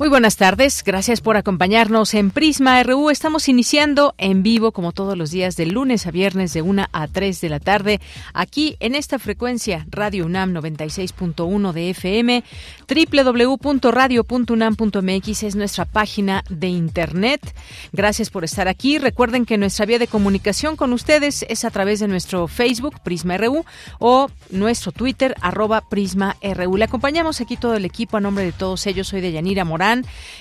[0.00, 3.10] Muy buenas tardes, gracias por acompañarnos en Prisma RU.
[3.10, 7.06] Estamos iniciando en vivo como todos los días de lunes a viernes de 1 a
[7.06, 8.00] 3 de la tarde
[8.32, 12.42] aquí en esta frecuencia Radio UNAM 96.1 de FM,
[12.88, 17.54] www.radio.unam.mx es nuestra página de internet.
[17.92, 18.96] Gracias por estar aquí.
[18.96, 23.36] Recuerden que nuestra vía de comunicación con ustedes es a través de nuestro Facebook Prisma
[23.36, 23.66] RU
[23.98, 26.78] o nuestro Twitter arroba Prisma RU.
[26.78, 29.06] Le acompañamos aquí todo el equipo a nombre de todos ellos.
[29.06, 29.90] Soy de Yanira Morán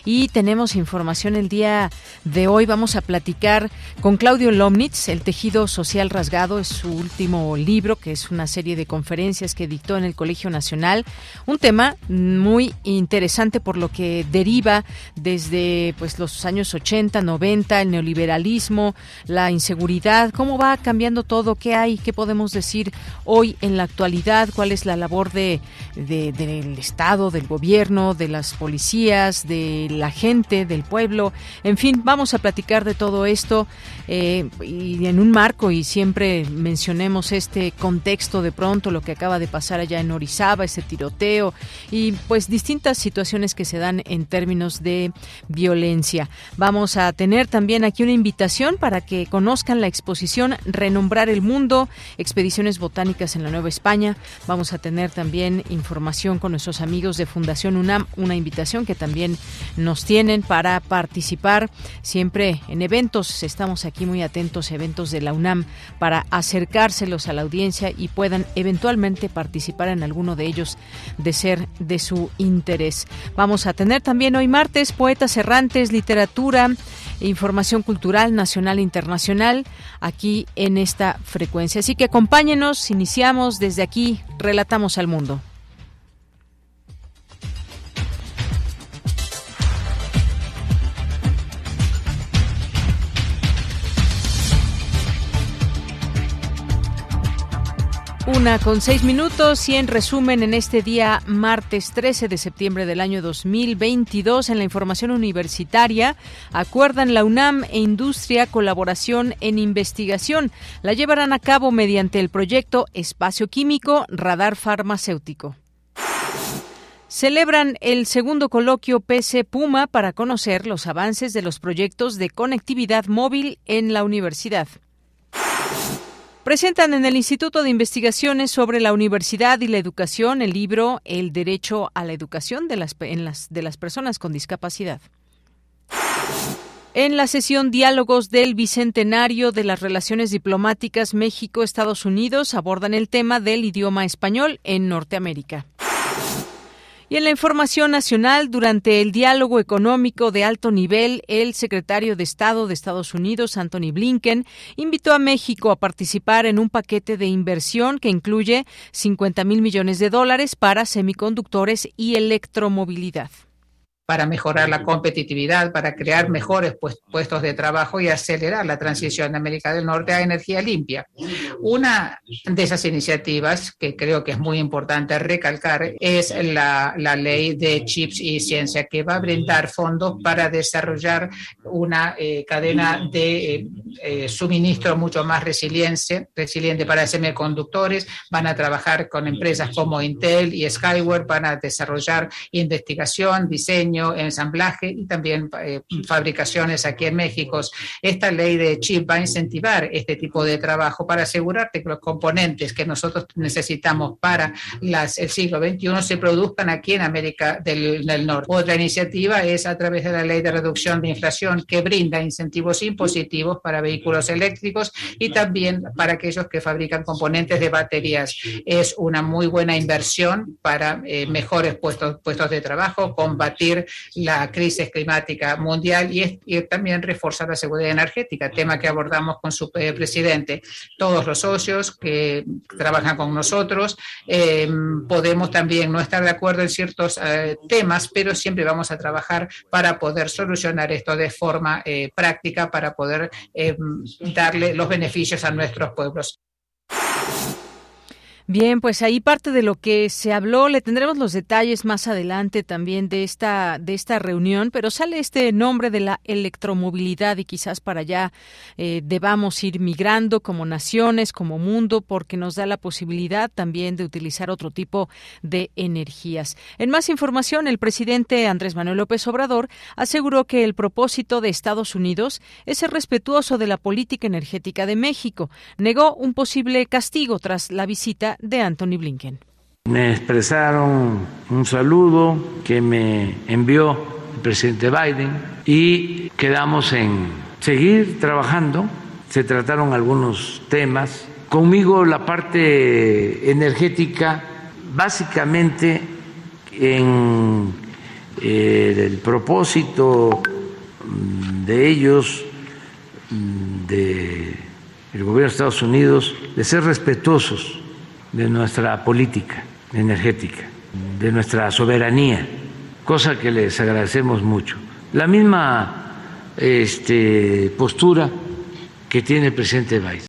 [0.06, 1.90] y tenemos información el día
[2.24, 2.66] de hoy.
[2.66, 3.70] Vamos a platicar
[4.02, 8.76] con Claudio Lomnitz, El tejido social rasgado, es su último libro, que es una serie
[8.76, 11.06] de conferencias que dictó en el Colegio Nacional.
[11.46, 14.84] Un tema muy interesante por lo que deriva
[15.16, 21.76] desde pues los años 80, 90, el neoliberalismo, la inseguridad, cómo va cambiando todo, qué
[21.76, 22.92] hay, qué podemos decir
[23.26, 25.62] hoy en la actualidad, cuál es la labor de,
[25.96, 31.34] del Estado, del gobierno, de las policías, de la gente, del pueblo.
[31.64, 33.68] En fin, vamos a platicar de todo esto
[34.08, 39.40] eh, y en un marco y siempre mencionemos este contexto de pronto, lo que acaba
[39.40, 41.54] de pasar allá en Orizaba, ese tiroteo
[41.92, 45.12] y pues distintas situaciones que se dan en términos de
[45.48, 46.30] violencia.
[46.58, 51.90] Vamos a tener también aquí una invitación para que conozcan la exposición Renombrar el Mundo,
[52.18, 54.18] expediciones botánicas en la Nueva España.
[54.48, 59.29] Vamos a tener también información con nuestros amigos de Fundación UNAM, una invitación que también
[59.78, 61.70] nos tienen para participar
[62.02, 63.44] siempre en eventos.
[63.44, 65.66] Estamos aquí muy atentos, eventos de la UNAM,
[66.00, 70.78] para acercárselos a la audiencia y puedan eventualmente participar en alguno de ellos
[71.18, 73.08] de ser de su interés.
[73.36, 76.70] Vamos a tener también hoy martes poetas errantes, literatura,
[77.20, 79.66] información cultural nacional e internacional
[80.00, 81.80] aquí en esta frecuencia.
[81.80, 85.42] Así que acompáñenos, iniciamos desde aquí, relatamos al mundo.
[98.36, 103.02] Una con seis minutos y en resumen en este día martes 13 de septiembre del
[103.02, 106.16] año 2022 en la información universitaria
[106.54, 110.52] acuerdan la UNAM e Industria colaboración en investigación.
[110.84, 115.56] La llevarán a cabo mediante el proyecto Espacio Químico Radar Farmacéutico.
[117.08, 123.08] Celebran el segundo coloquio PC Puma para conocer los avances de los proyectos de conectividad
[123.08, 124.68] móvil en la universidad.
[126.50, 131.32] Presentan en el Instituto de Investigaciones sobre la Universidad y la Educación el libro El
[131.32, 135.00] Derecho a la Educación de las, Personas con Discapacidad.
[136.96, 143.40] En la sesión Diálogos del Bicentenario de las Relaciones Diplomáticas México-Estados Unidos abordan el tema
[143.40, 145.68] del idioma español en Norteamérica.
[147.12, 152.24] Y en la información nacional, durante el diálogo económico de alto nivel, el secretario de
[152.24, 157.26] Estado de Estados Unidos, Anthony Blinken, invitó a México a participar en un paquete de
[157.26, 163.32] inversión que incluye 50 mil millones de dólares para semiconductores y electromovilidad
[164.10, 166.76] para mejorar la competitividad, para crear mejores
[167.12, 171.06] puestos de trabajo y acelerar la transición de América del Norte a energía limpia.
[171.62, 177.56] Una de esas iniciativas que creo que es muy importante recalcar es la, la ley
[177.56, 181.30] de chips y ciencia que va a brindar fondos para desarrollar
[181.66, 183.68] una eh, cadena de eh,
[184.02, 188.08] eh, suministro mucho más resiliente, resiliente para semiconductores.
[188.32, 194.90] Van a trabajar con empresas como Intel y Skyward, van a desarrollar investigación, diseño, ensamblaje
[194.90, 197.62] y también eh, fabricaciones aquí en México.
[198.02, 202.00] Esta ley de chip va a incentivar este tipo de trabajo para asegurarte que los
[202.00, 208.48] componentes que nosotros necesitamos para el siglo XXI se produzcan aquí en América del, Norte.
[208.50, 212.82] Otra iniciativa es a través de la ley de reducción de inflación que brinda incentivos
[212.84, 218.36] impositivos para vehículos eléctricos y también para aquellos que fabrican componentes de baterías.
[218.66, 225.56] Es una muy buena inversión para eh, mejores puestos de trabajo, combatir la crisis climática
[225.58, 230.62] mundial y, también reforzar la seguridad energética, tema que abordamos con su eh, presidente.
[230.98, 232.46] Todos los socios que
[232.78, 233.98] trabajan con nosotros
[234.28, 238.98] em, podemos también no estar de acuerdo en ciertos eh, temas, pero siempre vamos a
[238.98, 241.84] trabajar para poder solucionar esto de forma
[242.16, 244.04] práctica, para poder em,
[244.34, 246.40] darle los beneficios a nuestros pueblos.
[248.52, 252.64] Bien, pues ahí parte de lo que se habló, le tendremos los detalles más adelante
[252.64, 257.80] también de esta de esta reunión, pero sale este nombre de la electromovilidad y quizás
[257.80, 258.34] para allá
[258.76, 264.04] eh, debamos ir migrando como naciones, como mundo, porque nos da la posibilidad también de
[264.04, 265.10] utilizar otro tipo
[265.44, 266.58] de energías.
[266.80, 271.94] En más información, el presidente Andrés Manuel López Obrador aseguró que el propósito de Estados
[271.94, 275.52] Unidos es ser respetuoso de la política energética de México.
[275.78, 279.40] Negó un posible castigo tras la visita de Anthony Blinken.
[279.90, 281.20] Me expresaron
[281.50, 283.98] un saludo que me envió
[284.36, 285.32] el presidente Biden
[285.66, 287.28] y quedamos en
[287.60, 288.86] seguir trabajando.
[289.30, 291.28] Se trataron algunos temas.
[291.50, 294.44] Conmigo la parte energética,
[294.94, 296.02] básicamente
[296.72, 297.74] en
[298.42, 300.44] eh, el propósito
[301.66, 302.46] de ellos,
[303.88, 304.56] del
[305.14, 307.80] gobierno de Estados Unidos, de ser respetuosos
[308.32, 310.64] de nuestra política energética,
[311.20, 312.46] de nuestra soberanía,
[313.04, 314.78] cosa que les agradecemos mucho.
[315.14, 316.14] La misma
[316.58, 318.30] este, postura
[319.08, 320.29] que tiene el presidente Biden.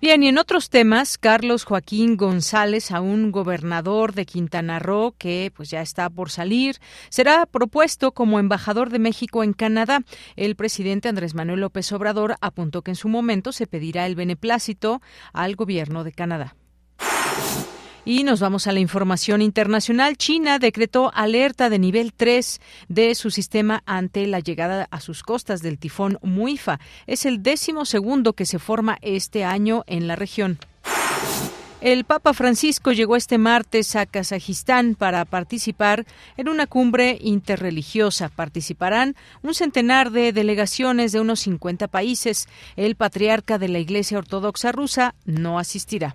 [0.00, 5.52] Bien, y en otros temas, Carlos Joaquín González, a un gobernador de Quintana Roo que
[5.54, 6.76] pues ya está por salir,
[7.10, 10.00] será propuesto como embajador de México en Canadá.
[10.36, 15.02] El presidente Andrés Manuel López Obrador apuntó que en su momento se pedirá el beneplácito
[15.34, 16.56] al gobierno de Canadá.
[18.04, 20.16] Y nos vamos a la información internacional.
[20.16, 25.60] China decretó alerta de nivel 3 de su sistema ante la llegada a sus costas
[25.60, 26.80] del tifón Muifa.
[27.06, 30.58] Es el décimo segundo que se forma este año en la región.
[31.82, 36.04] El Papa Francisco llegó este martes a Kazajistán para participar
[36.36, 38.28] en una cumbre interreligiosa.
[38.28, 42.48] Participarán un centenar de delegaciones de unos 50 países.
[42.76, 46.14] El patriarca de la Iglesia Ortodoxa rusa no asistirá.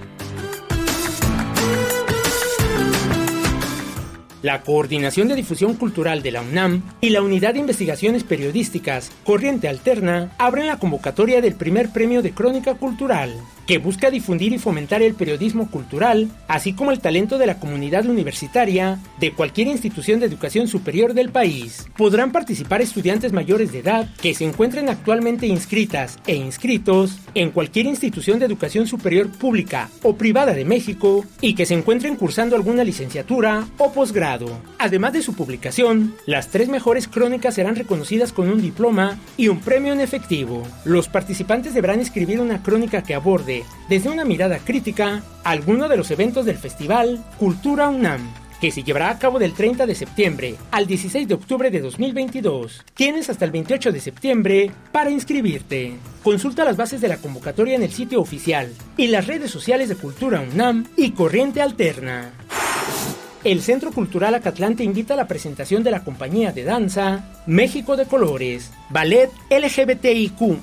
[4.41, 9.67] La Coordinación de Difusión Cultural de la UNAM y la Unidad de Investigaciones Periodísticas Corriente
[9.67, 13.35] Alterna abren la convocatoria del primer premio de Crónica Cultural
[13.71, 18.05] que busca difundir y fomentar el periodismo cultural, así como el talento de la comunidad
[18.05, 21.87] universitaria de cualquier institución de educación superior del país.
[21.95, 27.85] Podrán participar estudiantes mayores de edad que se encuentren actualmente inscritas e inscritos en cualquier
[27.85, 32.83] institución de educación superior pública o privada de México y que se encuentren cursando alguna
[32.83, 34.30] licenciatura o posgrado.
[34.77, 39.59] Además de su publicación, las tres mejores crónicas serán reconocidas con un diploma y un
[39.59, 40.63] premio en efectivo.
[40.85, 46.11] Los participantes deberán escribir una crónica que aborde desde una mirada crítica, alguno de los
[46.11, 48.21] eventos del festival Cultura UNAM,
[48.61, 52.85] que se llevará a cabo del 30 de septiembre al 16 de octubre de 2022.
[52.93, 55.95] Tienes hasta el 28 de septiembre para inscribirte.
[56.23, 59.95] Consulta las bases de la convocatoria en el sitio oficial y las redes sociales de
[59.95, 62.31] Cultura UNAM y Corriente Alterna.
[63.43, 67.97] El Centro Cultural Acatlán te invita a la presentación de la compañía de danza México
[67.97, 70.59] de Colores, ballet LGBTIQ,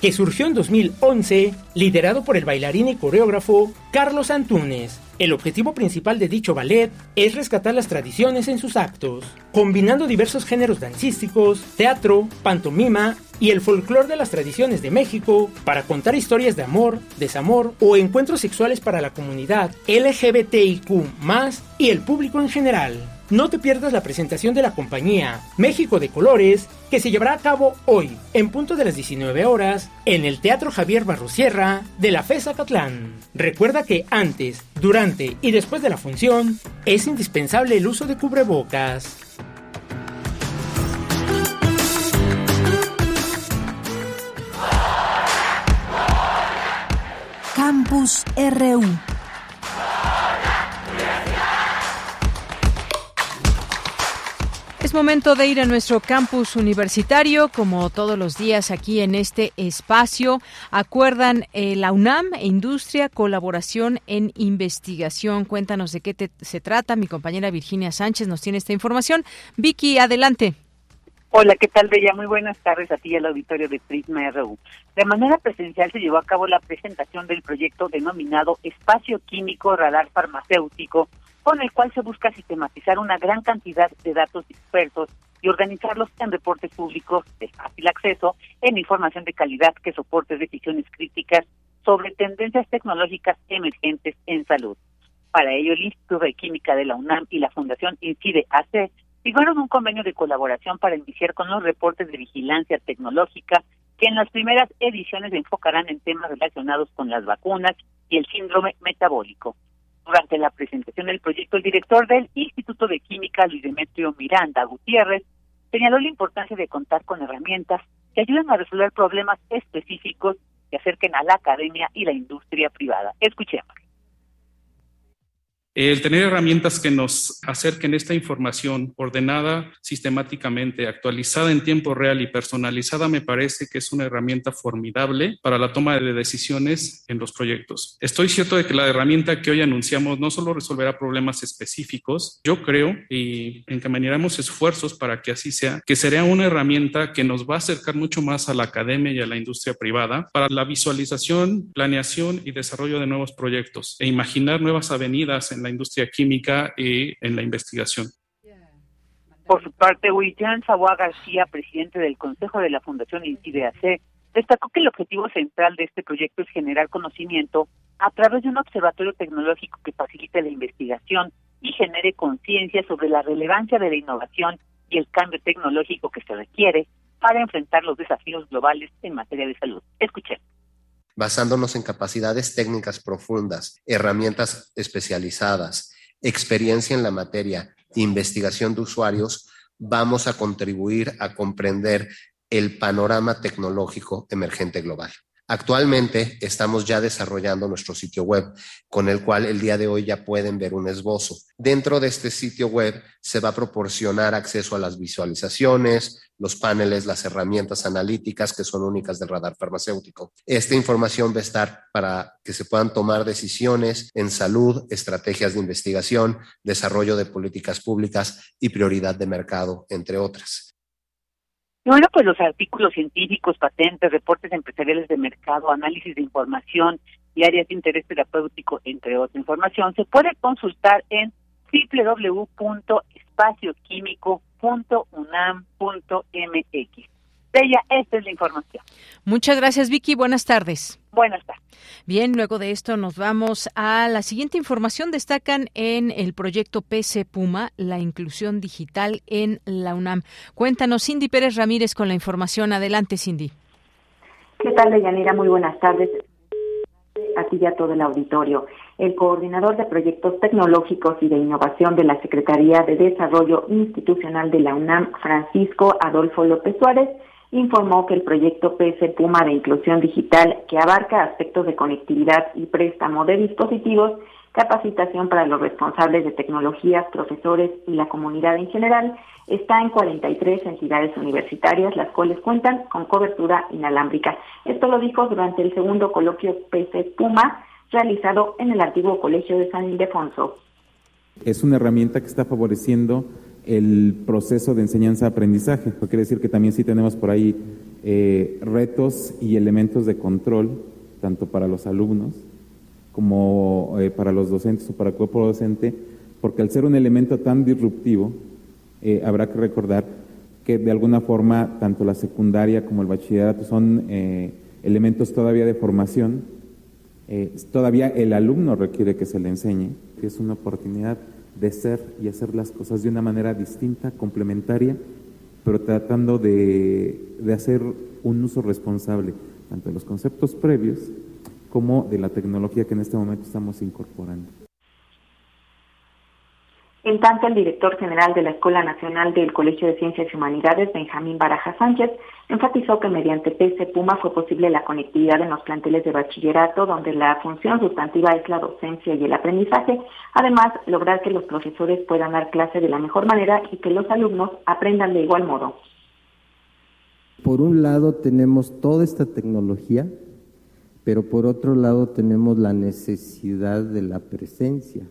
[0.00, 5.00] que surgió en 2011, liderado por el bailarín y coreógrafo Carlos Antunes.
[5.18, 10.44] El objetivo principal de dicho ballet es rescatar las tradiciones en sus actos, combinando diversos
[10.44, 16.56] géneros dancísticos, teatro, pantomima y el folclore de las tradiciones de México para contar historias
[16.56, 20.88] de amor, desamor o encuentros sexuales para la comunidad LGBTIQ,
[21.78, 23.17] y el público en general.
[23.30, 27.38] No te pierdas la presentación de la compañía México de Colores que se llevará a
[27.38, 32.22] cabo hoy, en punto de las 19 horas, en el Teatro Javier Barrosierra de la
[32.22, 33.12] FESA Catlán.
[33.34, 39.18] Recuerda que antes, durante y después de la función es indispensable el uso de cubrebocas.
[47.54, 49.07] Campus RU.
[54.80, 59.52] Es momento de ir a nuestro campus universitario, como todos los días aquí en este
[59.56, 60.38] espacio.
[60.70, 65.46] Acuerdan eh, la UNAM e Industria, colaboración en investigación.
[65.46, 66.94] Cuéntanos de qué se trata.
[66.94, 69.24] Mi compañera Virginia Sánchez nos tiene esta información.
[69.56, 70.54] Vicky, adelante.
[71.30, 72.14] Hola, ¿qué tal, Bella?
[72.14, 74.58] Muy buenas tardes a ti y al auditorio de Prisma RU.
[74.94, 80.08] De manera presencial se llevó a cabo la presentación del proyecto denominado Espacio Químico Radar
[80.10, 81.08] Farmacéutico
[81.48, 85.08] con el cual se busca sistematizar una gran cantidad de datos dispersos
[85.40, 90.84] y organizarlos en reportes públicos de fácil acceso, en información de calidad que soporte decisiones
[90.90, 91.46] críticas
[91.86, 94.76] sobre tendencias tecnológicas emergentes en salud.
[95.30, 98.90] Para ello, el Instituto de Química de la UNAM y la Fundación Incide AC
[99.22, 103.64] firmaron un convenio de colaboración para iniciar con los reportes de vigilancia tecnológica
[103.96, 107.74] que en las primeras ediciones se enfocarán en temas relacionados con las vacunas
[108.10, 109.56] y el síndrome metabólico.
[110.08, 115.22] Durante la presentación del proyecto, el director del Instituto de Química, Luis Demetrio Miranda Gutiérrez,
[115.70, 117.82] señaló la importancia de contar con herramientas
[118.14, 120.36] que ayuden a resolver problemas específicos
[120.70, 123.12] que acerquen a la academia y la industria privada.
[123.20, 123.77] Escuchemos.
[125.80, 132.26] El tener herramientas que nos acerquen esta información ordenada, sistemáticamente, actualizada en tiempo real y
[132.26, 137.30] personalizada me parece que es una herramienta formidable para la toma de decisiones en los
[137.30, 137.96] proyectos.
[138.00, 142.60] Estoy cierto de que la herramienta que hoy anunciamos no solo resolverá problemas específicos, yo
[142.64, 147.54] creo y encaminaremos esfuerzos para que así sea, que será una herramienta que nos va
[147.54, 151.72] a acercar mucho más a la academia y a la industria privada para la visualización,
[151.72, 157.14] planeación y desarrollo de nuevos proyectos e imaginar nuevas avenidas en la industria química y
[157.24, 158.06] en la investigación.
[159.46, 164.02] Por su parte, William Saboa García, presidente del Consejo de la Fundación INCIDEAC,
[164.34, 167.66] destacó que el objetivo central de este proyecto es generar conocimiento
[167.98, 171.32] a través de un observatorio tecnológico que facilite la investigación
[171.62, 174.58] y genere conciencia sobre la relevancia de la innovación
[174.90, 176.86] y el cambio tecnológico que se requiere
[177.18, 179.82] para enfrentar los desafíos globales en materia de salud.
[179.98, 180.38] Escuchen
[181.18, 185.90] basándonos en capacidades técnicas profundas, herramientas especializadas,
[186.22, 192.08] experiencia en la materia, investigación de usuarios, vamos a contribuir a comprender
[192.50, 195.10] el panorama tecnológico emergente global.
[195.48, 198.52] Actualmente estamos ya desarrollando nuestro sitio web,
[198.88, 201.36] con el cual el día de hoy ya pueden ver un esbozo.
[201.56, 207.06] Dentro de este sitio web se va a proporcionar acceso a las visualizaciones, los paneles,
[207.06, 210.32] las herramientas analíticas que son únicas del radar farmacéutico.
[210.46, 215.60] Esta información va a estar para que se puedan tomar decisiones en salud, estrategias de
[215.60, 220.74] investigación, desarrollo de políticas públicas y prioridad de mercado, entre otras.
[221.84, 227.00] Bueno, pues los artículos científicos, patentes, reportes empresariales de mercado, análisis de información
[227.34, 231.32] y áreas de interés terapéutico, entre otra información, se puede consultar en
[234.60, 237.08] www.espacioquímico.unam.mx.
[237.50, 238.84] Bella, esta es la información.
[239.24, 240.14] Muchas gracias, Vicky.
[240.14, 241.00] Buenas tardes.
[241.12, 241.62] Buenas tardes.
[242.06, 245.10] Bien, luego de esto nos vamos a la siguiente información.
[245.10, 250.22] Destacan en el proyecto PC Puma la inclusión digital en la UNAM.
[250.54, 252.72] Cuéntanos, Cindy Pérez Ramírez, con la información.
[252.72, 253.50] Adelante, Cindy.
[254.58, 255.32] ¿Qué tal, Deyanira?
[255.32, 256.10] Muy buenas tardes.
[257.36, 258.66] A ti y a todo el auditorio.
[258.98, 264.58] El coordinador de proyectos tecnológicos y de innovación de la Secretaría de Desarrollo Institucional de
[264.58, 267.08] la UNAM, Francisco Adolfo López Suárez,
[267.52, 272.66] informó que el proyecto PS Puma de Inclusión Digital, que abarca aspectos de conectividad y
[272.66, 274.18] préstamo de dispositivos,
[274.50, 280.66] capacitación para los responsables de tecnologías, profesores y la comunidad en general, está en 43
[280.66, 284.36] entidades universitarias, las cuales cuentan con cobertura inalámbrica.
[284.64, 289.70] Esto lo dijo durante el segundo coloquio PS Puma realizado en el antiguo Colegio de
[289.70, 290.56] San Ildefonso.
[291.44, 293.24] Es una herramienta que está favoreciendo
[293.64, 295.92] el proceso de enseñanza-aprendizaje.
[295.92, 297.54] Quiere decir que también sí tenemos por ahí
[298.02, 300.82] eh, retos y elementos de control,
[301.20, 302.34] tanto para los alumnos
[303.12, 305.92] como eh, para los docentes o para el cuerpo docente,
[306.40, 308.32] porque al ser un elemento tan disruptivo,
[309.02, 310.04] eh, habrá que recordar
[310.64, 314.04] que de alguna forma tanto la secundaria como el bachillerato son
[314.82, 316.42] elementos todavía de formación,
[317.72, 321.18] todavía el alumno requiere que se le enseñe, que es una oportunidad
[321.60, 324.96] de ser y hacer las cosas de una manera distinta, complementaria,
[325.64, 327.82] pero tratando de, de hacer
[328.22, 329.34] un uso responsable
[329.68, 330.98] tanto de los conceptos previos
[331.70, 334.67] como de la tecnología que en este momento estamos incorporando.
[337.08, 340.92] En tanto, el director general de la Escuela Nacional del Colegio de Ciencias y Humanidades,
[340.92, 342.10] Benjamín Baraja Sánchez,
[342.50, 347.14] enfatizó que mediante PC Puma fue posible la conectividad en los planteles de bachillerato, donde
[347.14, 349.98] la función sustantiva es la docencia y el aprendizaje,
[350.34, 354.04] además lograr que los profesores puedan dar clase de la mejor manera y que los
[354.10, 355.76] alumnos aprendan de igual modo.
[357.42, 360.06] Por un lado tenemos toda esta tecnología,
[361.04, 365.08] pero por otro lado tenemos la necesidad de la presencia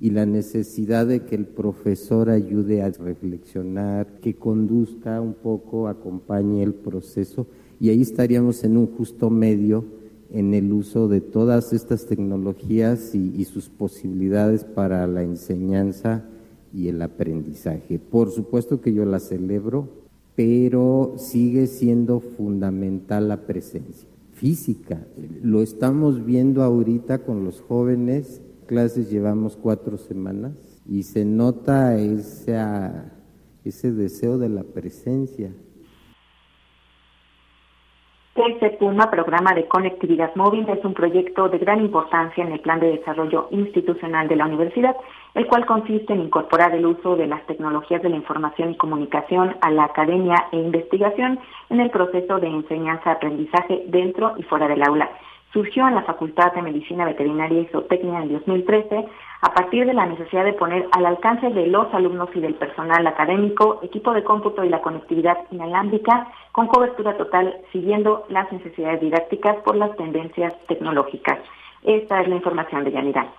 [0.00, 6.62] y la necesidad de que el profesor ayude a reflexionar, que conduzca un poco, acompañe
[6.62, 7.46] el proceso
[7.80, 9.84] y ahí estaríamos en un justo medio
[10.30, 16.24] en el uso de todas estas tecnologías y, sus posibilidades para la enseñanza
[16.72, 17.98] y el aprendizaje.
[17.98, 19.88] Por supuesto que yo la celebro,
[20.36, 25.04] pero sigue siendo fundamental la presencia física.
[25.42, 30.52] Lo estamos viendo ahorita con los jóvenes clases llevamos cuatro semanas
[30.86, 33.10] y se nota esa,
[33.64, 35.50] ese deseo de la presencia.
[38.36, 42.78] Este Puma, programa de conectividad móvil, es un proyecto de gran importancia en el plan
[42.78, 44.94] de desarrollo institucional de la universidad,
[45.34, 49.56] el cual consiste en incorporar el uso de las tecnologías de la información y comunicación
[49.60, 55.10] a la academia e investigación en el proceso de enseñanza-aprendizaje dentro y fuera del aula
[55.52, 59.06] surgió en la Facultad de Medicina Veterinaria y Zootecnia en 2013
[59.40, 63.06] a partir de la necesidad de poner al alcance de los alumnos y del personal
[63.06, 69.56] académico equipo de cómputo y la conectividad inalámbrica con cobertura total siguiendo las necesidades didácticas
[69.64, 71.38] por las tendencias tecnológicas.
[71.82, 73.32] Esta es la información de Yanira.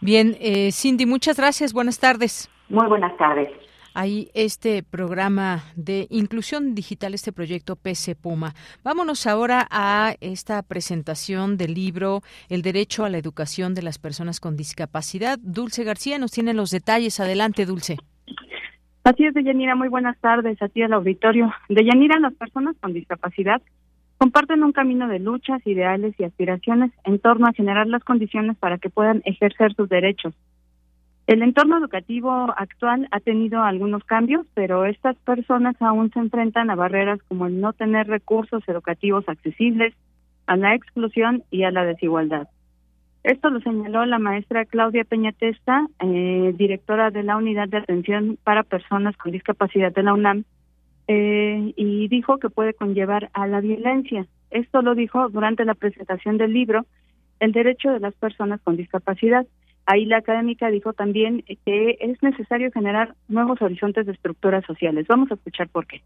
[0.00, 1.72] Bien, eh, Cindy, muchas gracias.
[1.72, 2.50] Buenas tardes.
[2.68, 3.63] Muy buenas tardes
[3.94, 8.52] hay este programa de inclusión digital, este proyecto PC Puma.
[8.82, 14.40] Vámonos ahora a esta presentación del libro El derecho a la educación de las personas
[14.40, 15.38] con discapacidad.
[15.40, 17.20] Dulce García nos tiene los detalles.
[17.20, 17.96] Adelante, Dulce.
[19.04, 19.76] Así es, Deyanira.
[19.76, 21.52] Muy buenas tardes a ti al auditorio.
[21.68, 23.62] Deyanira, las personas con discapacidad
[24.18, 28.78] comparten un camino de luchas, ideales y aspiraciones en torno a generar las condiciones para
[28.78, 30.34] que puedan ejercer sus derechos
[31.26, 36.74] el entorno educativo actual ha tenido algunos cambios, pero estas personas aún se enfrentan a
[36.74, 39.94] barreras como el no tener recursos educativos accesibles,
[40.46, 42.48] a la exclusión y a la desigualdad.
[43.22, 48.62] Esto lo señaló la maestra Claudia Peñatesta, eh, directora de la Unidad de Atención para
[48.62, 50.44] Personas con Discapacidad de la UNAM,
[51.08, 54.26] eh, y dijo que puede conllevar a la violencia.
[54.50, 56.84] Esto lo dijo durante la presentación del libro
[57.40, 59.46] El Derecho de las Personas con Discapacidad,
[59.86, 65.06] Ahí la académica dijo también que es necesario generar nuevos horizontes de estructuras sociales.
[65.08, 66.00] Vamos a escuchar por qué.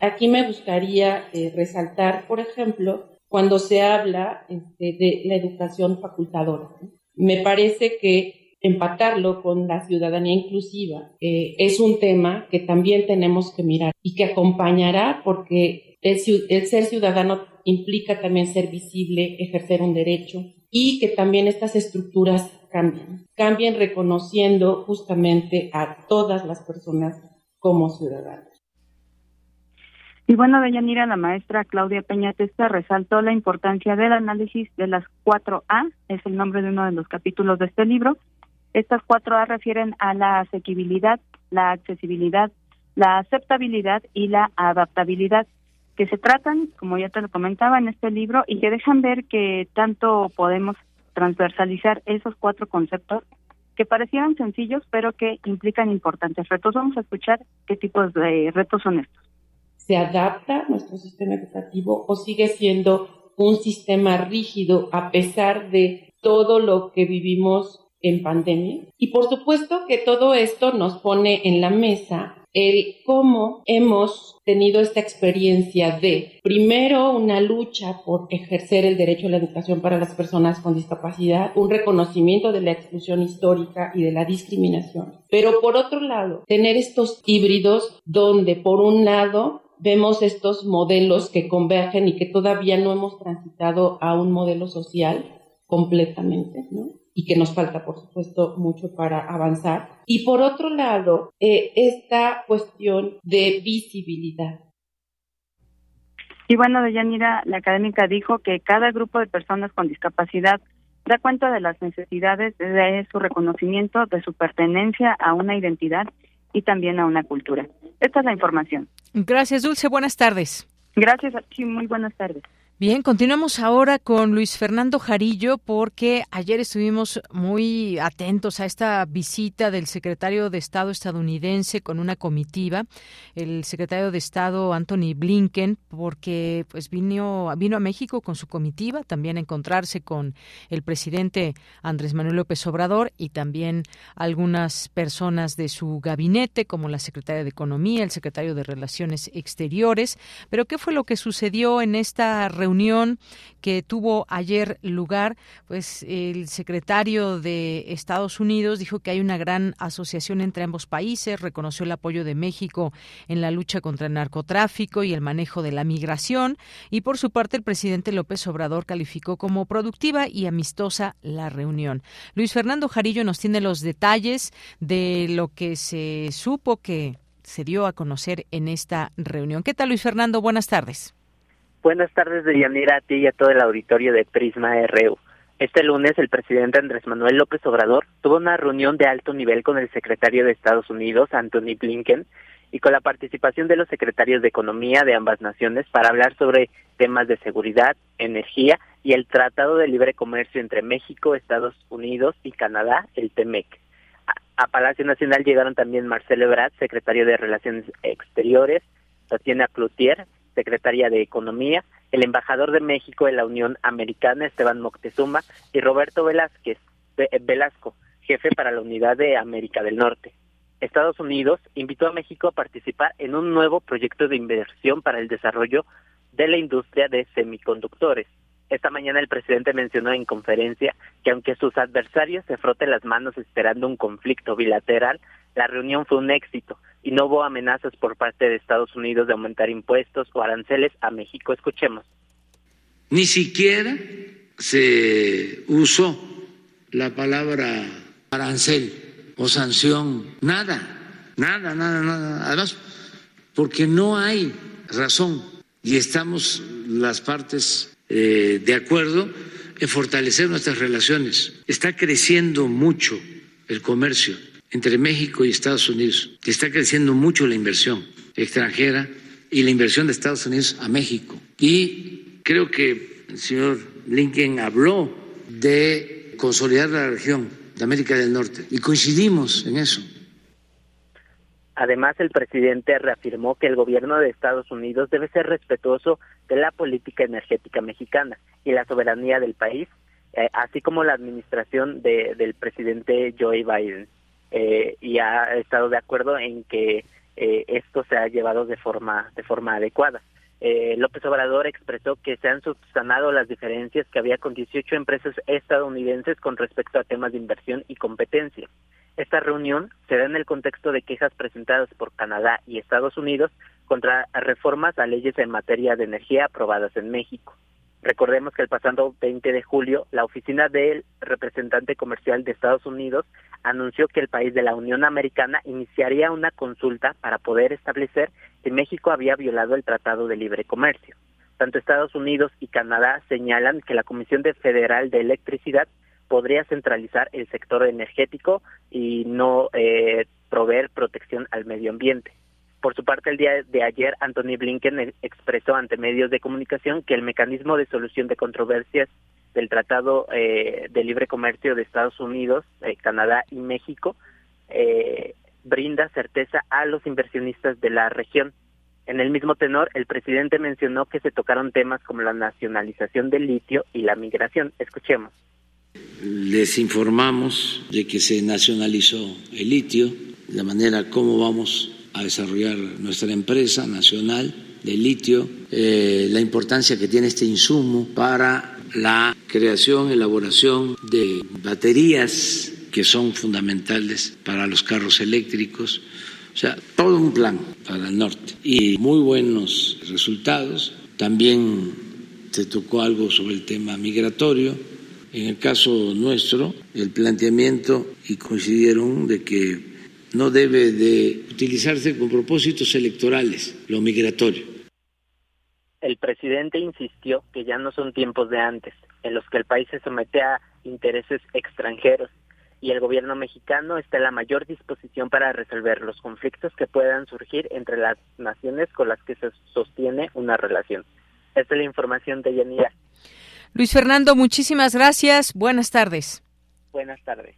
[0.00, 6.68] Aquí me gustaría eh, resaltar, por ejemplo, cuando se habla este, de la educación facultadora.
[7.14, 13.54] Me parece que empatarlo con la ciudadanía inclusiva eh, es un tema que también tenemos
[13.54, 19.94] que mirar y que acompañará porque el ser ciudadano implica también ser visible, ejercer un
[19.94, 27.22] derecho y que también estas estructuras cambien, cambien reconociendo justamente a todas las personas
[27.58, 28.48] como ciudadanos.
[30.26, 35.64] Y bueno, Deyanira, la maestra Claudia Peñatesta resaltó la importancia del análisis de las cuatro
[35.68, 38.18] A, es el nombre de uno de los capítulos de este libro.
[38.74, 41.18] Estas cuatro A refieren a la asequibilidad,
[41.50, 42.52] la accesibilidad,
[42.94, 45.46] la aceptabilidad y la adaptabilidad,
[45.98, 49.24] que se tratan, como ya te lo comentaba en este libro, y que dejan ver
[49.24, 50.76] que tanto podemos
[51.12, 53.24] transversalizar esos cuatro conceptos
[53.74, 56.74] que parecieran sencillos, pero que implican importantes retos.
[56.74, 59.24] Vamos a escuchar qué tipos de retos son estos.
[59.76, 66.60] ¿Se adapta nuestro sistema educativo o sigue siendo un sistema rígido a pesar de todo
[66.60, 68.84] lo que vivimos en pandemia?
[68.98, 74.80] Y por supuesto que todo esto nos pone en la mesa el cómo hemos tenido
[74.80, 80.14] esta experiencia de, primero, una lucha por ejercer el derecho a la educación para las
[80.14, 85.14] personas con discapacidad, un reconocimiento de la exclusión histórica y de la discriminación.
[85.30, 91.48] Pero por otro lado, tener estos híbridos donde, por un lado, vemos estos modelos que
[91.48, 95.24] convergen y que todavía no hemos transitado a un modelo social
[95.66, 96.92] completamente, ¿no?
[97.18, 99.88] Y que nos falta, por supuesto, mucho para avanzar.
[100.06, 104.60] Y por otro lado, eh, esta cuestión de visibilidad.
[106.46, 110.60] Y bueno, Deyanira, la académica dijo que cada grupo de personas con discapacidad
[111.06, 116.06] da cuenta de las necesidades de su reconocimiento, de su pertenencia a una identidad
[116.52, 117.66] y también a una cultura.
[117.98, 118.86] Esta es la información.
[119.12, 119.88] Gracias, Dulce.
[119.88, 120.68] Buenas tardes.
[120.94, 122.44] Gracias a muy buenas tardes.
[122.80, 129.72] Bien, continuamos ahora con Luis Fernando Jarillo porque ayer estuvimos muy atentos a esta visita
[129.72, 132.84] del secretario de Estado estadounidense con una comitiva,
[133.34, 139.02] el secretario de Estado Anthony Blinken, porque pues vino vino a México con su comitiva,
[139.02, 140.36] también a encontrarse con
[140.70, 143.82] el presidente Andrés Manuel López Obrador y también
[144.14, 150.16] algunas personas de su gabinete como la secretaria de Economía, el secretario de Relaciones Exteriores,
[150.48, 153.18] pero ¿qué fue lo que sucedió en esta reunión reunión
[153.60, 159.74] que tuvo ayer lugar, pues el secretario de Estados Unidos dijo que hay una gran
[159.78, 162.92] asociación entre ambos países, reconoció el apoyo de México
[163.26, 166.56] en la lucha contra el narcotráfico y el manejo de la migración
[166.90, 172.02] y por su parte el presidente López Obrador calificó como productiva y amistosa la reunión.
[172.34, 177.86] Luis Fernando Jarillo nos tiene los detalles de lo que se supo que se dio
[177.86, 179.62] a conocer en esta reunión.
[179.62, 180.42] ¿Qué tal, Luis Fernando?
[180.42, 181.14] Buenas tardes.
[181.88, 185.16] Buenas tardes, Deyanira, a ti y a todo el auditorio de Prisma RU.
[185.58, 189.78] Este lunes, el presidente Andrés Manuel López Obrador tuvo una reunión de alto nivel con
[189.78, 192.26] el secretario de Estados Unidos, Anthony Blinken,
[192.72, 196.68] y con la participación de los secretarios de Economía de ambas naciones para hablar sobre
[196.98, 202.52] temas de seguridad, energía y el Tratado de Libre Comercio entre México, Estados Unidos y
[202.52, 203.64] Canadá, el TEMEC.
[204.58, 208.82] A, Palacio Nacional llegaron también Marcelo Ebrard, secretario de Relaciones Exteriores,
[209.26, 210.26] Tatiana Cloutier,
[210.58, 215.42] secretaria de Economía, el embajador de México en la Unión Americana, Esteban Moctezuma,
[215.72, 216.78] y Roberto Velázquez,
[217.42, 220.32] Velasco, jefe para la Unidad de América del Norte.
[220.80, 225.28] Estados Unidos invitó a México a participar en un nuevo proyecto de inversión para el
[225.28, 225.84] desarrollo
[226.32, 228.26] de la industria de semiconductores.
[228.68, 233.38] Esta mañana el presidente mencionó en conferencia que aunque sus adversarios se froten las manos
[233.38, 235.20] esperando un conflicto bilateral,
[235.54, 239.32] la reunión fue un éxito y no hubo amenazas por parte de Estados Unidos de
[239.32, 241.54] aumentar impuestos o aranceles a México.
[241.54, 242.04] Escuchemos.
[243.08, 243.96] Ni siquiera
[244.58, 246.22] se usó
[246.90, 247.86] la palabra
[248.28, 252.46] arancel o sanción, nada, nada, nada, nada.
[252.46, 252.76] Además,
[253.54, 254.52] porque no hay
[254.88, 255.42] razón
[255.82, 259.30] y estamos las partes eh, de acuerdo
[259.80, 261.54] en fortalecer nuestras relaciones.
[261.66, 263.18] Está creciendo mucho
[263.66, 264.36] el comercio
[264.70, 266.38] entre México y Estados Unidos.
[266.46, 268.04] Está creciendo mucho la inversión
[268.36, 269.08] extranjera
[269.50, 271.36] y la inversión de Estados Unidos a México.
[271.58, 275.10] Y creo que el señor Lincoln habló
[275.48, 280.02] de consolidar la región de América del Norte y coincidimos en eso.
[281.74, 286.72] Además, el presidente reafirmó que el gobierno de Estados Unidos debe ser respetuoso de la
[286.72, 289.88] política energética mexicana y la soberanía del país,
[290.32, 294.08] eh, así como la administración de, del presidente Joe Biden
[294.50, 297.04] eh, y ha estado de acuerdo en que
[297.36, 300.22] eh, esto se ha llevado de forma de forma adecuada.
[300.60, 305.34] Eh, López Obrador expresó que se han subsanado las diferencias que había con 18 empresas
[305.46, 308.68] estadounidenses con respecto a temas de inversión y competencia.
[309.16, 313.52] Esta reunión se da en el contexto de quejas presentadas por Canadá y Estados Unidos
[313.86, 317.56] contra reformas a leyes en materia de energía aprobadas en México.
[318.02, 323.26] Recordemos que el pasado 20 de julio, la oficina del representante comercial de Estados Unidos
[323.64, 328.30] anunció que el país de la Unión Americana iniciaría una consulta para poder establecer
[328.62, 331.16] si México había violado el Tratado de Libre Comercio.
[331.56, 335.88] Tanto Estados Unidos y Canadá señalan que la Comisión Federal de Electricidad
[336.28, 342.32] podría centralizar el sector energético y no eh, proveer protección al medio ambiente.
[342.80, 347.14] Por su parte, el día de ayer, Anthony Blinken expresó ante medios de comunicación que
[347.14, 349.08] el mecanismo de solución de controversias
[349.54, 354.14] del Tratado eh, de Libre Comercio de Estados Unidos, eh, Canadá y México
[354.68, 358.52] eh, brinda certeza a los inversionistas de la región.
[359.06, 363.46] En el mismo tenor, el presidente mencionó que se tocaron temas como la nacionalización del
[363.46, 364.72] litio y la migración.
[364.78, 365.32] Escuchemos.
[366.22, 369.18] Les informamos de que se nacionalizó
[369.52, 370.08] el litio,
[370.48, 377.08] de manera como vamos a desarrollar nuestra empresa nacional de litio, eh, la importancia que
[377.08, 385.20] tiene este insumo para la creación, elaboración de baterías que son fundamentales para los carros
[385.20, 386.00] eléctricos.
[386.54, 390.92] O sea, todo un plan para el norte y muy buenos resultados.
[391.16, 391.92] También
[392.50, 394.74] se tocó algo sobre el tema migratorio.
[395.32, 399.97] En el caso nuestro, el planteamiento y coincidieron de que
[400.34, 404.64] no debe de utilizarse con propósitos electorales lo migratorio.
[406.00, 409.88] El presidente insistió que ya no son tiempos de antes, en los que el país
[409.90, 412.30] se somete a intereses extranjeros
[412.80, 417.26] y el gobierno mexicano está en la mayor disposición para resolver los conflictos que puedan
[417.26, 421.04] surgir entre las naciones con las que se sostiene una relación.
[421.54, 422.92] Esta es la información de Yanira.
[423.74, 425.52] Luis Fernando, muchísimas gracias.
[425.54, 426.42] Buenas tardes.
[426.92, 427.56] Buenas tardes.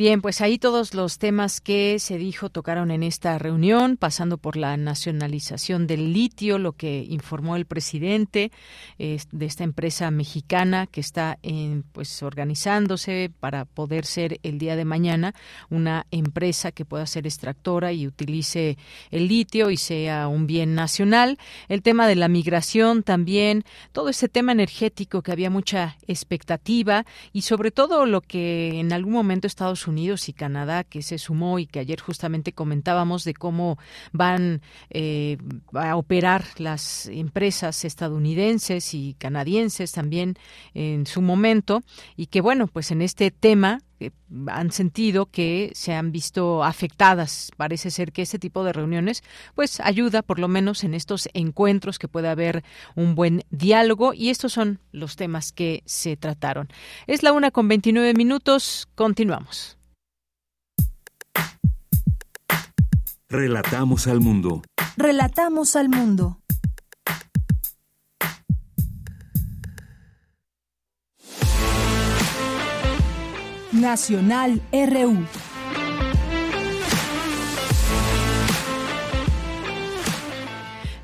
[0.00, 4.56] Bien, pues ahí todos los temas que se dijo tocaron en esta reunión, pasando por
[4.56, 8.50] la nacionalización del litio, lo que informó el presidente
[8.96, 14.86] de esta empresa mexicana que está en, pues organizándose para poder ser el día de
[14.86, 15.34] mañana
[15.68, 18.78] una empresa que pueda ser extractora y utilice
[19.10, 21.36] el litio y sea un bien nacional.
[21.68, 27.42] El tema de la migración también, todo ese tema energético que había mucha expectativa y
[27.42, 31.66] sobre todo lo que en algún momento Estados Unidos y Canadá que se sumó y
[31.66, 33.78] que ayer justamente comentábamos de cómo
[34.12, 35.36] van eh,
[35.74, 40.36] a operar las empresas estadounidenses y canadienses también
[40.74, 41.82] en su momento
[42.16, 44.10] y que bueno pues en este tema eh,
[44.46, 47.50] han sentido que se han visto afectadas.
[47.56, 49.22] Parece ser que este tipo de reuniones
[49.54, 52.64] pues ayuda por lo menos en estos encuentros que puede haber
[52.96, 56.68] un buen diálogo y estos son los temas que se trataron.
[57.06, 58.88] Es la una con 29 minutos.
[58.94, 59.79] Continuamos.
[63.28, 64.62] Relatamos al mundo.
[64.96, 66.40] Relatamos al mundo.
[73.72, 75.26] Nacional RU.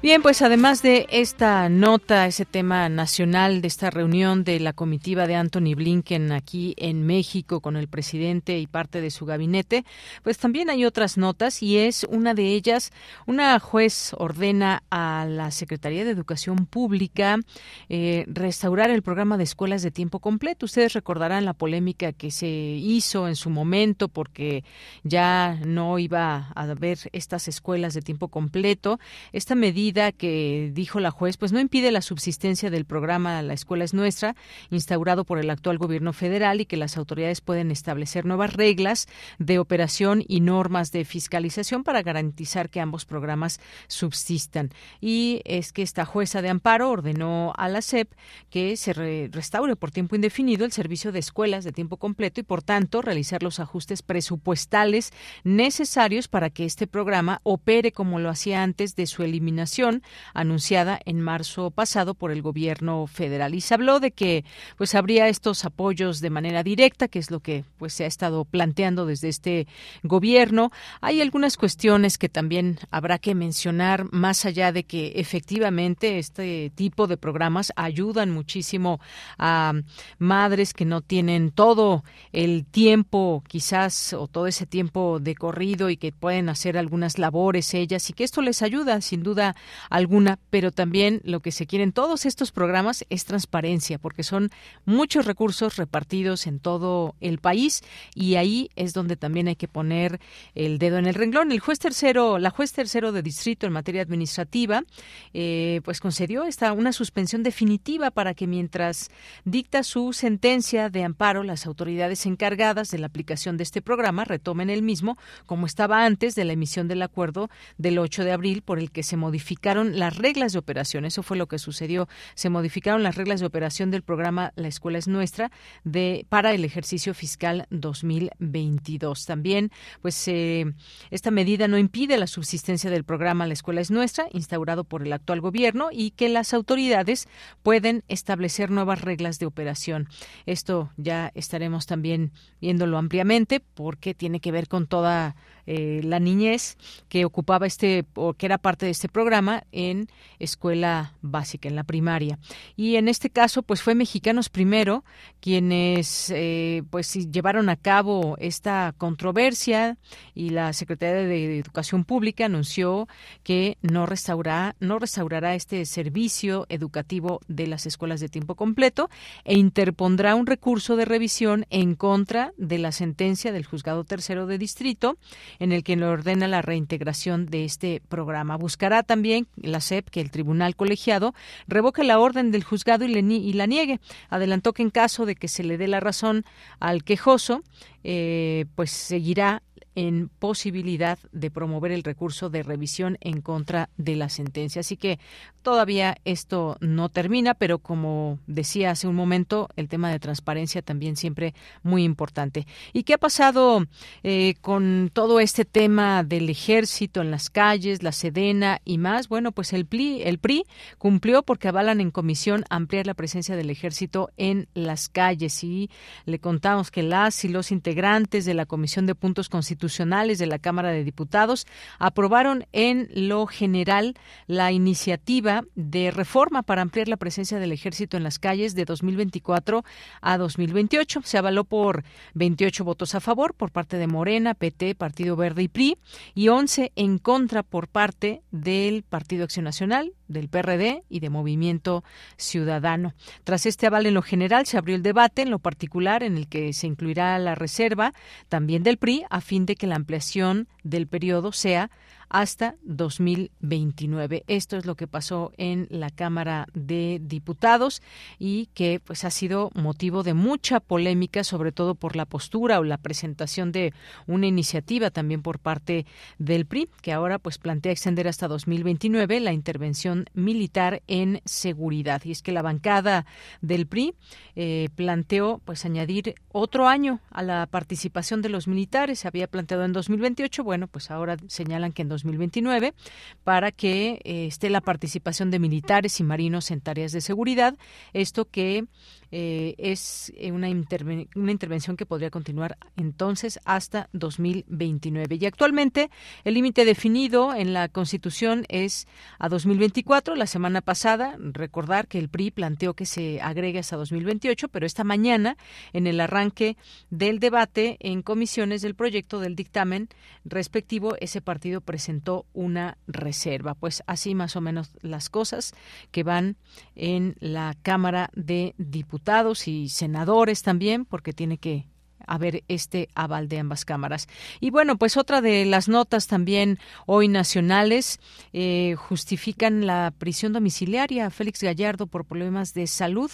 [0.02, 5.26] Bien, pues además de esta nota, ese tema nacional de esta reunión de la comitiva
[5.26, 9.86] de Anthony Blinken aquí en México con el presidente y parte de su gabinete,
[10.22, 12.92] pues también hay otras notas y es una de ellas,
[13.26, 17.38] una juez ordena a la Secretaría de Educación Pública
[17.88, 20.66] eh, restaurar el programa de escuelas de tiempo completo.
[20.66, 24.62] Ustedes recordarán la polémica que se hizo en su momento porque
[25.04, 29.00] ya no iba a haber estas escuelas de tiempo completo.
[29.32, 33.84] Esta medida que dijo la juez, pues no impide la subsistencia del programa La Escuela
[33.84, 34.34] es Nuestra,
[34.70, 39.06] instaurado por el actual gobierno federal y que las autoridades pueden establecer nuevas reglas
[39.38, 44.70] de operación y normas de fiscalización para garantizar que ambos programas subsistan.
[45.00, 48.12] Y es que esta jueza de amparo ordenó a la SEP
[48.50, 52.62] que se restaure por tiempo indefinido el servicio de escuelas de tiempo completo y, por
[52.62, 55.12] tanto, realizar los ajustes presupuestales
[55.44, 59.75] necesarios para que este programa opere como lo hacía antes de su eliminación
[60.34, 63.54] anunciada en marzo pasado por el gobierno federal.
[63.54, 64.44] Y se habló de que
[64.76, 68.44] pues habría estos apoyos de manera directa, que es lo que pues se ha estado
[68.44, 69.66] planteando desde este
[70.02, 70.70] gobierno.
[71.00, 77.06] Hay algunas cuestiones que también habrá que mencionar más allá de que efectivamente este tipo
[77.06, 79.00] de programas ayudan muchísimo
[79.38, 79.72] a
[80.18, 85.96] madres que no tienen todo el tiempo quizás o todo ese tiempo de corrido y
[85.96, 89.56] que pueden hacer algunas labores ellas y que esto les ayuda sin duda
[89.90, 94.50] alguna, pero también lo que se quiere en todos estos programas es transparencia, porque son
[94.84, 97.82] muchos recursos repartidos en todo el país
[98.14, 100.20] y ahí es donde también hay que poner
[100.54, 101.52] el dedo en el renglón.
[101.52, 104.82] El juez tercero, la juez tercero de distrito en materia administrativa,
[105.32, 109.10] eh, pues concedió esta una suspensión definitiva para que mientras
[109.44, 114.70] dicta su sentencia de amparo, las autoridades encargadas de la aplicación de este programa retomen
[114.70, 118.78] el mismo como estaba antes de la emisión del acuerdo del 8 de abril por
[118.78, 121.04] el que se modifica las reglas de operación.
[121.04, 122.08] Eso fue lo que sucedió.
[122.34, 125.50] Se modificaron las reglas de operación del programa La Escuela es Nuestra
[125.84, 129.26] de para el ejercicio fiscal 2022.
[129.26, 129.70] También,
[130.02, 130.72] pues, eh,
[131.10, 135.12] esta medida no impide la subsistencia del programa La Escuela es Nuestra, instaurado por el
[135.12, 137.28] actual gobierno, y que las autoridades
[137.62, 140.08] pueden establecer nuevas reglas de operación.
[140.46, 146.76] Esto ya estaremos también viéndolo ampliamente porque tiene que ver con toda eh, la niñez
[147.08, 151.84] que ocupaba este o que era parte de este programa en escuela básica, en la
[151.84, 152.38] primaria.
[152.76, 155.04] Y en este caso, pues fue Mexicanos Primero
[155.40, 159.96] quienes eh, pues llevaron a cabo esta controversia
[160.34, 163.08] y la Secretaría de Educación Pública anunció
[163.42, 169.08] que no restaurará, no restaurará este servicio educativo de las escuelas de tiempo completo
[169.44, 174.58] e interpondrá un recurso de revisión en contra de la sentencia del juzgado tercero de
[174.58, 175.16] distrito
[175.58, 178.56] en el que le ordena la reintegración de este programa.
[178.56, 181.34] Buscará también la SEP que el tribunal colegiado
[181.66, 184.00] revoque la orden del juzgado y, y la niegue.
[184.30, 186.44] Adelantó que en caso de que se le dé la razón
[186.80, 187.62] al quejoso,
[188.04, 189.62] eh, pues seguirá
[189.96, 194.80] en posibilidad de promover el recurso de revisión en contra de la sentencia.
[194.80, 195.18] Así que
[195.62, 201.16] todavía esto no termina, pero como decía hace un momento, el tema de transparencia también
[201.16, 202.66] siempre muy importante.
[202.92, 203.86] ¿Y qué ha pasado
[204.22, 209.28] eh, con todo este tema del ejército en las calles, la Sedena y más?
[209.28, 210.64] Bueno, pues el PRI, el PRI
[210.98, 215.88] cumplió porque avalan en comisión ampliar la presencia del ejército en las calles y
[216.26, 219.85] le contamos que las y los integrantes de la Comisión de Puntos Constitucionales
[220.38, 221.66] de la Cámara de Diputados
[221.98, 224.14] aprobaron en lo general
[224.46, 229.84] la iniciativa de reforma para ampliar la presencia del ejército en las calles de 2024
[230.20, 231.20] a 2028.
[231.24, 235.68] Se avaló por 28 votos a favor por parte de Morena, PT, Partido Verde y
[235.68, 235.98] PRI
[236.34, 242.04] y 11 en contra por parte del Partido Acción Nacional, del PRD y de Movimiento
[242.36, 243.14] Ciudadano.
[243.44, 246.48] Tras este aval en lo general se abrió el debate en lo particular en el
[246.48, 248.12] que se incluirá la reserva
[248.48, 251.90] también del PRI a fin de que la ampliación del periodo sea
[252.28, 254.44] hasta 2029.
[254.46, 258.02] Esto es lo que pasó en la Cámara de Diputados
[258.38, 262.84] y que pues ha sido motivo de mucha polémica, sobre todo por la postura o
[262.84, 263.92] la presentación de
[264.26, 266.06] una iniciativa también por parte
[266.38, 272.22] del PRI, que ahora pues plantea extender hasta 2029 la intervención militar en seguridad.
[272.24, 273.26] Y es que la bancada
[273.60, 274.14] del PRI
[274.54, 279.20] eh, planteó pues añadir otro año a la participación de los militares.
[279.20, 282.94] Se había planteado en 2028, bueno, pues ahora señalan que en 2029
[283.44, 287.76] para que eh, esté la participación de militares y marinos en tareas de seguridad.
[288.12, 288.84] Esto que
[289.32, 290.68] eh, es eh, una,
[291.34, 295.36] una intervención que podría continuar entonces hasta 2029.
[295.40, 296.10] Y actualmente
[296.44, 299.06] el límite definido en la Constitución es
[299.38, 300.36] a 2024.
[300.36, 305.04] La semana pasada, recordar que el PRI planteó que se agregue hasta 2028, pero esta
[305.04, 305.56] mañana,
[305.92, 306.76] en el arranque
[307.10, 310.08] del debate en comisiones del proyecto del dictamen
[310.44, 312.05] respectivo, ese partido presentó
[312.52, 313.74] una reserva.
[313.74, 315.74] Pues así más o menos las cosas
[316.10, 316.56] que van
[316.94, 321.86] en la Cámara de diputados y senadores también, porque tiene que
[322.26, 324.28] haber este aval de ambas cámaras.
[324.60, 328.20] Y bueno, pues otra de las notas también hoy nacionales
[328.52, 333.30] eh, justifican la prisión domiciliaria a Félix Gallardo por problemas de salud,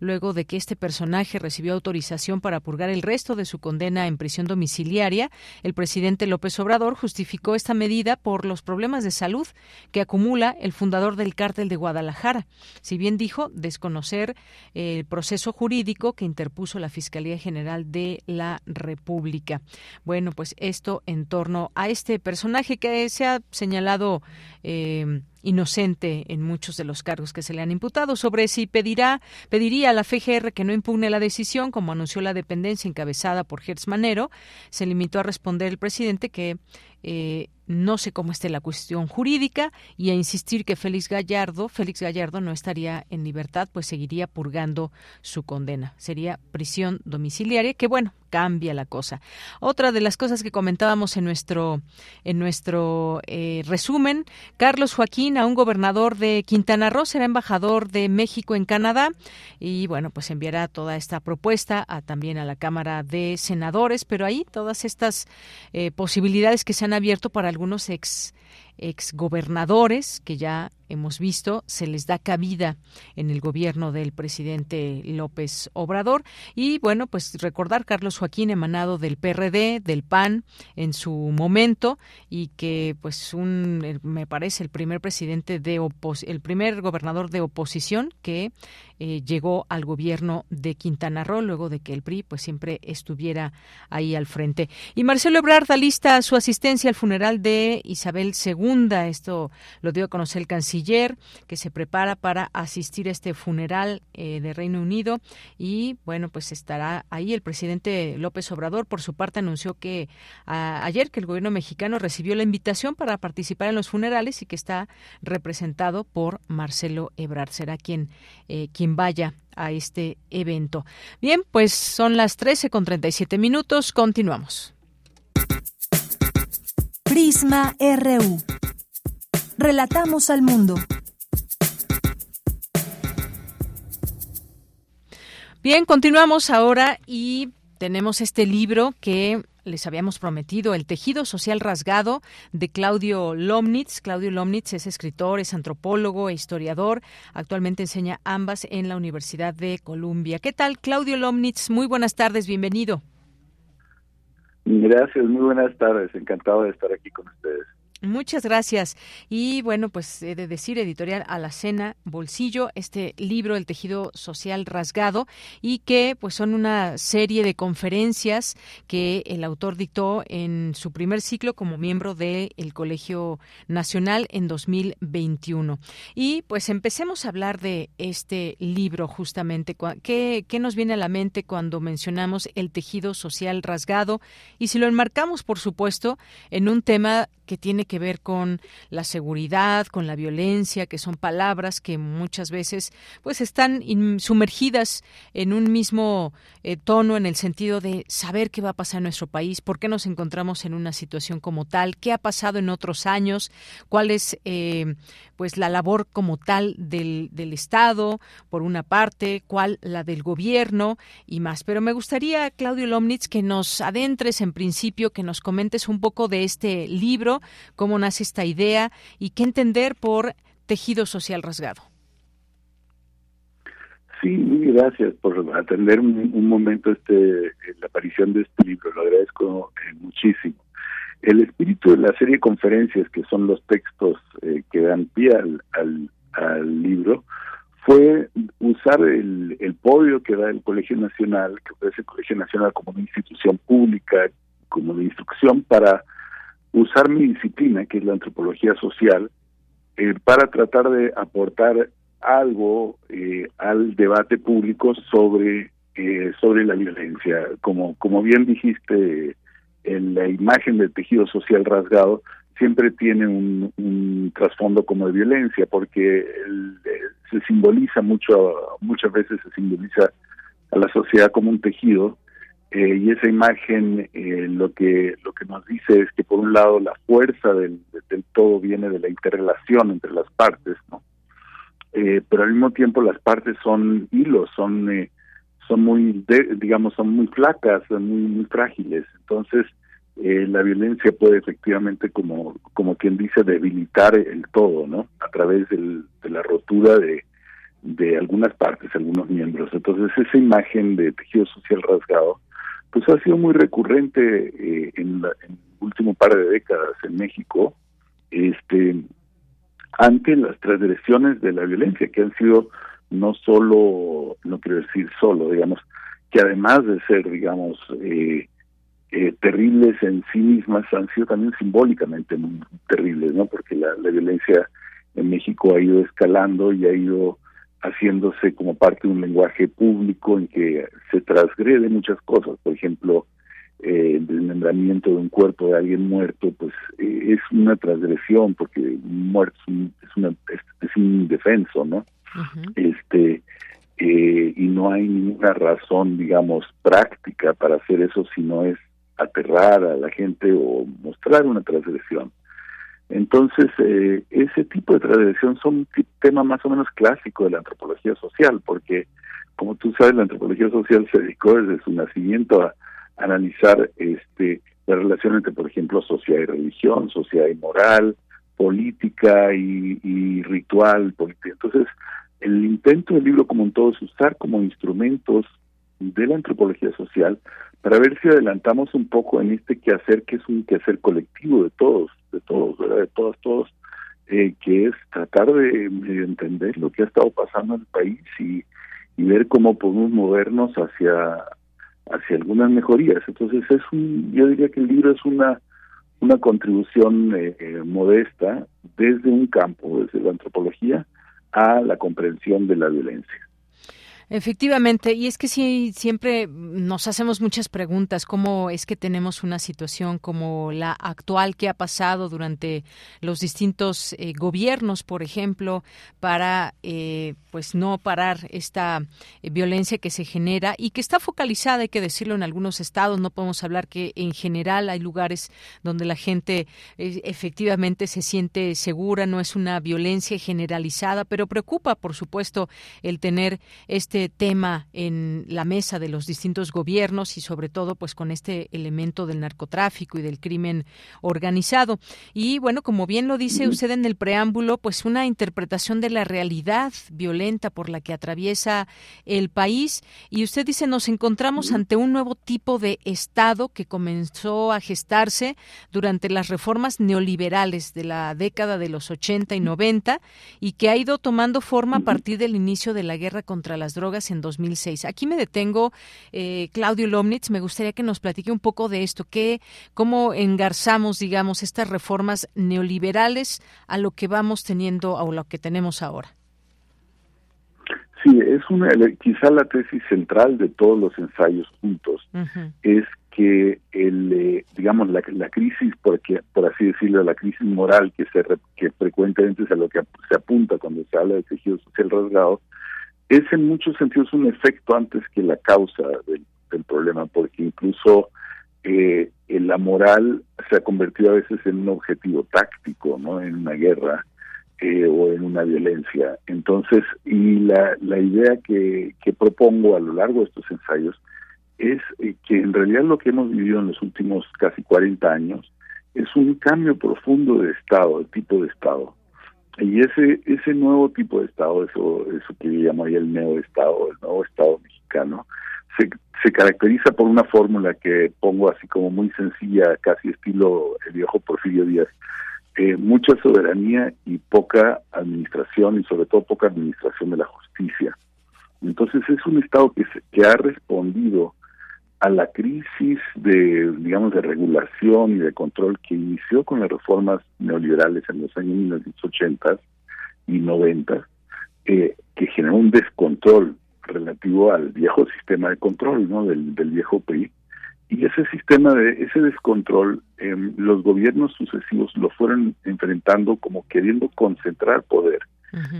[0.00, 4.18] luego de que este personaje recibió autorización para purgar el resto de su condena en
[4.18, 5.30] prisión domiciliaria.
[5.62, 9.46] El presidente López Obrador justificó esta medida por los problemas de salud
[9.90, 12.46] que acumula el fundador del cártel de Guadalajara.
[12.80, 14.36] Si bien dijo desconocer
[14.74, 18.22] el proceso jurídico que interpuso la Fiscalía General de
[18.66, 19.60] República.
[20.04, 24.22] Bueno, pues esto en torno a este personaje que se ha señalado
[24.62, 28.16] eh, inocente en muchos de los cargos que se le han imputado.
[28.16, 32.34] Sobre si pedirá, pediría a la FGR que no impugne la decisión, como anunció la
[32.34, 34.30] dependencia encabezada por Gertz Manero,
[34.70, 36.56] se limitó a responder el presidente que
[37.02, 42.00] eh, no sé cómo esté la cuestión jurídica y a insistir que Félix Gallardo, Félix
[42.00, 45.94] Gallardo no estaría en libertad, pues seguiría purgando su condena.
[45.96, 49.20] Sería prisión domiciliaria, que bueno, cambia la cosa.
[49.60, 51.82] Otra de las cosas que comentábamos en nuestro
[52.24, 54.24] en nuestro eh, resumen,
[54.56, 59.10] Carlos Joaquín, a un gobernador de Quintana Roo, será embajador de México en Canadá
[59.60, 64.26] y bueno, pues enviará toda esta propuesta a, también a la Cámara de Senadores, pero
[64.26, 65.28] ahí todas estas
[65.72, 68.34] eh, posibilidades que se han abierto para algunos ex
[68.78, 72.76] exgobernadores que ya hemos visto, se les da cabida
[73.16, 76.24] en el gobierno del presidente López Obrador.
[76.54, 80.44] Y bueno, pues recordar Carlos Joaquín, emanado del PRD, del PAN
[80.76, 81.98] en su momento,
[82.30, 85.80] y que pues un, me parece el primer presidente de
[86.26, 88.52] el primer gobernador de oposición que
[89.00, 93.52] eh, llegó al gobierno de Quintana Roo, luego de que el PRI pues siempre estuviera
[93.90, 94.70] ahí al frente.
[94.94, 100.08] Y Marcelo Ebrard alista su asistencia al funeral de Isabel II esto lo dio a
[100.08, 100.83] conocer el canciller,
[101.46, 105.20] que se prepara para asistir a este funeral eh, de Reino Unido.
[105.58, 108.86] Y bueno, pues estará ahí el presidente López Obrador.
[108.86, 110.08] Por su parte, anunció que
[110.46, 114.56] ayer que el gobierno mexicano recibió la invitación para participar en los funerales y que
[114.56, 114.88] está
[115.22, 117.50] representado por Marcelo Ebrard.
[117.50, 118.10] Será quien,
[118.48, 120.84] eh, quien vaya a este evento.
[121.20, 123.92] Bien, pues son las 13 con 37 minutos.
[123.92, 124.74] Continuamos.
[127.04, 128.53] Prisma RU.
[129.58, 130.74] Relatamos al mundo.
[135.62, 142.20] Bien, continuamos ahora y tenemos este libro que les habíamos prometido, El tejido social rasgado
[142.52, 144.00] de Claudio Lomnitz.
[144.00, 147.00] Claudio Lomnitz es escritor, es antropólogo e historiador.
[147.32, 150.38] Actualmente enseña ambas en la Universidad de Columbia.
[150.38, 151.70] ¿Qué tal, Claudio Lomnitz?
[151.70, 153.00] Muy buenas tardes, bienvenido.
[154.66, 156.14] Gracias, muy buenas tardes.
[156.14, 157.66] Encantado de estar aquí con ustedes.
[158.08, 158.96] Muchas gracias.
[159.28, 165.26] Y bueno, pues he de decir, editorial Alacena Bolsillo, este libro, El tejido social rasgado,
[165.60, 168.56] y que pues son una serie de conferencias
[168.86, 175.78] que el autor dictó en su primer ciclo como miembro del Colegio Nacional en 2021.
[176.14, 179.76] Y pues empecemos a hablar de este libro justamente.
[180.02, 184.20] ¿Qué, qué nos viene a la mente cuando mencionamos el tejido social rasgado?
[184.58, 186.18] Y si lo enmarcamos, por supuesto,
[186.50, 191.16] en un tema que tiene que ver con la seguridad, con la violencia, que son
[191.16, 192.92] palabras que muchas veces
[193.22, 193.82] pues están
[194.18, 196.32] sumergidas en un mismo
[196.62, 199.78] eh, tono en el sentido de saber qué va a pasar en nuestro país, por
[199.78, 203.50] qué nos encontramos en una situación como tal, qué ha pasado en otros años,
[203.88, 204.94] cuál es eh,
[205.36, 208.20] pues la labor como tal del, del Estado,
[208.50, 211.64] por una parte, cuál la del gobierno y más.
[211.64, 216.28] Pero me gustaría, Claudio Lomnitz, que nos adentres en principio, que nos comentes un poco
[216.28, 217.33] de este libro,
[217.76, 220.34] cómo nace esta idea y qué entender por
[220.66, 221.82] tejido social rasgado.
[224.24, 224.36] Sí,
[224.72, 230.54] gracias por atender un, momento este la aparición de este libro, lo agradezco eh, muchísimo.
[231.20, 235.62] El espíritu de la serie conferencias, que son los textos eh, que dan pie al,
[236.32, 237.24] al, libro,
[237.84, 238.30] fue
[238.60, 242.92] usar el, el, podio que da el Colegio Nacional, que ofrece el Colegio Nacional como
[242.92, 244.30] una institución pública,
[244.70, 246.02] como de instrucción, para
[246.74, 249.30] usar mi disciplina, que es la antropología social,
[249.96, 251.88] eh, para tratar de aportar
[252.20, 257.46] algo eh, al debate público sobre eh, sobre la violencia.
[257.60, 259.36] Como como bien dijiste,
[259.84, 262.22] en la imagen del tejido social rasgado
[262.58, 266.26] siempre tiene un, trasfondo como de violencia, porque
[267.30, 270.10] se simboliza mucho, muchas veces se simboliza
[270.72, 272.18] a la sociedad como un tejido
[272.74, 276.52] eh, y esa imagen eh, lo que lo que nos dice es que por un
[276.52, 277.78] lado la fuerza del,
[278.10, 281.00] del todo viene de la interrelación entre las partes no
[281.92, 284.90] eh, pero al mismo tiempo las partes son hilos son
[285.68, 286.24] son muy
[286.56, 289.04] digamos son muy flacas muy muy frágiles.
[289.20, 289.66] Entonces
[290.16, 296.06] la violencia puede efectivamente como como quien dice debilitar el todo no a través del,
[296.24, 297.24] de la rotura de
[297.82, 299.70] de algunas partes algunos miembros.
[299.72, 302.40] Entonces esa imagen de tejido social rasgado
[302.94, 304.20] pues ha sido muy recurrente
[304.56, 307.74] eh, en, el último par de décadas en México,
[308.30, 308.94] este,
[309.98, 312.68] ante las transgresiones de la violencia, que han sido
[313.10, 315.80] no solo, no quiero decir solo, digamos,
[316.30, 318.48] que además de ser, digamos, eh,
[319.10, 322.36] eh, terribles en sí mismas, han sido también simbólicamente
[322.88, 323.46] terribles, ¿no?
[323.46, 324.68] Porque la, la violencia
[325.16, 327.38] en México ha ido escalando y ha ido
[327.84, 333.26] haciéndose como parte de un lenguaje público en que se transgrede muchas cosas, por ejemplo,
[333.80, 338.80] eh, el desmembramiento de un cuerpo de alguien muerto, pues eh, es una transgresión porque
[338.80, 342.04] un muerto es, una, es, un indefenso, ¿no?
[342.74, 343.42] Este
[343.98, 348.76] eh, y no hay ninguna razón, digamos, práctica para hacer eso, sino es
[349.16, 352.32] aterrar a la gente o mostrar una transgresión.
[353.08, 355.86] Entonces, eh, ese tipo de tradición son
[356.20, 359.06] tema más o menos clásico de la antropología social, porque,
[359.56, 362.74] como tú sabes, la antropología social se dedicó desde su nacimiento a,
[363.16, 368.16] analizar este la relación entre, por ejemplo, sociedad y religión, sociedad y moral,
[368.56, 371.14] política y, ritual.
[371.44, 371.86] Entonces,
[372.40, 375.46] el intento del libro como un todo es usar como instrumentos
[376.00, 377.38] de la antropología social
[377.82, 381.70] para ver si adelantamos un poco en este quehacer que es un quehacer colectivo de
[381.70, 382.96] todos, de todos, ¿verdad?
[382.96, 383.74] de todos, todos,
[384.28, 388.64] eh, que es tratar de, entender lo que ha estado pasando en el país y,
[389.16, 391.44] ver cómo podemos movernos hacia
[392.10, 393.22] hacia algunas mejorías.
[393.26, 395.60] Entonces es un, yo diría que el libro es una
[396.20, 398.66] una contribución eh, eh, modesta
[398.96, 401.06] desde un campo, desde la antropología,
[401.52, 403.48] a la comprensión de la violencia.
[404.30, 409.58] Efectivamente, y es que sí, siempre nos hacemos muchas preguntas, cómo es que tenemos una
[409.58, 412.84] situación como la actual que ha pasado durante
[413.20, 415.84] los distintos eh, gobiernos, por ejemplo,
[416.20, 419.02] para eh, pues no parar esta
[419.42, 423.20] eh, violencia que se genera y que está focalizada, hay que decirlo, en algunos estados.
[423.20, 425.50] No podemos hablar que en general hay lugares
[425.82, 426.66] donde la gente
[426.96, 432.68] efectivamente se siente segura, no es una violencia generalizada, pero preocupa, por supuesto,
[433.02, 437.96] el tener este este tema en la mesa de los distintos gobiernos y sobre todo
[437.96, 440.86] pues con este elemento del narcotráfico y del crimen
[441.20, 441.98] organizado.
[442.32, 446.22] Y bueno, como bien lo dice usted en el preámbulo, pues una interpretación de la
[446.22, 448.86] realidad violenta por la que atraviesa
[449.24, 454.70] el país y usted dice nos encontramos ante un nuevo tipo de Estado que comenzó
[454.70, 455.56] a gestarse
[455.90, 460.20] durante las reformas neoliberales de la década de los 80 y 90
[460.60, 463.94] y que ha ido tomando forma a partir del inicio de la guerra contra las
[463.94, 465.06] drogas en 2006.
[465.06, 465.92] Aquí me detengo,
[466.32, 469.60] eh, Claudio Lomnitz, me gustaría que nos platique un poco de esto, que,
[469.94, 476.02] cómo engarzamos, digamos, estas reformas neoliberales a lo que vamos teniendo o lo que tenemos
[476.02, 476.28] ahora.
[478.22, 478.88] Sí, es una,
[479.20, 482.26] quizá la tesis central de todos los ensayos juntos
[482.82, 486.20] es que el, eh, digamos la, la crisis, por,
[486.52, 488.42] por así decirlo, la crisis moral que se
[488.76, 492.60] que frecuentemente es a lo que se apunta cuando se habla de tejido social rasgado,
[493.36, 496.44] es en muchos sentidos un efecto antes que la causa del,
[496.88, 498.30] problema, porque incluso
[498.82, 503.40] eh, la moral se ha convertido a veces en un objetivo táctico, ¿no?
[503.40, 504.24] En una guerra
[504.80, 506.36] eh, o en una violencia.
[506.48, 511.20] Entonces, y la, la idea que, propongo a lo largo de estos ensayos
[511.78, 515.72] es eh, que en realidad lo que hemos vivido en los últimos casi 40 años
[516.14, 519.14] es un cambio profundo de Estado, de tipo de Estado.
[519.78, 524.18] Y ese ese nuevo tipo de Estado, eso, eso que yo llamaría el neo-Estado, el
[524.20, 525.46] nuevo Estado mexicano,
[525.98, 526.08] se,
[526.42, 531.40] se caracteriza por una fórmula que pongo así como muy sencilla, casi estilo el viejo
[531.40, 532.08] Porfirio Díaz,
[532.76, 538.16] eh, mucha soberanía y poca administración y sobre todo poca administración de la justicia.
[538.82, 541.54] Entonces es un Estado que, que ha respondido
[542.20, 547.40] a la crisis de, digamos, de regulación y de control que inició con las reformas
[547.58, 549.78] neoliberales en los años 1980
[550.46, 551.28] y 90,
[551.86, 556.44] eh, que generó un descontrol relativo al viejo sistema de control, ¿no?
[556.44, 557.50] Del, del viejo PRI.
[558.08, 564.30] Y ese sistema de, ese descontrol, eh, los gobiernos sucesivos lo fueron enfrentando como queriendo
[564.34, 565.40] concentrar poder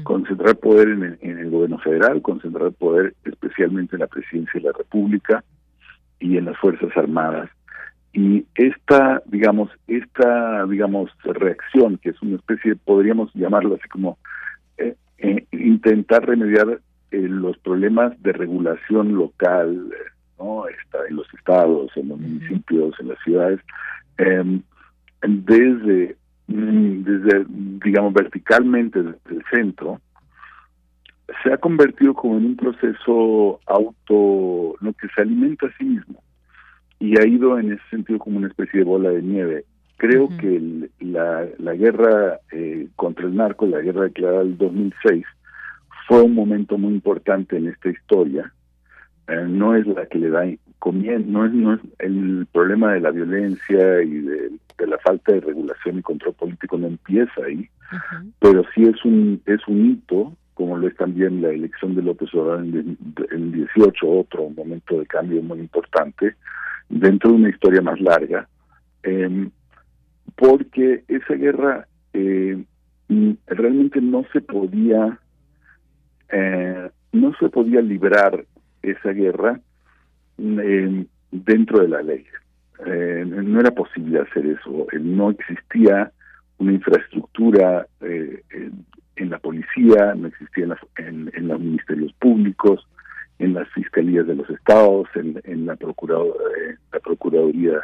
[0.05, 4.69] concentrar poder en el, en el, gobierno federal, concentrar poder especialmente en la presidencia de
[4.69, 5.45] la República,
[6.25, 7.51] y en las Fuerzas Armadas.
[8.15, 14.17] Y esta, digamos, esta, digamos, reacción, que es una especie, podríamos llamarlo así como
[14.79, 19.93] eh, eh, intentar remediar eh, los problemas de regulación local,
[20.39, 20.67] ¿no?
[20.69, 23.61] Está en los estados, en los municipios, en las ciudades,
[24.17, 24.63] em,
[25.23, 26.17] desde,
[26.47, 27.45] mm, desde,
[27.85, 30.01] digamos, verticalmente desde el centro,
[31.43, 36.23] se ha convertido como en un proceso auto, lo que se alimenta a sí mismo
[36.99, 39.65] y ha ido en ese sentido como una especie de bola de nieve.
[39.97, 45.25] Creo que la, la guerra eh, contra el narco, la guerra declarada del 2006,
[46.09, 48.53] fue un momento muy importante en esta historia.
[49.29, 50.45] Eh, no es la que le da
[50.79, 54.51] comienzo, no es, no es el problema de la violencia y de,
[54.87, 57.67] la falta de regulación y control político no empieza ahí,
[58.39, 62.33] pero sí es un es un hito como lo es también la elección de López
[62.35, 62.97] Obrador en,
[63.31, 66.37] el 18, otro momento de cambio muy importante,
[66.89, 68.49] dentro de una historia más larga,
[69.03, 69.49] eh,
[70.37, 72.65] porque esa guerra eh,
[73.47, 75.19] realmente no se podía,
[76.31, 78.45] eh, no se podía librar
[78.83, 79.61] esa guerra
[80.39, 82.25] em, dentro de la ley.
[82.87, 86.13] Eh, no era posible hacer eso, no existía
[86.59, 87.87] una infraestructura
[89.17, 90.65] en la policía, no existía
[90.99, 92.87] en, en, los ministerios públicos,
[93.39, 97.81] en las fiscalías de los estados, en, en la, procurador, eh, la Procuraduría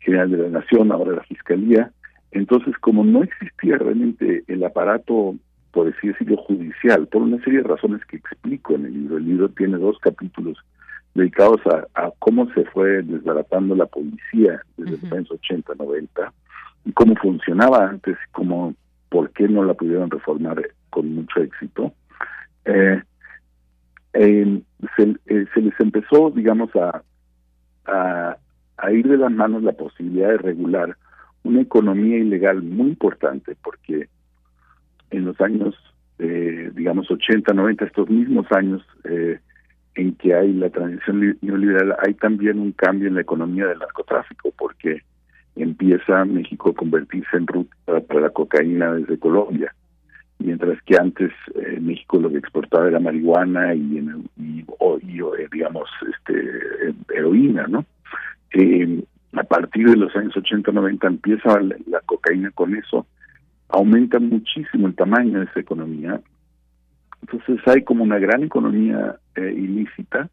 [0.00, 1.90] General de la Nación, ahora la Fiscalía.
[2.30, 5.36] Entonces, como no existía realmente el aparato,
[5.72, 9.26] por así decirlo, judicial, por una serie de razones que explico en el libro, el
[9.26, 10.58] libro tiene dos capítulos
[11.14, 16.32] dedicados a, a cómo se fue desbaratando la policía desde los años 80, 90,
[16.86, 18.74] y cómo funcionaba antes, cómo
[19.12, 21.92] por qué no la pudieron reformar con mucho éxito.
[22.64, 23.02] Eh,
[24.14, 24.62] eh,
[24.96, 27.02] se, les empezó, digamos, a,
[27.84, 30.96] a, ir de las manos la posibilidad de regular
[31.44, 34.08] una economía ilegal muy importante, porque
[35.10, 35.74] en los años,
[36.18, 38.82] eh, digamos, 80, 90, estos mismos años
[39.94, 44.52] en que hay la transición neoliberal, hay también un cambio en la economía del narcotráfico,
[44.56, 45.02] porque
[45.56, 49.74] empieza México a convertirse en ruta para la cocaína desde Colombia,
[50.38, 57.66] mientras que antes eh, México lo que exportaba era marihuana y, eh, digamos este heroína,
[57.68, 57.84] ¿no?
[58.52, 59.02] Eh,
[59.34, 63.06] a partir de los años 80-90 empieza la, cocaína con eso,
[63.68, 66.20] aumenta muchísimo el tamaño de esa economía,
[67.22, 70.28] entonces hay como una gran economía eh, ilícita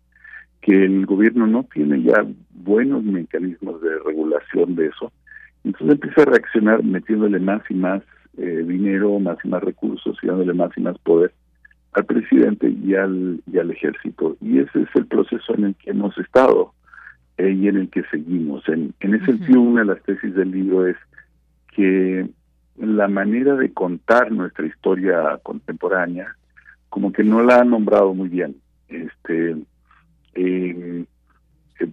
[0.69, 5.11] que el gobierno no tiene ya buenos mecanismos de regulación de eso.
[5.63, 8.03] Entonces empieza a reaccionar metiéndole más y más
[8.37, 11.33] eh, dinero, más y más recursos y dándole más y más poder
[11.93, 14.37] al presidente y al, y al ejército.
[14.41, 16.71] Y ese es el proceso en el que hemos estado
[17.39, 18.61] eh, y en el que seguimos.
[18.69, 20.97] En, en ese sentido, una de las tesis del libro es
[21.75, 22.29] que
[22.77, 26.35] la manera de contar nuestra historia contemporánea,
[26.89, 28.55] como que no la ha nombrado muy bien.
[28.87, 29.55] Este,
[30.39, 31.05] eh,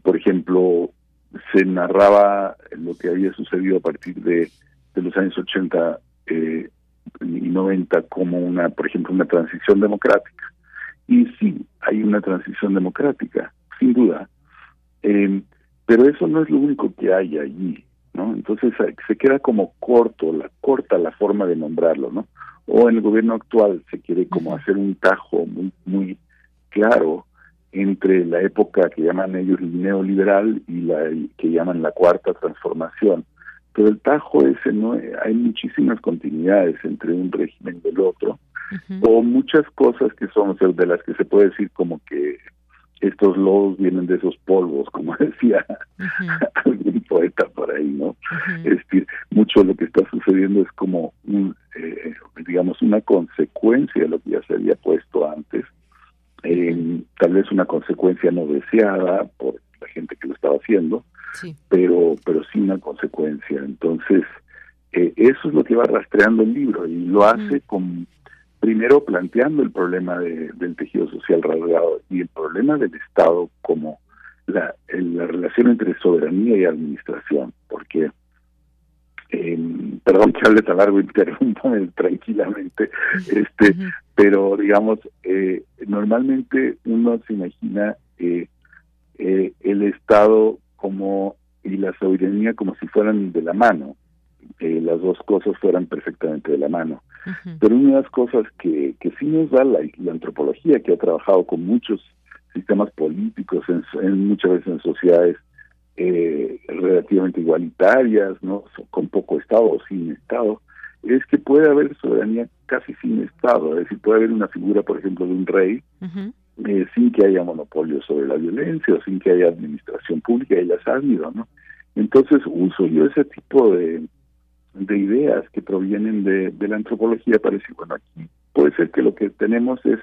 [0.02, 0.90] por ejemplo,
[1.52, 4.50] se narraba lo que había sucedido a partir de,
[4.94, 6.68] de los años 80 eh,
[7.20, 10.52] y 90 como una, por ejemplo, una transición democrática.
[11.08, 14.28] Y sí, hay una transición democrática, sin duda.
[15.02, 15.42] Eh,
[15.86, 18.32] pero eso no es lo único que hay allí, ¿no?
[18.32, 18.72] Entonces
[19.06, 22.26] se queda como corto, la corta la forma de nombrarlo, ¿no?
[22.66, 26.18] O en el gobierno actual se quiere como hacer un tajo muy, muy
[26.70, 27.24] claro
[27.82, 33.24] entre la época que llaman ellos neoliberal y la que llaman la cuarta transformación.
[33.74, 38.38] Pero el tajo ese no hay muchísimas continuidades entre un régimen y el otro
[39.02, 42.38] o muchas cosas que son de las que se puede decir como que
[43.00, 45.64] estos lodos vienen de esos polvos como decía
[46.64, 48.16] algún poeta por ahí no
[48.64, 52.14] es decir mucho de lo que está sucediendo es como un eh,
[52.46, 55.64] digamos una consecuencia de lo que ya se había puesto antes
[56.42, 61.04] eh, tal vez una consecuencia no deseada por la gente que lo estaba haciendo
[61.68, 63.58] pero pero sí una consecuencia.
[63.58, 64.24] Entonces,
[64.92, 68.06] eh, eso es lo que va rastreando el libro y lo hace con
[68.60, 73.98] primero planteando el problema del tejido social rasgado y el problema del Estado como
[74.46, 78.10] la, la relación entre soberanía y administración, porque
[79.30, 79.58] eh,
[80.04, 83.74] perdón que hable tan largo, interrúmpame tranquilamente, este,
[84.14, 88.48] pero digamos, eh, normalmente uno se imagina eh,
[89.18, 93.96] eh, el Estado como y la soberanía como si fueran de la mano,
[94.60, 97.02] eh, las dos cosas fueran perfectamente de la mano.
[97.58, 99.80] Pero una de las cosas que, que sí nos da la,
[100.12, 102.00] antropología, que ha trabajado con muchos
[102.54, 103.64] sistemas políticos,
[104.00, 105.36] en, muchas veces en sociedades
[105.96, 110.60] eh, relativamente igualitarias, no con poco Estado o sin Estado,
[111.02, 114.98] es que puede haber soberanía casi sin Estado, es decir, puede haber una figura, por
[114.98, 115.82] ejemplo, de un rey,
[116.64, 120.76] eh, sin que haya monopolio sobre la violencia o sin que haya administración pública, ella
[120.84, 121.46] ha habido, ¿no?
[121.94, 124.06] Entonces uso yo ese tipo de,
[124.74, 129.02] de ideas que provienen de, de la antropología para decir, bueno, aquí puede ser que
[129.02, 129.98] lo que tenemos es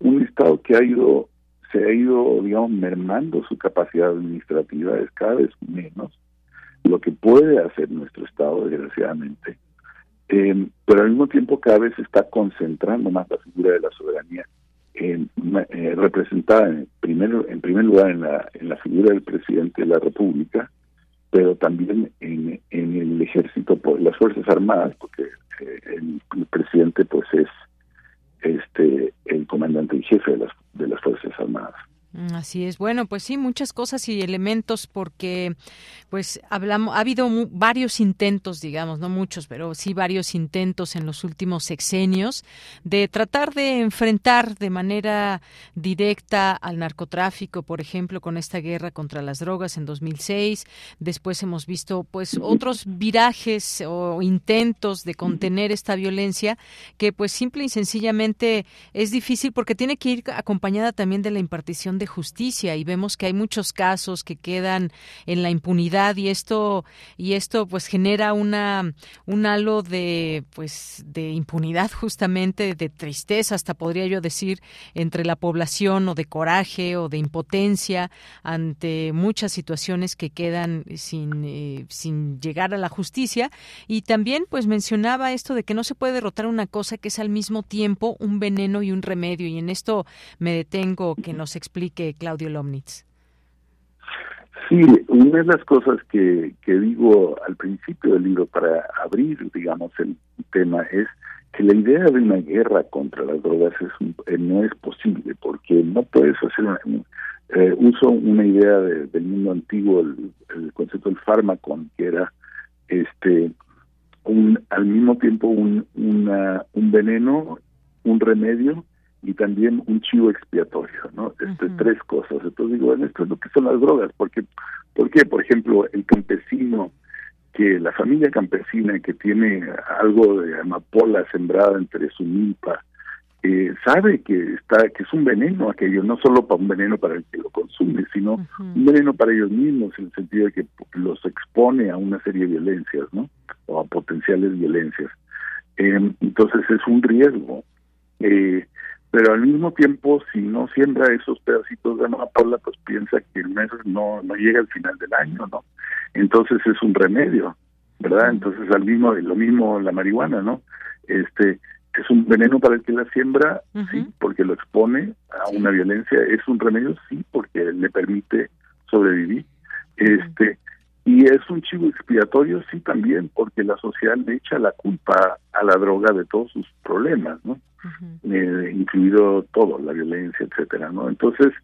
[0.00, 1.28] un Estado que ha ido,
[1.72, 6.18] se ha ido, digamos, mermando su capacidad administrativa, es cada vez menos
[6.84, 9.58] lo que puede hacer nuestro Estado, desgraciadamente.
[10.28, 13.90] Eh, pero al mismo tiempo cada vez se está concentrando más la figura de la
[13.90, 14.46] soberanía
[15.00, 19.88] eh, representada en primer, en primer lugar en la, en la figura del presidente de
[19.88, 20.70] la República,
[21.30, 27.48] pero también en, el ejército, por las Fuerzas Armadas, porque eh, el, presidente pues es
[28.42, 31.87] este el comandante y jefe de las, de las Fuerzas Armadas.
[32.12, 32.78] Mm, así es.
[32.78, 35.54] Bueno, pues sí, muchas cosas y elementos porque
[36.08, 41.22] pues hablamos ha habido varios intentos, digamos, no muchos, pero sí varios intentos en los
[41.22, 42.44] últimos sexenios
[42.82, 45.42] de tratar de enfrentar de manera
[45.74, 50.64] directa al narcotráfico, por ejemplo, con esta guerra contra las drogas en 2006.
[50.98, 56.56] Después hemos visto pues otros virajes o intentos de contener esta violencia
[56.96, 61.38] que pues simple y sencillamente es difícil porque tiene que ir acompañada también de la
[61.38, 64.92] impartición de justicia y vemos que hay muchos casos que quedan
[65.26, 66.84] en la impunidad y esto
[67.16, 68.94] y esto pues genera una
[69.26, 74.60] un halo de pues de impunidad justamente de tristeza hasta podría yo decir
[74.94, 78.10] entre la población o de coraje o de impotencia
[78.42, 83.50] ante muchas situaciones que quedan sin eh, sin llegar a la justicia.
[83.86, 87.18] Y también pues mencionaba esto de que no se puede derrotar una cosa que es
[87.18, 89.46] al mismo tiempo un veneno y un remedio.
[89.48, 90.06] Y en esto
[90.38, 93.04] me detengo que nos explique que Claudio Lomnitz.
[94.68, 99.92] Sí, una de las cosas que, que digo al principio del libro para abrir, digamos,
[99.98, 100.16] el
[100.52, 101.06] tema es
[101.52, 103.88] que la idea de una guerra contra las drogas es
[104.26, 106.78] eh, no es posible porque no puedes hacer una,
[107.48, 112.32] eh, uso una idea del mundo antiguo el, concepto del fármaco que era
[112.88, 113.50] este
[114.24, 117.58] un al mismo tiempo un una, un veneno
[118.04, 118.84] un remedio
[119.22, 121.34] y también un chivo expiatorio, ¿no?
[121.40, 122.38] Este, Tres cosas.
[122.42, 124.44] Entonces digo, bueno, esto es lo que son las drogas, porque,
[124.94, 126.92] porque por ejemplo, el campesino,
[127.52, 129.64] que la familia campesina que tiene
[130.00, 132.84] algo de amapola sembrada entre su milpa,
[133.42, 137.14] eh, sabe que está que es un veneno aquello, no solo para un veneno para
[137.14, 140.66] el que lo consume, sino un veneno para ellos mismos, en el sentido de que
[140.94, 143.28] los expone a una serie de violencias, ¿no?
[143.66, 145.10] O a potenciales violencias.
[145.76, 147.64] Eh, entonces es un riesgo.
[148.20, 148.66] Eh,
[149.10, 153.48] pero al mismo tiempo, si no siembra esos pedacitos de amapola, pues piensa que el
[153.48, 155.64] mes no, no llega al final del año, ¿no?
[156.14, 157.56] Entonces es un remedio,
[158.00, 158.30] ¿verdad?
[158.30, 160.60] Entonces al mismo, lo mismo la marihuana, ¿no?
[161.06, 161.58] Este,
[161.94, 166.18] es un veneno para el que la siembra, sí, porque lo expone a una violencia,
[166.28, 168.50] es un remedio, sí, porque le permite
[168.90, 169.44] sobrevivir.
[169.96, 170.58] Este,
[171.08, 175.64] y es un chivo expiatorio, sí, también, porque la sociedad le echa la culpa a
[175.64, 177.58] la droga de todos sus problemas, ¿no?
[178.24, 181.08] Eh, incluido todo, la violencia, etcétera, ¿no?
[181.08, 181.54] Entonces,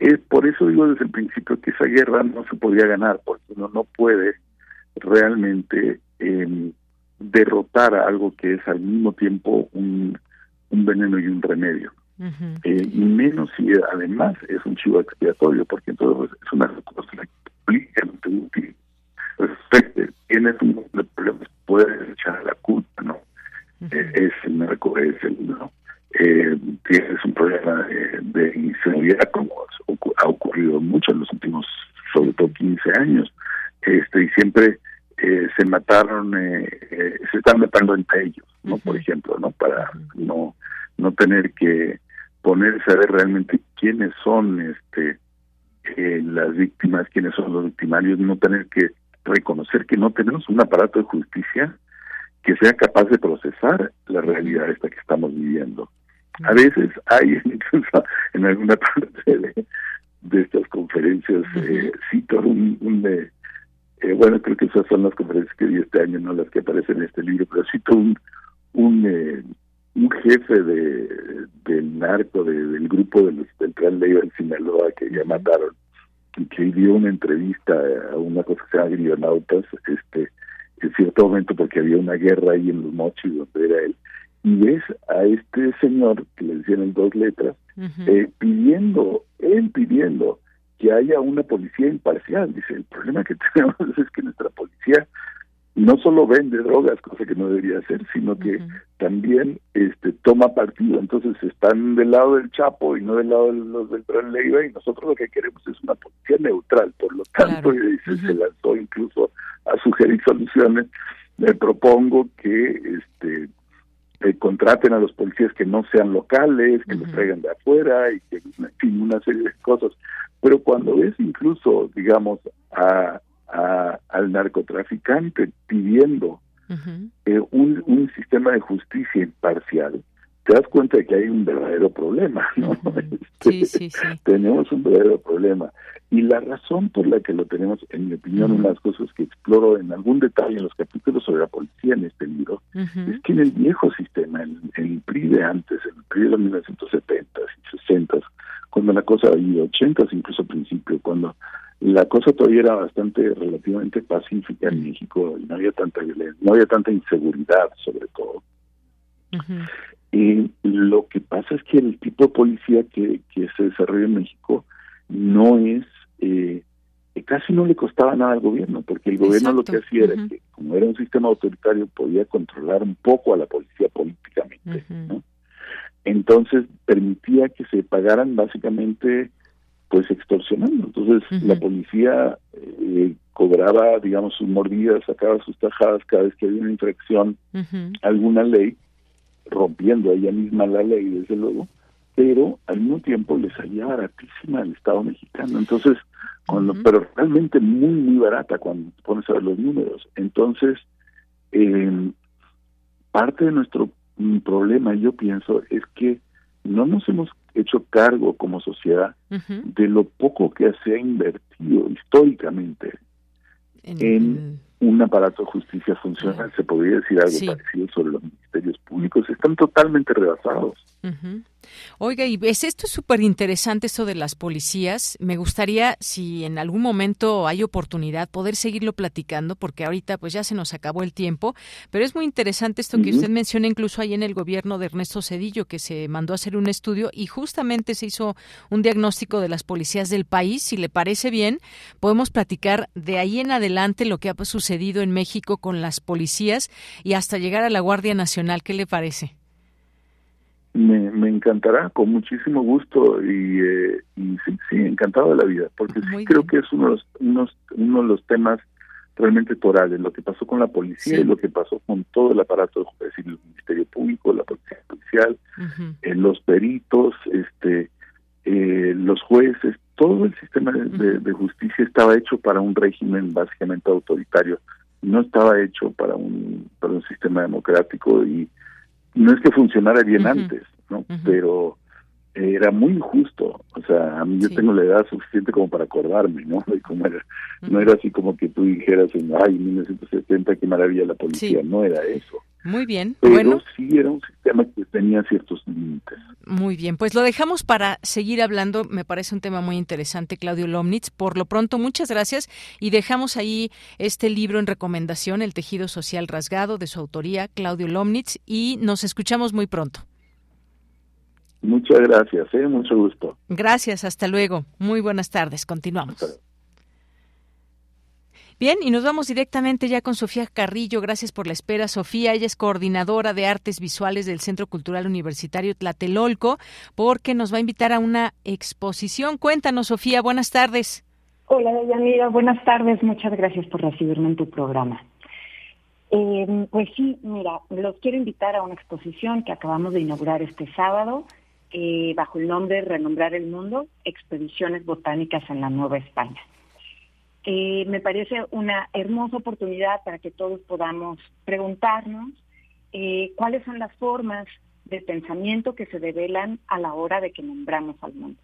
[0.00, 3.52] es por eso digo desde el principio que esa guerra no se podía ganar, porque
[3.54, 4.34] uno no puede
[4.96, 6.72] realmente eh,
[7.20, 10.18] derrotar a algo que es al mismo tiempo un,
[10.70, 11.92] un veneno y un remedio.
[12.20, 17.10] Eh, y menos si además es un chivo expiatorio, porque entonces es una cosa
[19.70, 23.18] que tienes un problema, puedes echar la culpa, ¿no?
[23.90, 25.72] Eh, es el narco, es el, ¿no?
[26.18, 26.56] Eh,
[26.88, 29.54] tienes un problema de, de inseguridad como
[30.16, 31.66] ha ocurrido mucho en los últimos,
[32.12, 33.32] sobre todo 15 años,
[33.82, 34.78] este y siempre
[35.18, 38.78] eh, se mataron, eh, eh, se están matando entre ellos, ¿no?
[38.78, 39.50] Por ejemplo, ¿no?
[39.52, 40.54] Para no
[40.98, 41.98] no tener que
[42.42, 45.18] ponerse a ver realmente quiénes son este
[45.96, 48.90] las víctimas, quiénes son los victimarios, no tener que
[49.24, 51.76] reconocer que no tenemos un aparato de justicia
[52.44, 55.90] que sea capaz de procesar la realidad esta que estamos viviendo.
[56.44, 59.66] A veces hay, incluso en alguna parte de,
[60.22, 65.54] de estas conferencias, eh, cito un, un eh, bueno, creo que esas son las conferencias
[65.56, 68.16] que di este año, no las que aparecen en este libro, pero cito un
[68.72, 69.42] un, eh,
[69.94, 71.08] un jefe de
[71.64, 75.74] del narco de, del grupo de los, del Plan Leiva en Sinaloa que ya mataron
[76.36, 77.74] y que dio una entrevista
[78.12, 80.28] a una cosa que se llama Grionautas, este,
[80.80, 83.96] en cierto momento porque había una guerra ahí en los mochis donde era él,
[84.42, 87.54] y ves a este señor que le decían en dos letras,
[88.06, 90.40] eh, pidiendo, él pidiendo
[90.78, 92.52] que haya una policía imparcial.
[92.52, 95.06] Dice, el problema que tenemos es que nuestra policía
[95.74, 98.58] no solo vende drogas, cosa que no debería hacer, sino que
[98.98, 100.98] también este toma partido.
[100.98, 104.64] Entonces están del lado del Chapo y no del lado de los del Gran Leiva
[104.64, 106.92] y nosotros lo que queremos es una policía neutral.
[106.98, 109.30] Por lo tanto, y dice, se lanzó incluso
[109.64, 110.86] a sugerir soluciones.
[111.38, 113.48] Me propongo que este
[114.20, 118.20] eh, contraten a los policías que no sean locales, que los traigan de afuera y
[118.28, 119.92] que, en fin, una serie de cosas.
[120.42, 122.40] Pero cuando ves incluso, digamos,
[122.72, 123.20] a,
[123.52, 126.40] a al narcotraficante pidiendo
[127.26, 130.02] eh, un, un sistema de justicia imparcial,
[130.44, 132.76] te das cuenta de que hay un verdadero problema, ¿no?
[133.40, 134.06] Sí, sí, sí.
[134.22, 135.72] tenemos un verdadero problema.
[136.10, 139.12] Y la razón por la que lo tenemos, en mi opinión, una de las cosas
[139.14, 143.20] que exploro en algún detalle en los capítulos sobre la policía en este libro, es
[143.22, 146.40] que en el viejo sistema, en, el PRI de antes, en el PRI de los
[146.40, 148.18] 1970 y 60
[148.70, 151.36] cuando la cosa, y 80 incluso al principio, cuando
[151.82, 156.52] la cosa todavía era bastante relativamente pacífica en México y no había tanta violencia, no
[156.52, 158.42] había tanta inseguridad sobre todo.
[160.12, 164.14] Y lo que pasa es que el tipo de policía que, que se desarrolla en
[164.14, 164.64] México
[165.08, 165.84] no es,
[166.20, 166.62] eh,
[167.24, 170.40] casi no le costaba nada al gobierno, porque el gobierno lo que hacía era que,
[170.52, 175.22] como era un sistema autoritario, podía controlar un poco a la policía políticamente, ¿no?
[176.04, 179.30] Entonces permitía que se pagaran básicamente
[179.92, 180.86] pues extorsionando.
[180.86, 186.62] Entonces la policía eh, cobraba, digamos, sus mordidas, sacaba sus tajadas cada vez que había
[186.62, 187.36] una infracción,
[188.00, 188.74] alguna ley,
[189.50, 191.68] rompiendo ella misma la ley, desde luego,
[192.14, 195.58] pero al mismo tiempo le salía baratísima al Estado mexicano.
[195.58, 195.98] Entonces,
[196.46, 200.08] cuando, pero realmente muy, muy barata cuando pones a ver los números.
[200.16, 200.78] Entonces,
[201.52, 202.10] eh,
[203.10, 206.18] parte de nuestro mm, problema, yo pienso, es que
[206.64, 212.98] no nos hemos hecho cargo como sociedad de lo poco que se ha invertido históricamente
[213.82, 216.52] en, un aparato de justicia funcional.
[216.56, 219.28] Se podría decir algo parecido sobre los ministerios públicos.
[219.30, 220.76] Están totalmente rebasados.
[221.98, 225.16] Oiga, y ves, esto es súper interesante, esto de las policías.
[225.20, 230.44] Me gustaría, si en algún momento hay oportunidad, poder seguirlo platicando, porque ahorita pues ya
[230.44, 231.54] se nos acabó el tiempo,
[231.90, 235.22] pero es muy interesante esto que usted menciona incluso ahí en el gobierno de Ernesto
[235.22, 238.36] Cedillo, que se mandó a hacer un estudio y justamente se hizo
[238.70, 240.62] un diagnóstico de las policías del país.
[240.62, 241.58] Si le parece bien,
[242.00, 246.70] podemos platicar de ahí en adelante lo que ha sucedido en México con las policías
[247.04, 248.62] y hasta llegar a la Guardia Nacional.
[248.62, 249.34] ¿Qué le parece?
[250.74, 255.68] Me, me encantará, con muchísimo gusto y, eh, y sí, sí, encantado de la vida,
[255.76, 258.58] porque sí creo que es uno de los, unos, uno de los temas
[259.16, 262.40] realmente torales, lo que pasó con la policía y lo que pasó con todo el
[262.40, 265.38] aparato, es decir, el Ministerio Público, la Policía Judicial,
[266.00, 267.90] eh, los peritos, este,
[268.46, 273.90] eh, los jueces, todo el sistema de, de, justicia estaba hecho para un régimen básicamente
[273.90, 274.58] autoritario,
[275.02, 278.48] no estaba hecho para un, para un sistema democrático y
[279.14, 281.04] no es que funcionara bien antes, ¿no?
[281.24, 281.76] Pero
[282.34, 286.44] era muy injusto, o sea, a mí yo tengo la edad suficiente como para acordarme,
[286.44, 286.58] ¿no?
[286.66, 287.24] De cómo era.
[287.60, 291.84] No era así como que tú dijeras, en, ay, 1970, qué maravilla la policía, no
[291.84, 292.38] era eso.
[292.64, 293.16] Muy bien.
[293.20, 293.62] Pero bueno.
[293.76, 296.18] sí era un sistema que tenía ciertos límites.
[296.46, 298.84] Muy bien, pues lo dejamos para seguir hablando.
[298.84, 301.10] Me parece un tema muy interesante, Claudio Lomnitz.
[301.10, 306.28] Por lo pronto, muchas gracias y dejamos ahí este libro en recomendación, El tejido social
[306.28, 310.06] rasgado, de su autoría, Claudio Lomnitz, y nos escuchamos muy pronto.
[311.62, 312.66] Muchas gracias, ¿eh?
[312.66, 313.36] mucho gusto.
[313.48, 314.64] Gracias, hasta luego.
[314.78, 316.40] Muy buenas tardes, continuamos.
[318.58, 321.00] Bien, y nos vamos directamente ya con Sofía Carrillo.
[321.00, 322.32] Gracias por la espera, Sofía.
[322.32, 326.58] Ella es coordinadora de artes visuales del Centro Cultural Universitario Tlatelolco,
[326.94, 329.36] porque nos va a invitar a una exposición.
[329.36, 331.04] Cuéntanos, Sofía, buenas tardes.
[331.46, 333.02] Hola, Deyanira, buenas tardes.
[333.02, 335.02] Muchas gracias por recibirme en tu programa.
[336.12, 340.72] Eh, pues sí, mira, los quiero invitar a una exposición que acabamos de inaugurar este
[340.74, 341.24] sábado
[341.74, 346.40] eh, bajo el nombre Renombrar el Mundo, Expediciones Botánicas en la Nueva España.
[347.44, 352.30] Eh, me parece una hermosa oportunidad para que todos podamos preguntarnos
[352.92, 354.46] eh, cuáles son las formas
[354.84, 358.38] de pensamiento que se develan a la hora de que nombramos al mundo.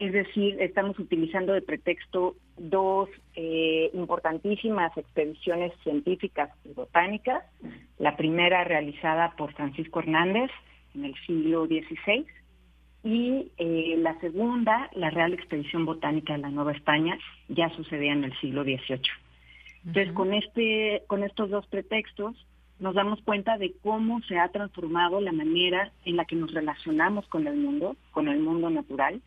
[0.00, 3.08] Es decir, estamos utilizando de pretexto dos
[3.92, 7.44] importantísimas expediciones científicas y botánicas.
[7.98, 10.50] La primera realizada por Francisco Hernández
[10.94, 12.26] en el siglo XVI
[13.04, 17.18] y eh, la segunda, la Real Expedición Botánica de la Nueva España,
[17.48, 19.02] ya sucedía en el siglo XVIII.
[19.84, 22.34] Entonces, con, este, con estos dos pretextos,
[22.78, 27.26] nos damos cuenta de cómo se ha transformado la manera en la que nos relacionamos
[27.28, 29.20] con el mundo, con el mundo natural,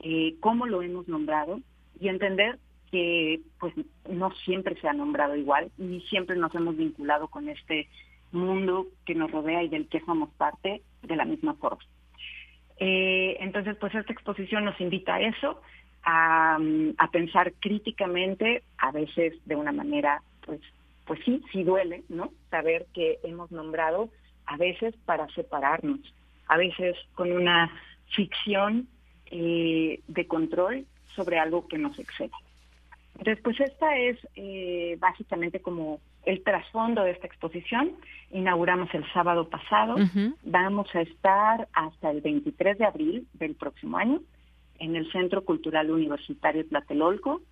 [0.00, 1.60] eh, cómo lo hemos nombrado
[2.00, 2.58] y entender
[2.90, 3.74] que pues
[4.08, 7.86] no siempre se ha nombrado igual, ni siempre nos hemos vinculado con este
[8.32, 11.82] mundo que nos rodea y del que somos parte de la misma forma.
[12.78, 15.60] Eh, entonces, pues esta exposición nos invita a eso,
[16.04, 16.58] a,
[17.12, 20.60] pensar críticamente, a veces de una manera, pues,
[21.04, 22.32] pues sí, sí duele, ¿no?
[22.50, 24.08] Saber que hemos nombrado
[24.46, 26.00] a veces para separarnos,
[26.46, 27.70] a veces con una
[28.14, 28.88] ficción
[29.26, 32.30] eh, de control sobre algo que nos excede.
[33.18, 37.92] Entonces, pues esta es eh, básicamente como el trasfondo de esta exposición.
[38.30, 39.96] Inauguramos el sábado pasado.
[40.44, 44.20] Vamos a estar hasta el 23 de abril del próximo año
[44.78, 47.42] en el Centro Cultural Universitario Tlatelolco,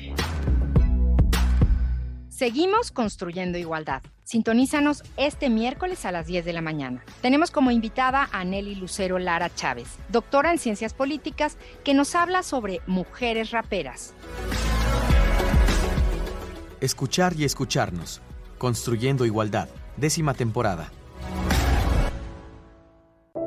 [2.41, 4.01] Seguimos construyendo igualdad.
[4.25, 7.05] Sintonízanos este miércoles a las 10 de la mañana.
[7.21, 12.43] Tenemos como invitada a Nelly Lucero Lara Chávez, doctora en Ciencias Políticas, que nos habla
[12.43, 14.15] sobre mujeres raperas.
[16.81, 18.23] Escuchar y escucharnos.
[18.57, 19.69] Construyendo igualdad.
[19.99, 20.91] Décima temporada.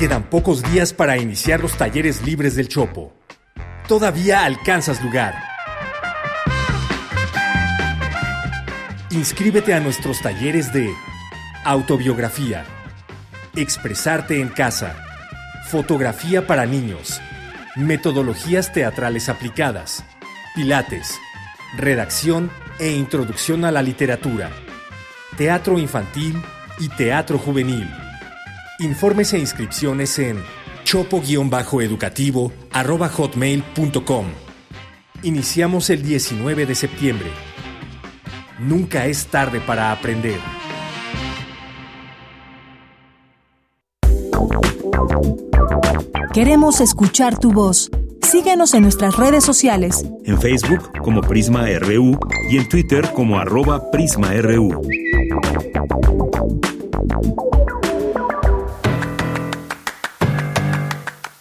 [0.00, 3.12] Quedan pocos días para iniciar los talleres libres del Chopo.
[3.86, 5.34] Todavía alcanzas lugar.
[9.10, 10.90] Inscríbete a nuestros talleres de
[11.64, 12.64] autobiografía,
[13.54, 14.96] expresarte en casa,
[15.68, 17.20] fotografía para niños,
[17.76, 20.02] metodologías teatrales aplicadas,
[20.54, 21.18] pilates,
[21.76, 24.48] redacción e introducción a la literatura,
[25.36, 26.40] teatro infantil
[26.78, 27.86] y teatro juvenil
[28.80, 30.42] Informes e inscripciones en
[30.84, 34.26] chopo-educativo hotmail.com.
[35.22, 37.30] Iniciamos el 19 de septiembre.
[38.58, 40.40] Nunca es tarde para aprender.
[46.32, 47.90] Queremos escuchar tu voz.
[48.22, 50.06] Síguenos en nuestras redes sociales.
[50.24, 52.18] En Facebook como Prisma RU
[52.48, 54.80] y en Twitter como arroba PrismaRU.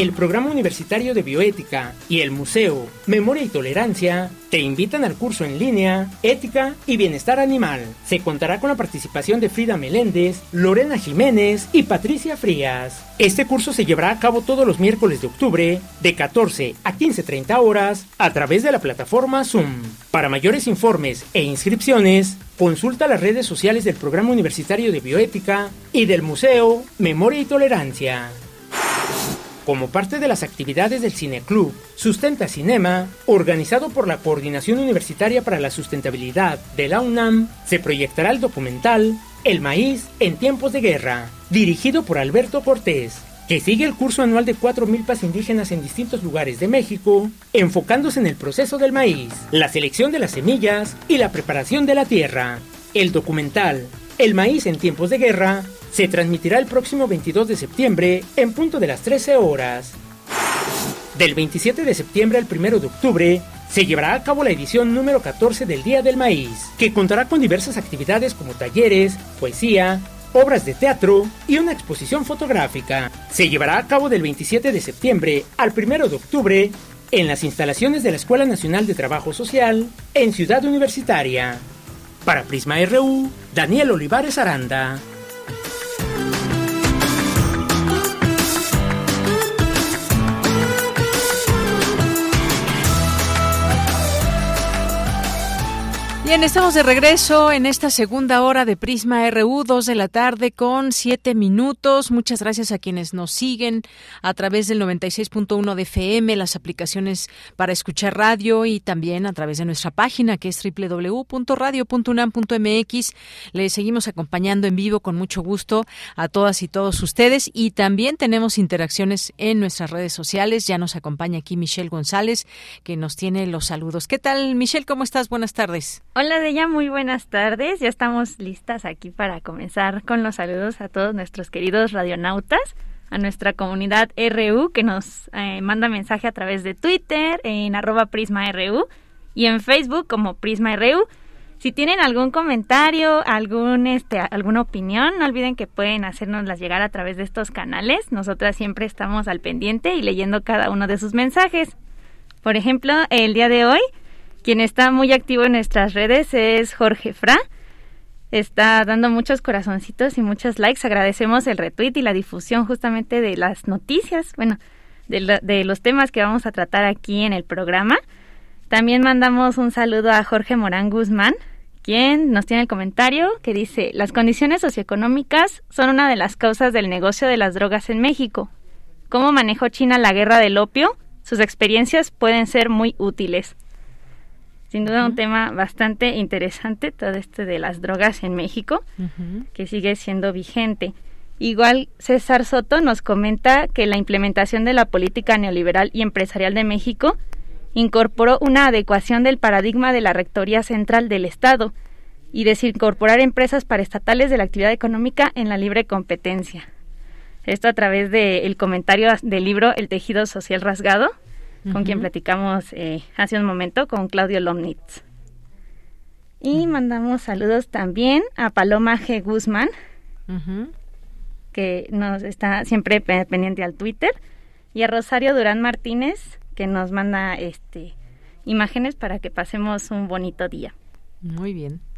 [0.00, 5.44] El Programa Universitario de Bioética y el Museo Memoria y Tolerancia te invitan al curso
[5.44, 7.84] en línea Ética y Bienestar Animal.
[8.06, 13.04] Se contará con la participación de Frida Meléndez, Lorena Jiménez y Patricia Frías.
[13.18, 17.58] Este curso se llevará a cabo todos los miércoles de octubre de 14 a 15.30
[17.58, 19.82] horas a través de la plataforma Zoom.
[20.10, 26.06] Para mayores informes e inscripciones, consulta las redes sociales del Programa Universitario de Bioética y
[26.06, 28.30] del Museo Memoria y Tolerancia.
[29.70, 35.60] Como parte de las actividades del Cineclub Sustenta Cinema, organizado por la Coordinación Universitaria para
[35.60, 41.30] la Sustentabilidad de la UNAM, se proyectará el documental El maíz en tiempos de guerra,
[41.50, 46.24] dirigido por Alberto Cortés, que sigue el curso anual de cuatro milpas indígenas en distintos
[46.24, 51.18] lugares de México, enfocándose en el proceso del maíz, la selección de las semillas y
[51.18, 52.58] la preparación de la tierra.
[52.92, 53.86] El documental
[54.18, 55.62] El maíz en tiempos de guerra
[55.92, 59.92] se transmitirá el próximo 22 de septiembre en punto de las 13 horas.
[61.18, 65.20] Del 27 de septiembre al 1 de octubre se llevará a cabo la edición número
[65.20, 70.00] 14 del Día del Maíz, que contará con diversas actividades como talleres, poesía,
[70.32, 73.10] obras de teatro y una exposición fotográfica.
[73.30, 76.70] Se llevará a cabo del 27 de septiembre al 1 de octubre
[77.12, 81.58] en las instalaciones de la Escuela Nacional de Trabajo Social en Ciudad Universitaria.
[82.24, 84.98] Para Prisma RU, Daniel Olivares Aranda.
[96.30, 100.52] Bien, estamos de regreso en esta segunda hora de Prisma RU, dos de la tarde
[100.52, 102.12] con siete minutos.
[102.12, 103.82] Muchas gracias a quienes nos siguen
[104.22, 109.58] a través del 96.1 de FM, las aplicaciones para escuchar radio y también a través
[109.58, 113.12] de nuestra página que es www.radio.unam.mx.
[113.50, 118.16] Les seguimos acompañando en vivo con mucho gusto a todas y todos ustedes y también
[118.16, 120.68] tenemos interacciones en nuestras redes sociales.
[120.68, 122.46] Ya nos acompaña aquí Michelle González
[122.84, 124.06] que nos tiene los saludos.
[124.06, 124.86] ¿Qué tal, Michelle?
[124.86, 125.28] ¿Cómo estás?
[125.28, 126.02] Buenas tardes.
[126.22, 127.80] Hola Deya, muy buenas tardes.
[127.80, 132.76] Ya estamos listas aquí para comenzar con los saludos a todos nuestros queridos radionautas,
[133.08, 138.04] a nuestra comunidad RU que nos eh, manda mensaje a través de Twitter en arroba
[138.04, 138.86] PrismaRU
[139.34, 141.06] y en Facebook como PrismaRU.
[141.56, 146.90] Si tienen algún comentario, algún este, alguna opinión, no olviden que pueden hacernoslas llegar a
[146.90, 148.12] través de estos canales.
[148.12, 151.78] Nosotras siempre estamos al pendiente y leyendo cada uno de sus mensajes.
[152.42, 153.80] Por ejemplo, el día de hoy
[154.42, 157.38] quien está muy activo en nuestras redes es Jorge Fra.
[158.30, 160.86] Está dando muchos corazoncitos y muchos likes.
[160.86, 164.58] Agradecemos el retweet y la difusión justamente de las noticias, bueno,
[165.08, 167.98] de, de los temas que vamos a tratar aquí en el programa.
[168.68, 171.34] También mandamos un saludo a Jorge Morán Guzmán,
[171.82, 176.72] quien nos tiene el comentario que dice, las condiciones socioeconómicas son una de las causas
[176.72, 178.48] del negocio de las drogas en México.
[179.08, 180.96] ¿Cómo manejó China la guerra del opio?
[181.24, 183.56] Sus experiencias pueden ser muy útiles.
[184.70, 188.84] Sin duda un tema bastante interesante, todo esto de las drogas en México,
[189.52, 190.94] que sigue siendo vigente.
[191.40, 196.62] Igual César Soto nos comenta que la implementación de la política neoliberal y empresarial de
[196.62, 197.16] México
[197.74, 201.74] incorporó una adecuación del paradigma de la Rectoría Central del Estado
[202.32, 206.68] y desincorporar empresas paraestatales de la actividad económica en la libre competencia.
[207.44, 211.10] Esto a través del comentario del libro El tejido social rasgado,
[211.72, 215.02] con quien platicamos eh, hace un momento, con Claudio Lomnitz.
[216.40, 219.22] Y mandamos saludos también a Paloma G.
[219.22, 219.68] Guzmán,
[221.52, 224.12] que nos está siempre pendiente al Twitter,
[224.72, 227.94] y a Rosario Durán Martínez, que nos manda este
[228.44, 230.74] imágenes para que pasemos un bonito día.
[231.20, 231.80] Muy bien.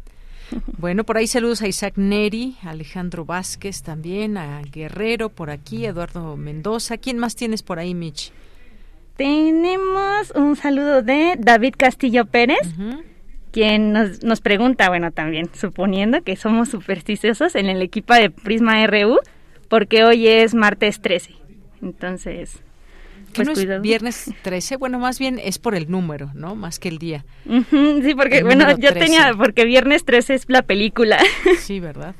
[0.77, 6.35] Bueno, por ahí saludos a Isaac Neri, Alejandro Vázquez también, a Guerrero por aquí, Eduardo
[6.35, 6.97] Mendoza.
[6.97, 8.31] ¿Quién más tienes por ahí, Mitch?
[9.17, 12.59] Tenemos un saludo de David Castillo Pérez,
[13.51, 18.85] quien nos, nos pregunta, bueno, también suponiendo que somos supersticiosos en el equipo de Prisma
[18.87, 19.19] RU,
[19.67, 21.35] porque hoy es martes 13.
[21.83, 22.63] Entonces,
[23.35, 24.77] pues no es viernes 13?
[24.77, 26.55] Bueno, más bien es por el número, ¿no?
[26.55, 27.25] Más que el día.
[27.45, 31.19] sí, porque, bueno, yo tenía, porque viernes 13 es la película.
[31.59, 32.15] Sí, ¿verdad?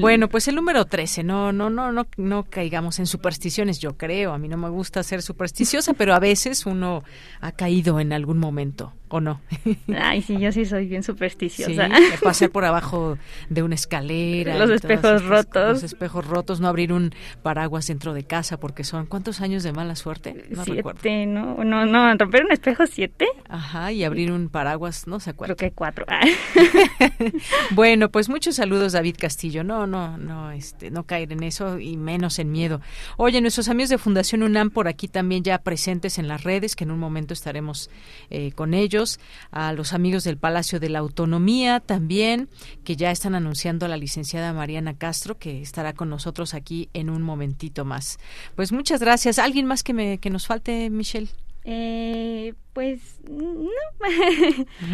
[0.00, 4.32] Bueno, pues el número 13, no, no, no, no, no caigamos en supersticiones, yo creo.
[4.32, 7.02] A mí no me gusta ser supersticiosa, pero a veces uno
[7.40, 8.92] ha caído en algún momento.
[9.08, 9.40] ¿O no?
[9.96, 11.88] Ay, sí, yo sí soy bien supersticiosa.
[11.88, 14.56] Sí, pasar por abajo de una escalera.
[14.58, 15.74] Los espejos rotos.
[15.74, 19.72] Los espejos rotos, no abrir un paraguas dentro de casa porque son, ¿cuántos años de
[19.72, 20.46] mala suerte?
[20.50, 23.26] No siete, no, no, no, romper un espejo siete.
[23.48, 25.54] Ajá, y abrir un paraguas, no se acuerda.
[25.54, 26.06] Creo que cuatro.
[27.72, 29.64] bueno, pues muchos saludos, David Castillo.
[29.64, 32.80] No, no, no, este, no caer en eso y menos en miedo.
[33.18, 36.84] Oye, nuestros amigos de Fundación UNAM por aquí también ya presentes en las redes, que
[36.84, 37.90] en un momento estaremos
[38.30, 39.03] eh, con ellos
[39.50, 42.48] a los amigos del Palacio de la Autonomía también,
[42.84, 47.10] que ya están anunciando a la licenciada Mariana Castro, que estará con nosotros aquí en
[47.10, 48.18] un momentito más.
[48.56, 49.38] Pues muchas gracias.
[49.38, 51.28] ¿Alguien más que, me, que nos falte, Michelle?
[51.64, 53.70] Eh, pues no.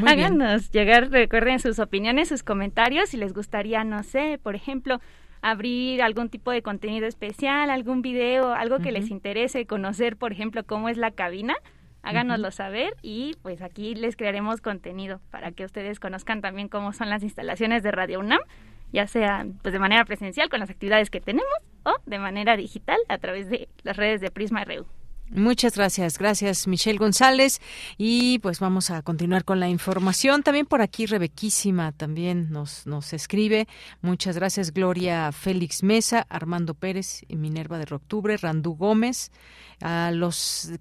[0.07, 5.01] Háganos llegar, recuerden sus opiniones, sus comentarios, si les gustaría, no sé, por ejemplo,
[5.43, 10.65] abrir algún tipo de contenido especial, algún video, algo que les interese conocer, por ejemplo,
[10.65, 11.57] cómo es la cabina
[12.03, 17.11] háganoslo saber y pues aquí les crearemos contenido para que ustedes conozcan también cómo son
[17.11, 18.41] las instalaciones de Radio UNAM,
[18.93, 21.53] ya sea pues de manera presencial con las actividades que tenemos
[21.85, 24.87] o de manera digital a través de las redes de Prisma RU.
[25.33, 27.61] Muchas gracias, gracias Michelle González
[27.97, 30.43] y pues vamos a continuar con la información.
[30.43, 33.69] También por aquí Rebequísima también nos, nos escribe.
[34.03, 39.31] Muchas gracias Gloria Félix Mesa, Armando Pérez, Minerva de Octubre, Randú Gómez,
[39.81, 40.73] a los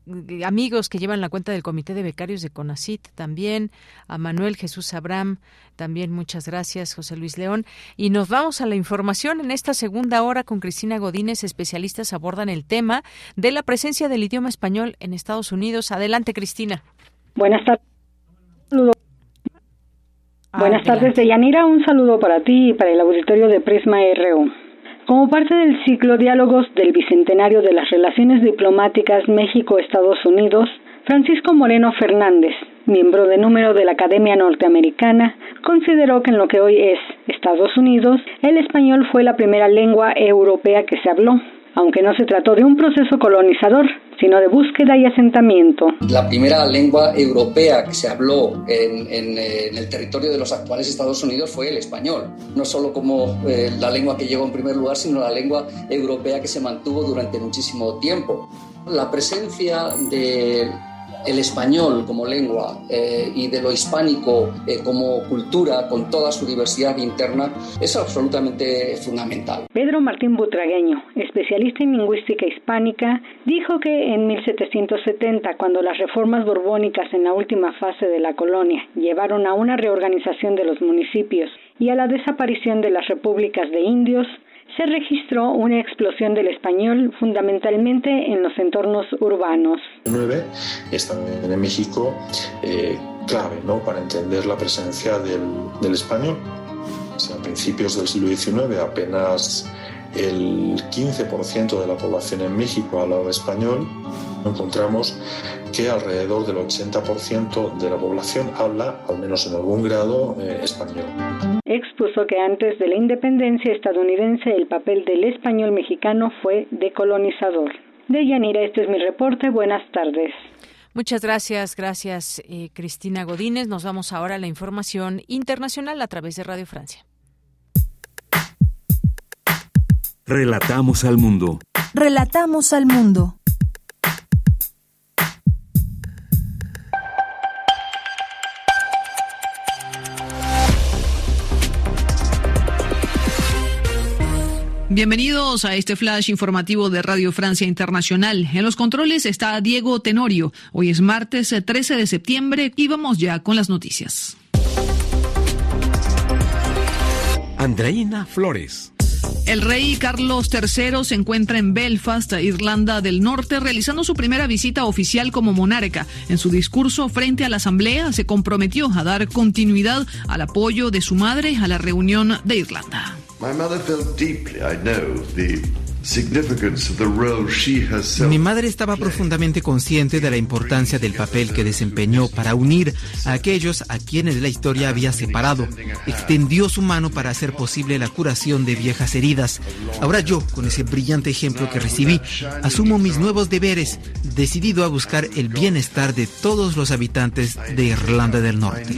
[0.45, 3.72] amigos que llevan la cuenta del Comité de Becarios de CONACIT también,
[4.08, 5.38] a Manuel Jesús Abraham,
[5.76, 7.66] también muchas gracias José Luis León.
[7.95, 12.50] Y nos vamos a la información en esta segunda hora con Cristina Godínez, especialistas abordan
[12.50, 13.04] el tema
[13.36, 15.91] de la presencia del idioma español en Estados Unidos.
[15.91, 16.84] Adelante Cristina.
[17.36, 17.86] Buenas tardes.
[20.52, 21.66] Buenas tardes, Deyanira.
[21.66, 24.68] Un saludo para ti y para el auditorio de Prisma RU.
[25.10, 30.70] Como parte del ciclo Diálogos del Bicentenario de las Relaciones Diplomáticas México-Estados Unidos,
[31.05, 32.53] Francisco Moreno Fernández,
[32.86, 37.76] miembro de número de la Academia Norteamericana, consideró que en lo que hoy es Estados
[37.76, 41.41] Unidos, el español fue la primera lengua europea que se habló,
[41.74, 43.89] aunque no se trató de un proceso colonizador,
[44.20, 45.88] sino de búsqueda y asentamiento.
[46.09, 51.50] La primera lengua europea que se habló en, el territorio de los actuales Estados Unidos
[51.50, 55.20] fue el español, no solo como eh, la lengua que llegó en primer lugar, sino
[55.20, 58.50] la lengua europea que se mantuvo durante muchísimo tiempo.
[58.87, 60.70] La presencia de
[61.25, 66.46] el español como lengua eh, y de lo hispánico eh, como cultura con toda su
[66.46, 67.51] diversidad interna
[67.82, 69.66] es absolutamente fundamental.
[69.74, 77.13] Pedro Martín Butragueño, especialista en lingüística hispánica, dijo que en 1770, cuando las reformas borbónicas
[77.13, 81.89] en la última fase de la colonia llevaron a una reorganización de los municipios y
[81.89, 84.28] a la desaparición de las repúblicas de indios,
[84.80, 89.82] se registró una explosión del español fundamentalmente en los entornos urbanos.
[90.06, 90.42] 9
[90.89, 92.16] es también en México
[92.64, 92.97] eh,
[93.28, 93.80] clave ¿no?
[93.80, 95.42] para entender la presencia del,
[95.82, 96.38] del español.
[97.14, 99.70] a principios del siglo XIX apenas
[100.16, 103.88] el 15% de la población en México hablaba español,
[104.46, 105.20] encontramos
[105.76, 111.06] que alrededor del 80% de la población habla, al menos en algún grado, eh, español.
[111.66, 117.72] Expuso que antes de la independencia estadounidense el papel del español mexicano fue decolonizador.
[118.08, 119.50] De Yanira, este es mi reporte.
[119.52, 120.32] Buenas tardes.
[120.96, 123.68] Muchas gracias, gracias eh, Cristina Godínez.
[123.68, 127.06] Nos vamos ahora a la información internacional a través de Radio Francia.
[130.30, 131.58] Relatamos al mundo.
[131.96, 133.39] Relatamos al mundo.
[144.89, 148.47] Bienvenidos a este flash informativo de Radio Francia Internacional.
[148.54, 150.54] En los controles está Diego Tenorio.
[150.74, 154.38] Hoy es martes 13 de septiembre y vamos ya con las noticias.
[157.58, 158.93] Andreina Flores.
[159.50, 164.86] El rey Carlos III se encuentra en Belfast, Irlanda del Norte, realizando su primera visita
[164.86, 166.05] oficial como monarca.
[166.30, 171.01] En su discurso frente a la Asamblea se comprometió a dar continuidad al apoyo de
[171.01, 173.17] su madre a la reunión de Irlanda.
[178.28, 182.93] Mi madre estaba profundamente consciente de la importancia del papel que desempeñó para unir
[183.26, 185.67] a aquellos a quienes la historia había separado.
[186.08, 189.62] Extendió su mano para hacer posible la curación de viejas heridas.
[190.01, 192.21] Ahora yo, con ese brillante ejemplo que recibí,
[192.63, 194.00] asumo mis nuevos deberes,
[194.36, 198.93] decidido a buscar el bienestar de todos los habitantes de Irlanda del Norte.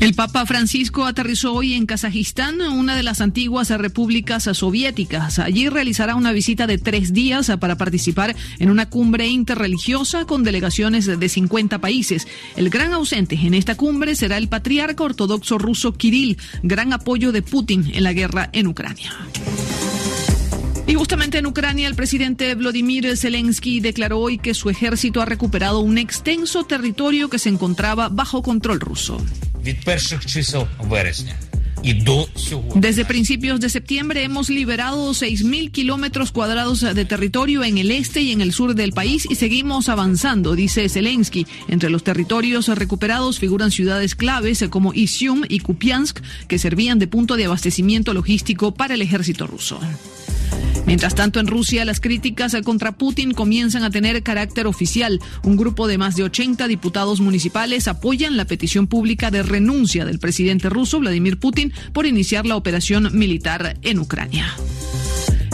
[0.00, 5.40] El Papa Francisco aterrizó hoy en Kazajistán, una de las antiguas repúblicas soviéticas.
[5.40, 11.06] Allí realizará una visita de tres días para participar en una cumbre interreligiosa con delegaciones
[11.06, 12.28] de 50 países.
[12.54, 17.42] El gran ausente en esta cumbre será el patriarca ortodoxo ruso Kirill, gran apoyo de
[17.42, 19.12] Putin en la guerra en Ucrania.
[20.86, 25.80] Y justamente en Ucrania, el presidente Vladimir Zelensky declaró hoy que su ejército ha recuperado
[25.80, 29.20] un extenso territorio que se encontraba bajo control ruso.
[32.74, 38.32] Desde principios de septiembre hemos liberado 6.000 kilómetros cuadrados de territorio en el este y
[38.32, 41.46] en el sur del país y seguimos avanzando, dice Zelensky.
[41.68, 47.36] Entre los territorios recuperados figuran ciudades claves como Isium y Kupiansk, que servían de punto
[47.36, 49.80] de abastecimiento logístico para el ejército ruso.
[50.86, 55.20] Mientras tanto, en Rusia, las críticas contra Putin comienzan a tener carácter oficial.
[55.42, 60.18] Un grupo de más de 80 diputados municipales apoyan la petición pública de renuncia del
[60.18, 64.54] presidente ruso, Vladimir Putin, por iniciar la operación militar en Ucrania.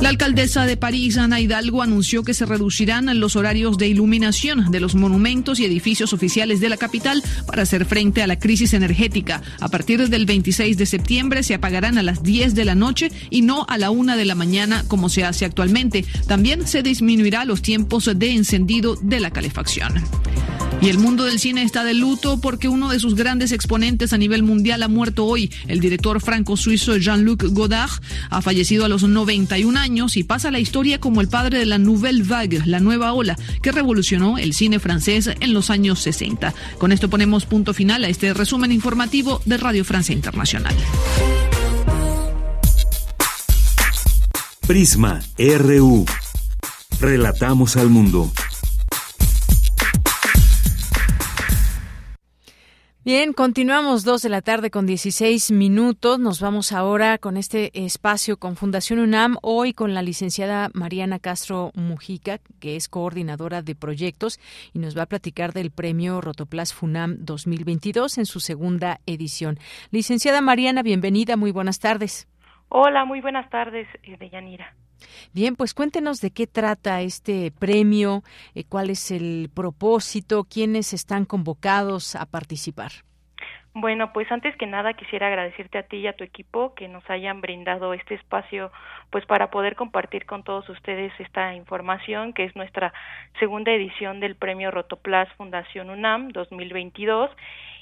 [0.00, 4.80] La alcaldesa de París, Ana Hidalgo, anunció que se reducirán los horarios de iluminación de
[4.80, 9.42] los monumentos y edificios oficiales de la capital para hacer frente a la crisis energética.
[9.60, 13.42] A partir del 26 de septiembre se apagarán a las 10 de la noche y
[13.42, 16.04] no a la 1 de la mañana como se hace actualmente.
[16.26, 19.94] También se disminuirá los tiempos de encendido de la calefacción.
[20.84, 24.18] Y el mundo del cine está de luto porque uno de sus grandes exponentes a
[24.18, 25.50] nivel mundial ha muerto hoy.
[25.66, 30.98] El director franco-suizo Jean-Luc Godard ha fallecido a los 91 años y pasa la historia
[30.98, 35.30] como el padre de la Nouvelle Vague, la nueva ola, que revolucionó el cine francés
[35.38, 36.52] en los años 60.
[36.78, 40.74] Con esto ponemos punto final a este resumen informativo de Radio Francia Internacional.
[44.66, 46.04] Prisma RU.
[47.00, 48.32] Relatamos al mundo.
[53.04, 56.18] Bien, continuamos dos de la tarde con 16 minutos.
[56.18, 61.70] Nos vamos ahora con este espacio con Fundación UNAM, hoy con la licenciada Mariana Castro
[61.74, 64.40] Mujica, que es coordinadora de proyectos
[64.72, 69.58] y nos va a platicar del premio Rotoplas FUNAM 2022 en su segunda edición.
[69.90, 72.26] Licenciada Mariana, bienvenida, muy buenas tardes.
[72.70, 74.74] Hola, muy buenas tardes, eh, Deyanira.
[75.32, 78.22] Bien, pues cuéntenos de qué trata este premio,
[78.54, 82.92] eh, cuál es el propósito, quiénes están convocados a participar.
[83.76, 87.02] Bueno, pues antes que nada quisiera agradecerte a ti y a tu equipo que nos
[87.10, 88.70] hayan brindado este espacio
[89.10, 92.92] pues para poder compartir con todos ustedes esta información que es nuestra
[93.40, 97.32] segunda edición del Premio Rotoplas Fundación UNAM 2022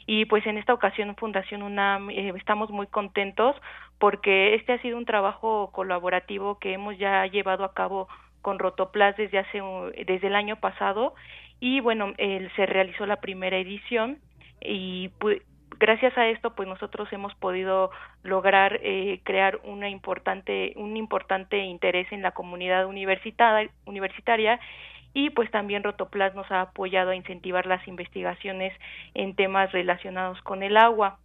[0.06, 3.54] y pues en esta ocasión Fundación UNAM eh, estamos muy contentos
[4.02, 8.08] porque este ha sido un trabajo colaborativo que hemos ya llevado a cabo
[8.40, 9.62] con Rotoplas desde hace
[10.04, 11.14] desde el año pasado
[11.60, 12.12] y bueno,
[12.56, 14.18] se realizó la primera edición
[14.60, 15.42] y pues,
[15.78, 17.92] gracias a esto pues nosotros hemos podido
[18.24, 24.58] lograr eh, crear una importante un importante interés en la comunidad universitaria universitaria
[25.14, 28.72] y pues también Rotoplas nos ha apoyado a incentivar las investigaciones
[29.14, 31.18] en temas relacionados con el agua.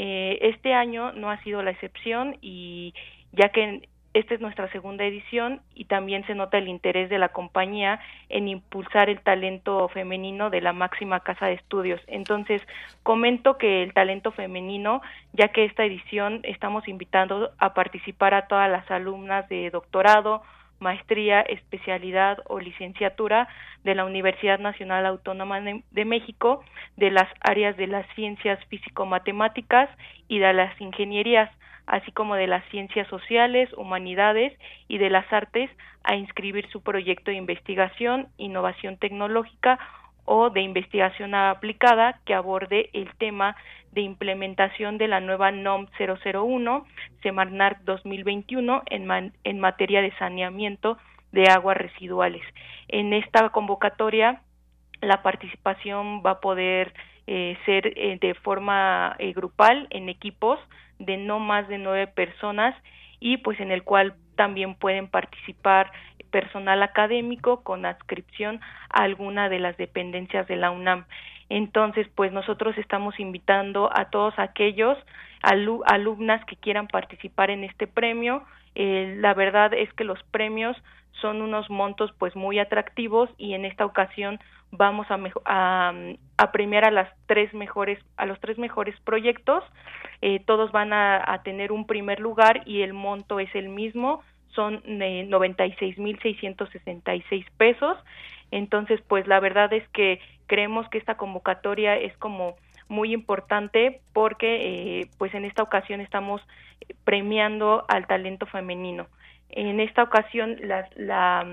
[0.00, 2.94] Eh, este año no ha sido la excepción y
[3.32, 7.30] ya que esta es nuestra segunda edición y también se nota el interés de la
[7.30, 7.98] compañía
[8.28, 12.00] en impulsar el talento femenino de la máxima casa de estudios.
[12.06, 12.62] Entonces,
[13.02, 15.02] comento que el talento femenino,
[15.32, 20.44] ya que esta edición estamos invitando a participar a todas las alumnas de doctorado,
[20.80, 23.48] maestría, especialidad o licenciatura
[23.84, 26.64] de la Universidad Nacional Autónoma de, México,
[26.96, 29.88] de las áreas de las ciencias físico-matemáticas
[30.28, 31.50] y de las ingenierías
[31.86, 34.52] así como de las ciencias sociales, humanidades
[34.88, 35.70] y de las artes
[36.04, 39.78] a inscribir su proyecto de investigación, innovación tecnológica
[40.26, 43.56] o de investigación aplicada que aborde el tema
[43.98, 46.86] de implementación de la nueva NOM 001
[47.20, 50.98] Semarnat 2021 en, en materia de saneamiento
[51.32, 52.42] de aguas residuales.
[52.86, 54.40] En esta convocatoria
[55.00, 56.94] la participación va a poder
[57.26, 60.60] eh, ser eh, de forma eh, grupal en equipos
[61.00, 62.76] de no más de nueve personas
[63.18, 65.90] y pues en el cual también pueden participar
[66.30, 68.60] personal académico con adscripción
[68.90, 71.04] a alguna de las dependencias de la UNAM.
[71.48, 74.98] Entonces, pues nosotros estamos invitando a todos aquellos
[75.40, 78.44] alumnas que quieran participar en este premio.
[78.74, 80.76] Eh, la verdad es que los premios
[81.20, 85.18] son unos montos pues muy atractivos y en esta ocasión vamos a,
[86.36, 89.64] a, premiar a las tres mejores a los tres mejores proyectos.
[90.20, 94.22] Eh, todos van a, tener un primer lugar y el monto es el mismo.
[94.54, 97.96] Son eh, 96.666 pesos.
[98.50, 102.56] Entonces pues la verdad es que creemos que esta convocatoria es como
[102.88, 106.42] muy importante porque eh, pues en esta ocasión estamos
[107.04, 109.06] premiando al talento femenino.
[109.50, 111.46] En esta ocasión la, la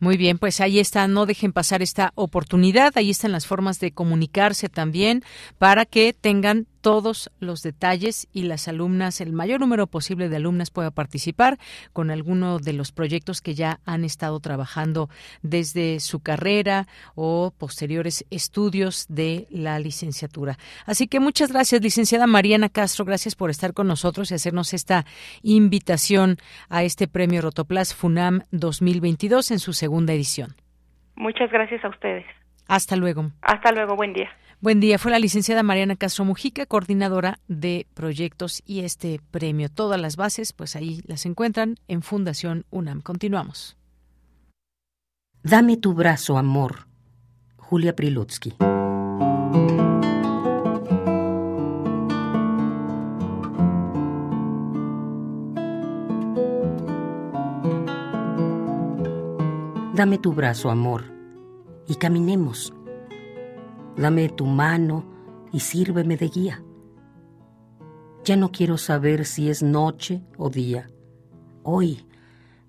[0.03, 3.93] muy bien, pues ahí está, no dejen pasar esta oportunidad, ahí están las formas de
[3.93, 5.23] comunicarse también
[5.59, 10.71] para que tengan todos los detalles y las alumnas, el mayor número posible de alumnas
[10.71, 11.59] pueda participar
[11.93, 15.09] con alguno de los proyectos que ya han estado trabajando
[15.43, 20.59] desde su carrera o posteriores estudios de la licenciatura.
[20.85, 25.07] Así que muchas gracias, licenciada Mariana Castro, gracias por estar con nosotros y hacernos esta
[25.43, 26.37] invitación
[26.69, 30.57] a este premio Rotoplas FUNAM 2022 en su segunda edición.
[31.15, 32.27] Muchas gracias a ustedes.
[32.67, 33.31] Hasta luego.
[33.43, 34.31] Hasta luego, buen día.
[34.63, 34.97] Buen día.
[34.97, 39.69] Fue la licenciada Mariana Castro Mujica, coordinadora de proyectos y este premio.
[39.69, 43.01] Todas las bases, pues ahí las encuentran en Fundación UNAM.
[43.01, 43.77] Continuamos.
[45.43, 46.87] Dame tu brazo, amor.
[47.57, 48.55] Julia Prilutsky.
[59.93, 61.03] Dame tu brazo, amor,
[61.89, 62.73] y caminemos
[63.97, 65.05] Dame tu mano
[65.53, 66.63] y sírveme de guía.
[68.25, 70.89] Ya no quiero saber si es noche o día.
[71.63, 72.07] Hoy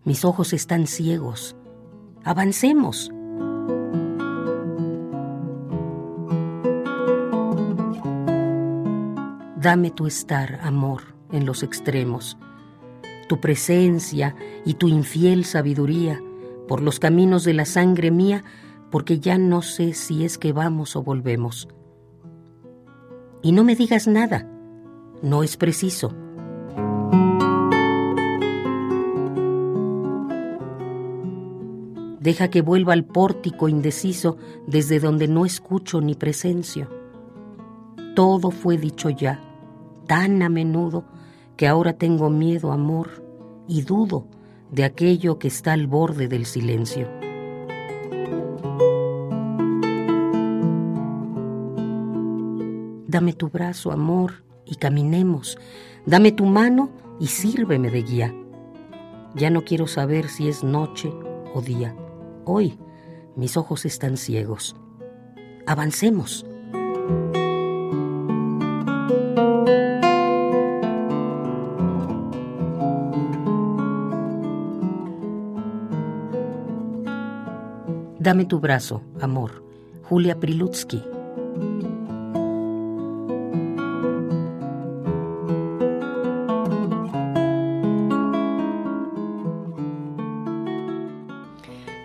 [0.03, 1.55] mis ojos están ciegos.
[2.23, 3.09] Avancemos.
[9.55, 12.37] Dame tu estar, amor, en los extremos,
[13.29, 14.35] tu presencia
[14.65, 16.21] y tu infiel sabiduría
[16.67, 18.43] por los caminos de la sangre mía
[18.93, 21.67] porque ya no sé si es que vamos o volvemos.
[23.41, 24.47] Y no me digas nada,
[25.23, 26.13] no es preciso.
[32.19, 34.37] Deja que vuelva al pórtico indeciso
[34.67, 36.87] desde donde no escucho ni presencio.
[38.15, 39.39] Todo fue dicho ya,
[40.05, 41.05] tan a menudo,
[41.57, 43.09] que ahora tengo miedo, amor,
[43.67, 44.27] y dudo
[44.69, 47.22] de aquello que está al borde del silencio.
[53.13, 55.59] Dame tu brazo, amor, y caminemos.
[56.07, 58.33] Dame tu mano y sírveme de guía.
[59.35, 61.13] Ya no quiero saber si es noche
[61.53, 61.95] o día.
[62.43, 62.79] Hoy
[63.35, 64.75] mis ojos están ciegos.
[65.67, 66.43] Avancemos.
[78.17, 79.63] Dame tu brazo, amor.
[80.01, 81.03] Julia Prilutsky.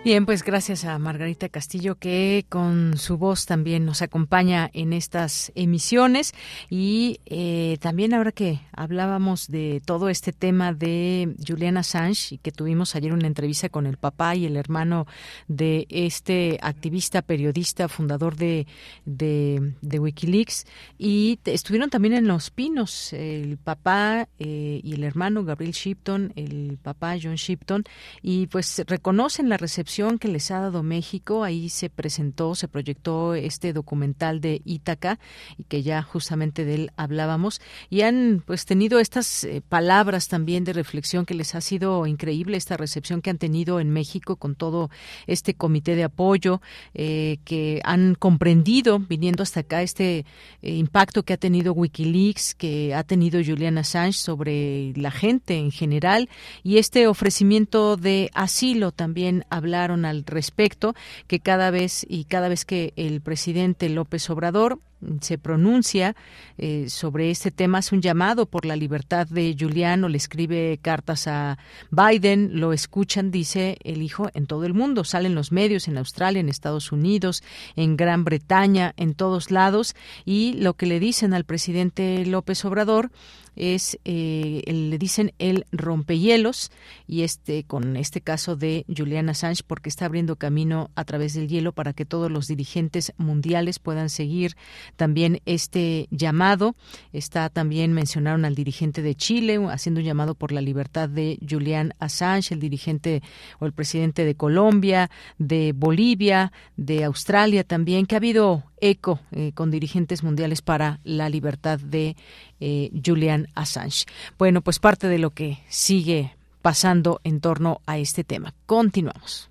[0.09, 5.53] Bien, pues gracias a Margarita Castillo que con su voz también nos acompaña en estas
[5.55, 6.33] emisiones.
[6.71, 12.53] Y eh, también ahora que hablábamos de todo este tema de Julian Assange y que
[12.53, 15.07] tuvimos ayer una entrevista con el papá y el hermano
[15.47, 18.67] de este activista, periodista, fundador de,
[19.05, 20.65] de, Wikileaks
[20.97, 26.79] y estuvieron también en Los Pinos el papá eh, y el hermano Gabriel Shipton, el
[26.83, 27.85] papá John Shipton
[28.23, 31.43] y pues reconocen la recepción que les ha dado México.
[31.43, 35.19] Ahí se presentó, se proyectó este documental de Ítaca
[35.57, 37.61] y que ya justamente de él hablábamos
[37.91, 42.57] y han pues tenido estas eh, palabras también de reflexión que les ha sido increíble
[42.57, 44.89] esta recepción que han tenido en México con todo
[45.27, 46.61] este comité de apoyo
[46.95, 50.25] eh, que han comprendido viniendo hasta acá este
[50.63, 55.73] eh, impacto que ha tenido WikiLeaks, que ha tenido Julian Assange sobre la gente en
[55.73, 56.29] general
[56.63, 60.95] y este ofrecimiento de asilo también hablar al respecto,
[61.27, 64.81] que cada vez y cada vez que el presidente López Obrador
[65.21, 66.17] se pronuncia
[66.57, 70.79] eh, sobre este tema, hace un llamado por la libertad de Julián o le escribe
[70.83, 71.59] cartas a
[71.91, 75.05] Biden, lo escuchan, dice el hijo, en todo el mundo.
[75.05, 77.43] Salen los medios en Australia, en Estados Unidos,
[77.77, 79.95] en Gran Bretaña, en todos lados,
[80.25, 83.11] y lo que le dicen al presidente López Obrador
[83.59, 86.71] es eh, le dicen el rompehielos
[87.07, 91.49] y este con este caso de Julian Assange porque está abriendo camino a través del
[91.49, 94.57] hielo para que todos los dirigentes mundiales puedan seguir
[94.97, 96.75] también este llamado.
[97.13, 101.95] Está también mencionaron al dirigente de Chile haciendo un llamado por la libertad de Julian
[101.99, 103.23] Assange, el dirigente
[103.59, 109.53] o el presidente de Colombia, de Bolivia, de Australia también, que ha habido eco eh,
[109.55, 112.17] con dirigentes mundiales para la libertad de
[112.61, 114.05] eh, Julian Assange.
[114.39, 118.55] Bueno, pues parte de lo que sigue pasando en torno a este tema.
[118.67, 119.51] Continuamos.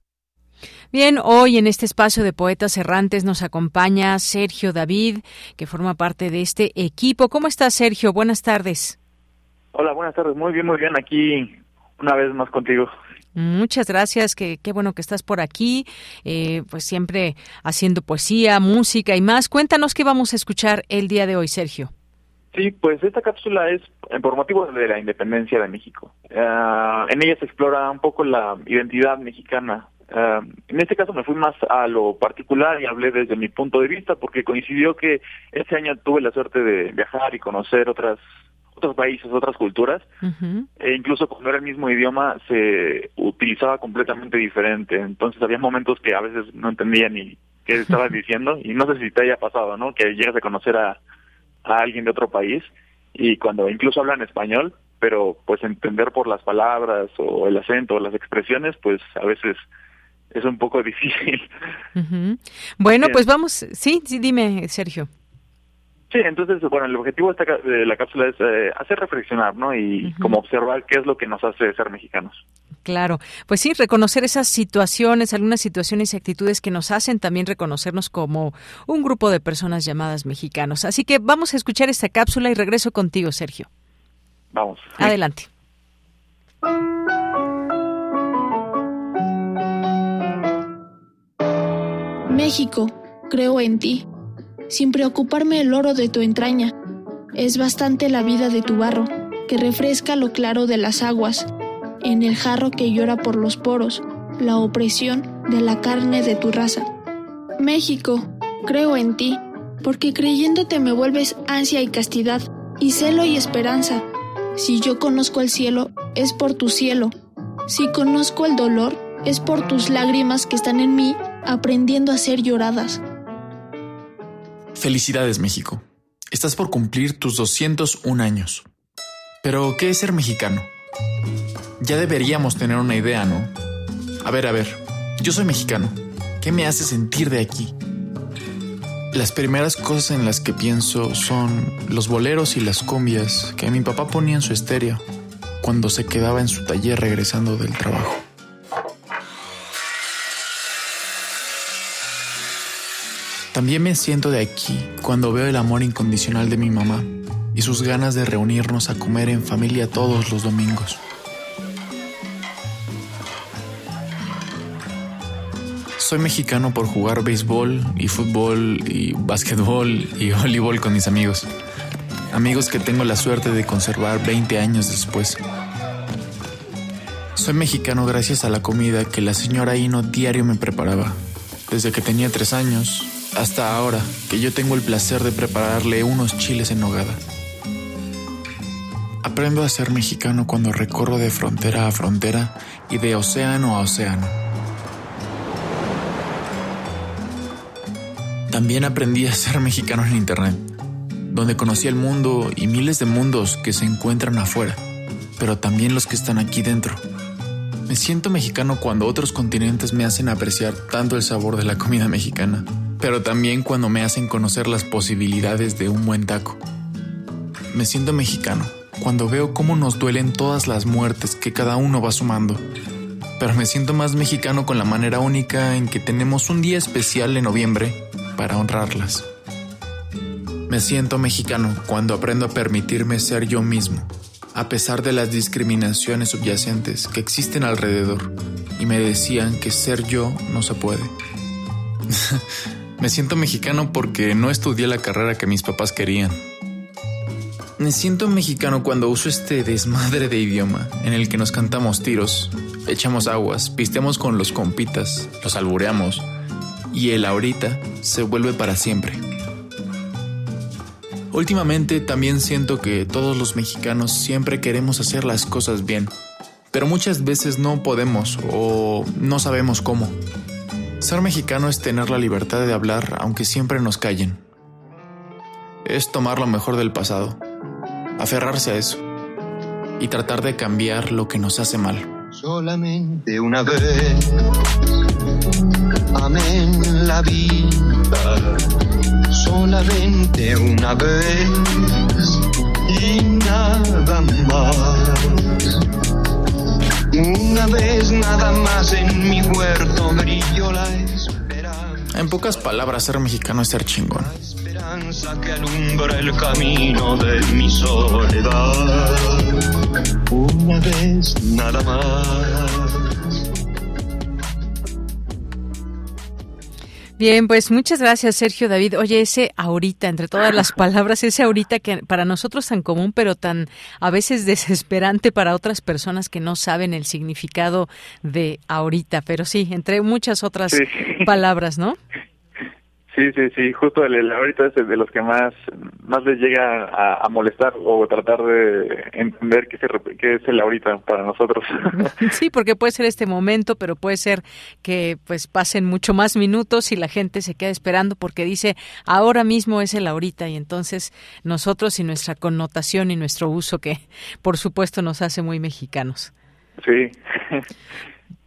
[0.91, 5.19] Bien, hoy en este espacio de Poetas Errantes nos acompaña Sergio David,
[5.55, 7.29] que forma parte de este equipo.
[7.29, 8.11] ¿Cómo estás, Sergio?
[8.11, 8.99] Buenas tardes.
[9.71, 10.35] Hola, buenas tardes.
[10.35, 10.91] Muy bien, muy bien.
[10.99, 11.55] Aquí
[11.97, 12.89] una vez más contigo.
[13.33, 15.85] Muchas gracias, qué, qué bueno que estás por aquí,
[16.25, 19.47] eh, pues siempre haciendo poesía, música y más.
[19.47, 21.91] Cuéntanos qué vamos a escuchar el día de hoy, Sergio.
[22.53, 23.81] Sí, pues esta cápsula es
[24.21, 26.13] por motivo de la independencia de México.
[26.35, 31.23] Ah, en ella se explora un poco la identidad mexicana, Uh, en este caso me
[31.23, 35.21] fui más a lo particular y hablé desde mi punto de vista porque coincidió que
[35.53, 38.19] este año tuve la suerte de viajar y conocer otras
[38.75, 40.01] otros países, otras culturas,
[40.79, 44.99] e incluso cuando era el mismo idioma se utilizaba completamente diferente.
[44.99, 48.99] Entonces había momentos que a veces no entendía ni qué estaban diciendo y no sé
[48.99, 49.93] si te haya pasado, ¿no?
[49.93, 50.97] Que llegas a conocer a,
[51.63, 52.63] a alguien de otro país
[53.13, 57.99] y cuando incluso hablan español, pero pues entender por las palabras o el acento o
[57.99, 59.57] las expresiones, pues a veces
[60.31, 61.41] es un poco difícil.
[62.77, 65.07] Bueno, pues vamos, sí, sí, dime, Sergio.
[66.11, 69.73] Sí, entonces, bueno, el objetivo de, esta, de la cápsula es eh, hacer reflexionar, ¿no?
[69.73, 72.35] Y como observar qué es lo que nos hace ser mexicanos.
[72.83, 78.09] Claro, pues sí, reconocer esas situaciones, algunas situaciones y actitudes que nos hacen también reconocernos
[78.09, 78.53] como
[78.87, 80.83] un grupo de personas llamadas mexicanos.
[80.83, 83.67] Así que vamos a escuchar esta cápsula y regreso contigo, Sergio.
[84.51, 84.79] Vamos.
[84.97, 85.47] Adelante.
[92.31, 92.89] México,
[93.29, 94.05] creo en ti,
[94.69, 96.73] sin preocuparme el oro de tu entraña.
[97.33, 99.05] Es bastante la vida de tu barro,
[99.49, 101.45] que refresca lo claro de las aguas,
[102.03, 104.01] en el jarro que llora por los poros,
[104.39, 106.85] la opresión de la carne de tu raza.
[107.59, 108.23] México,
[108.65, 109.37] creo en ti,
[109.83, 112.41] porque creyéndote me vuelves ansia y castidad,
[112.79, 114.03] y celo y esperanza.
[114.55, 117.09] Si yo conozco el cielo, es por tu cielo.
[117.67, 118.95] Si conozco el dolor,
[119.25, 121.13] es por tus lágrimas que están en mí
[121.45, 123.01] aprendiendo a ser lloradas.
[124.73, 125.81] Felicidades México.
[126.31, 128.63] Estás por cumplir tus 201 años.
[129.43, 130.61] Pero, ¿qué es ser mexicano?
[131.81, 133.47] Ya deberíamos tener una idea, ¿no?
[134.23, 134.67] A ver, a ver,
[135.21, 135.89] yo soy mexicano.
[136.41, 137.73] ¿Qué me hace sentir de aquí?
[139.13, 143.81] Las primeras cosas en las que pienso son los boleros y las cumbias que mi
[143.81, 144.99] papá ponía en su estéreo
[145.61, 148.15] cuando se quedaba en su taller regresando del trabajo.
[153.53, 157.03] También me siento de aquí cuando veo el amor incondicional de mi mamá
[157.53, 160.97] y sus ganas de reunirnos a comer en familia todos los domingos.
[165.97, 171.45] Soy mexicano por jugar béisbol y fútbol y básquetbol y voleibol con mis amigos.
[172.31, 175.37] Amigos que tengo la suerte de conservar 20 años después.
[177.33, 181.13] Soy mexicano gracias a la comida que la señora Ino diario me preparaba.
[181.69, 186.37] Desde que tenía 3 años hasta ahora que yo tengo el placer de prepararle unos
[186.37, 187.13] chiles en nogada.
[189.23, 192.55] Aprendo a ser mexicano cuando recorro de frontera a frontera
[192.89, 194.27] y de océano a océano.
[198.51, 200.55] También aprendí a ser mexicano en Internet,
[201.31, 204.75] donde conocí el mundo y miles de mundos que se encuentran afuera,
[205.39, 206.95] pero también los que están aquí dentro.
[207.87, 212.09] Me siento mexicano cuando otros continentes me hacen apreciar tanto el sabor de la comida
[212.09, 212.65] mexicana
[213.01, 216.57] pero también cuando me hacen conocer las posibilidades de un buen taco.
[217.73, 218.65] Me siento mexicano
[219.01, 222.55] cuando veo cómo nos duelen todas las muertes que cada uno va sumando,
[223.39, 227.35] pero me siento más mexicano con la manera única en que tenemos un día especial
[227.35, 228.07] en noviembre
[228.37, 229.25] para honrarlas.
[230.69, 234.07] Me siento mexicano cuando aprendo a permitirme ser yo mismo,
[234.53, 238.31] a pesar de las discriminaciones subyacentes que existen alrededor,
[238.79, 241.03] y me decían que ser yo no se puede.
[243.01, 246.29] Me siento mexicano porque no estudié la carrera que mis papás querían.
[247.79, 252.51] Me siento mexicano cuando uso este desmadre de idioma en el que nos cantamos tiros,
[252.87, 256.21] echamos aguas, pisteamos con los compitas, los albureamos
[256.93, 259.13] y el ahorita se vuelve para siempre.
[261.31, 266.07] Últimamente también siento que todos los mexicanos siempre queremos hacer las cosas bien,
[266.69, 270.07] pero muchas veces no podemos o no sabemos cómo.
[271.01, 274.37] Ser mexicano es tener la libertad de hablar aunque siempre nos callen.
[275.83, 277.39] Es tomar lo mejor del pasado,
[278.19, 278.99] aferrarse a eso
[279.99, 282.29] y tratar de cambiar lo que nos hace mal.
[282.29, 284.31] Solamente una vez,
[286.21, 288.57] amén la vida,
[289.31, 291.49] solamente una vez
[293.01, 296.10] y nada más.
[297.13, 302.17] Una vez nada más en mi huerto brilló la esperanza.
[302.17, 304.23] En pocas palabras, ser mexicano es ser chingón.
[304.23, 309.09] La esperanza que alumbra el camino de mi soledad.
[310.31, 312.60] Una vez nada más.
[317.21, 318.97] Bien, pues muchas gracias, Sergio David.
[318.97, 323.35] Oye, ese ahorita, entre todas las palabras, ese ahorita que para nosotros tan común, pero
[323.35, 323.67] tan
[323.99, 327.87] a veces desesperante para otras personas que no saben el significado
[328.23, 330.83] de ahorita, pero sí, entre muchas otras Sí.
[331.23, 331.93] palabras, ¿no?
[333.13, 335.53] Sí, sí, sí, justo el, el ahorita es de los que más,
[336.01, 340.47] más les llega a, a molestar o tratar de entender qué, se, rep- qué es
[340.47, 341.65] el ahorita para nosotros.
[342.31, 344.43] Sí, porque puede ser este momento, pero puede ser
[344.81, 348.75] que pues pasen mucho más minutos y la gente se queda esperando porque dice
[349.05, 351.11] ahora mismo es el ahorita y entonces
[351.43, 353.97] nosotros y nuestra connotación y nuestro uso que
[354.41, 356.33] por supuesto nos hace muy mexicanos.
[356.85, 357.11] sí.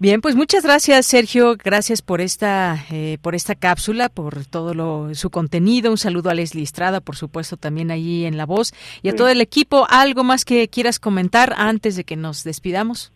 [0.04, 1.56] Bien, pues muchas gracias, Sergio.
[1.56, 5.90] Gracias por esta eh, por esta cápsula, por todo lo, su contenido.
[5.90, 9.16] Un saludo a Leslie Estrada, por supuesto, también allí en la voz y a Sí.
[9.16, 9.86] todo el equipo.
[9.88, 13.12] ¿Algo más que quieras comentar antes de que nos despidamos?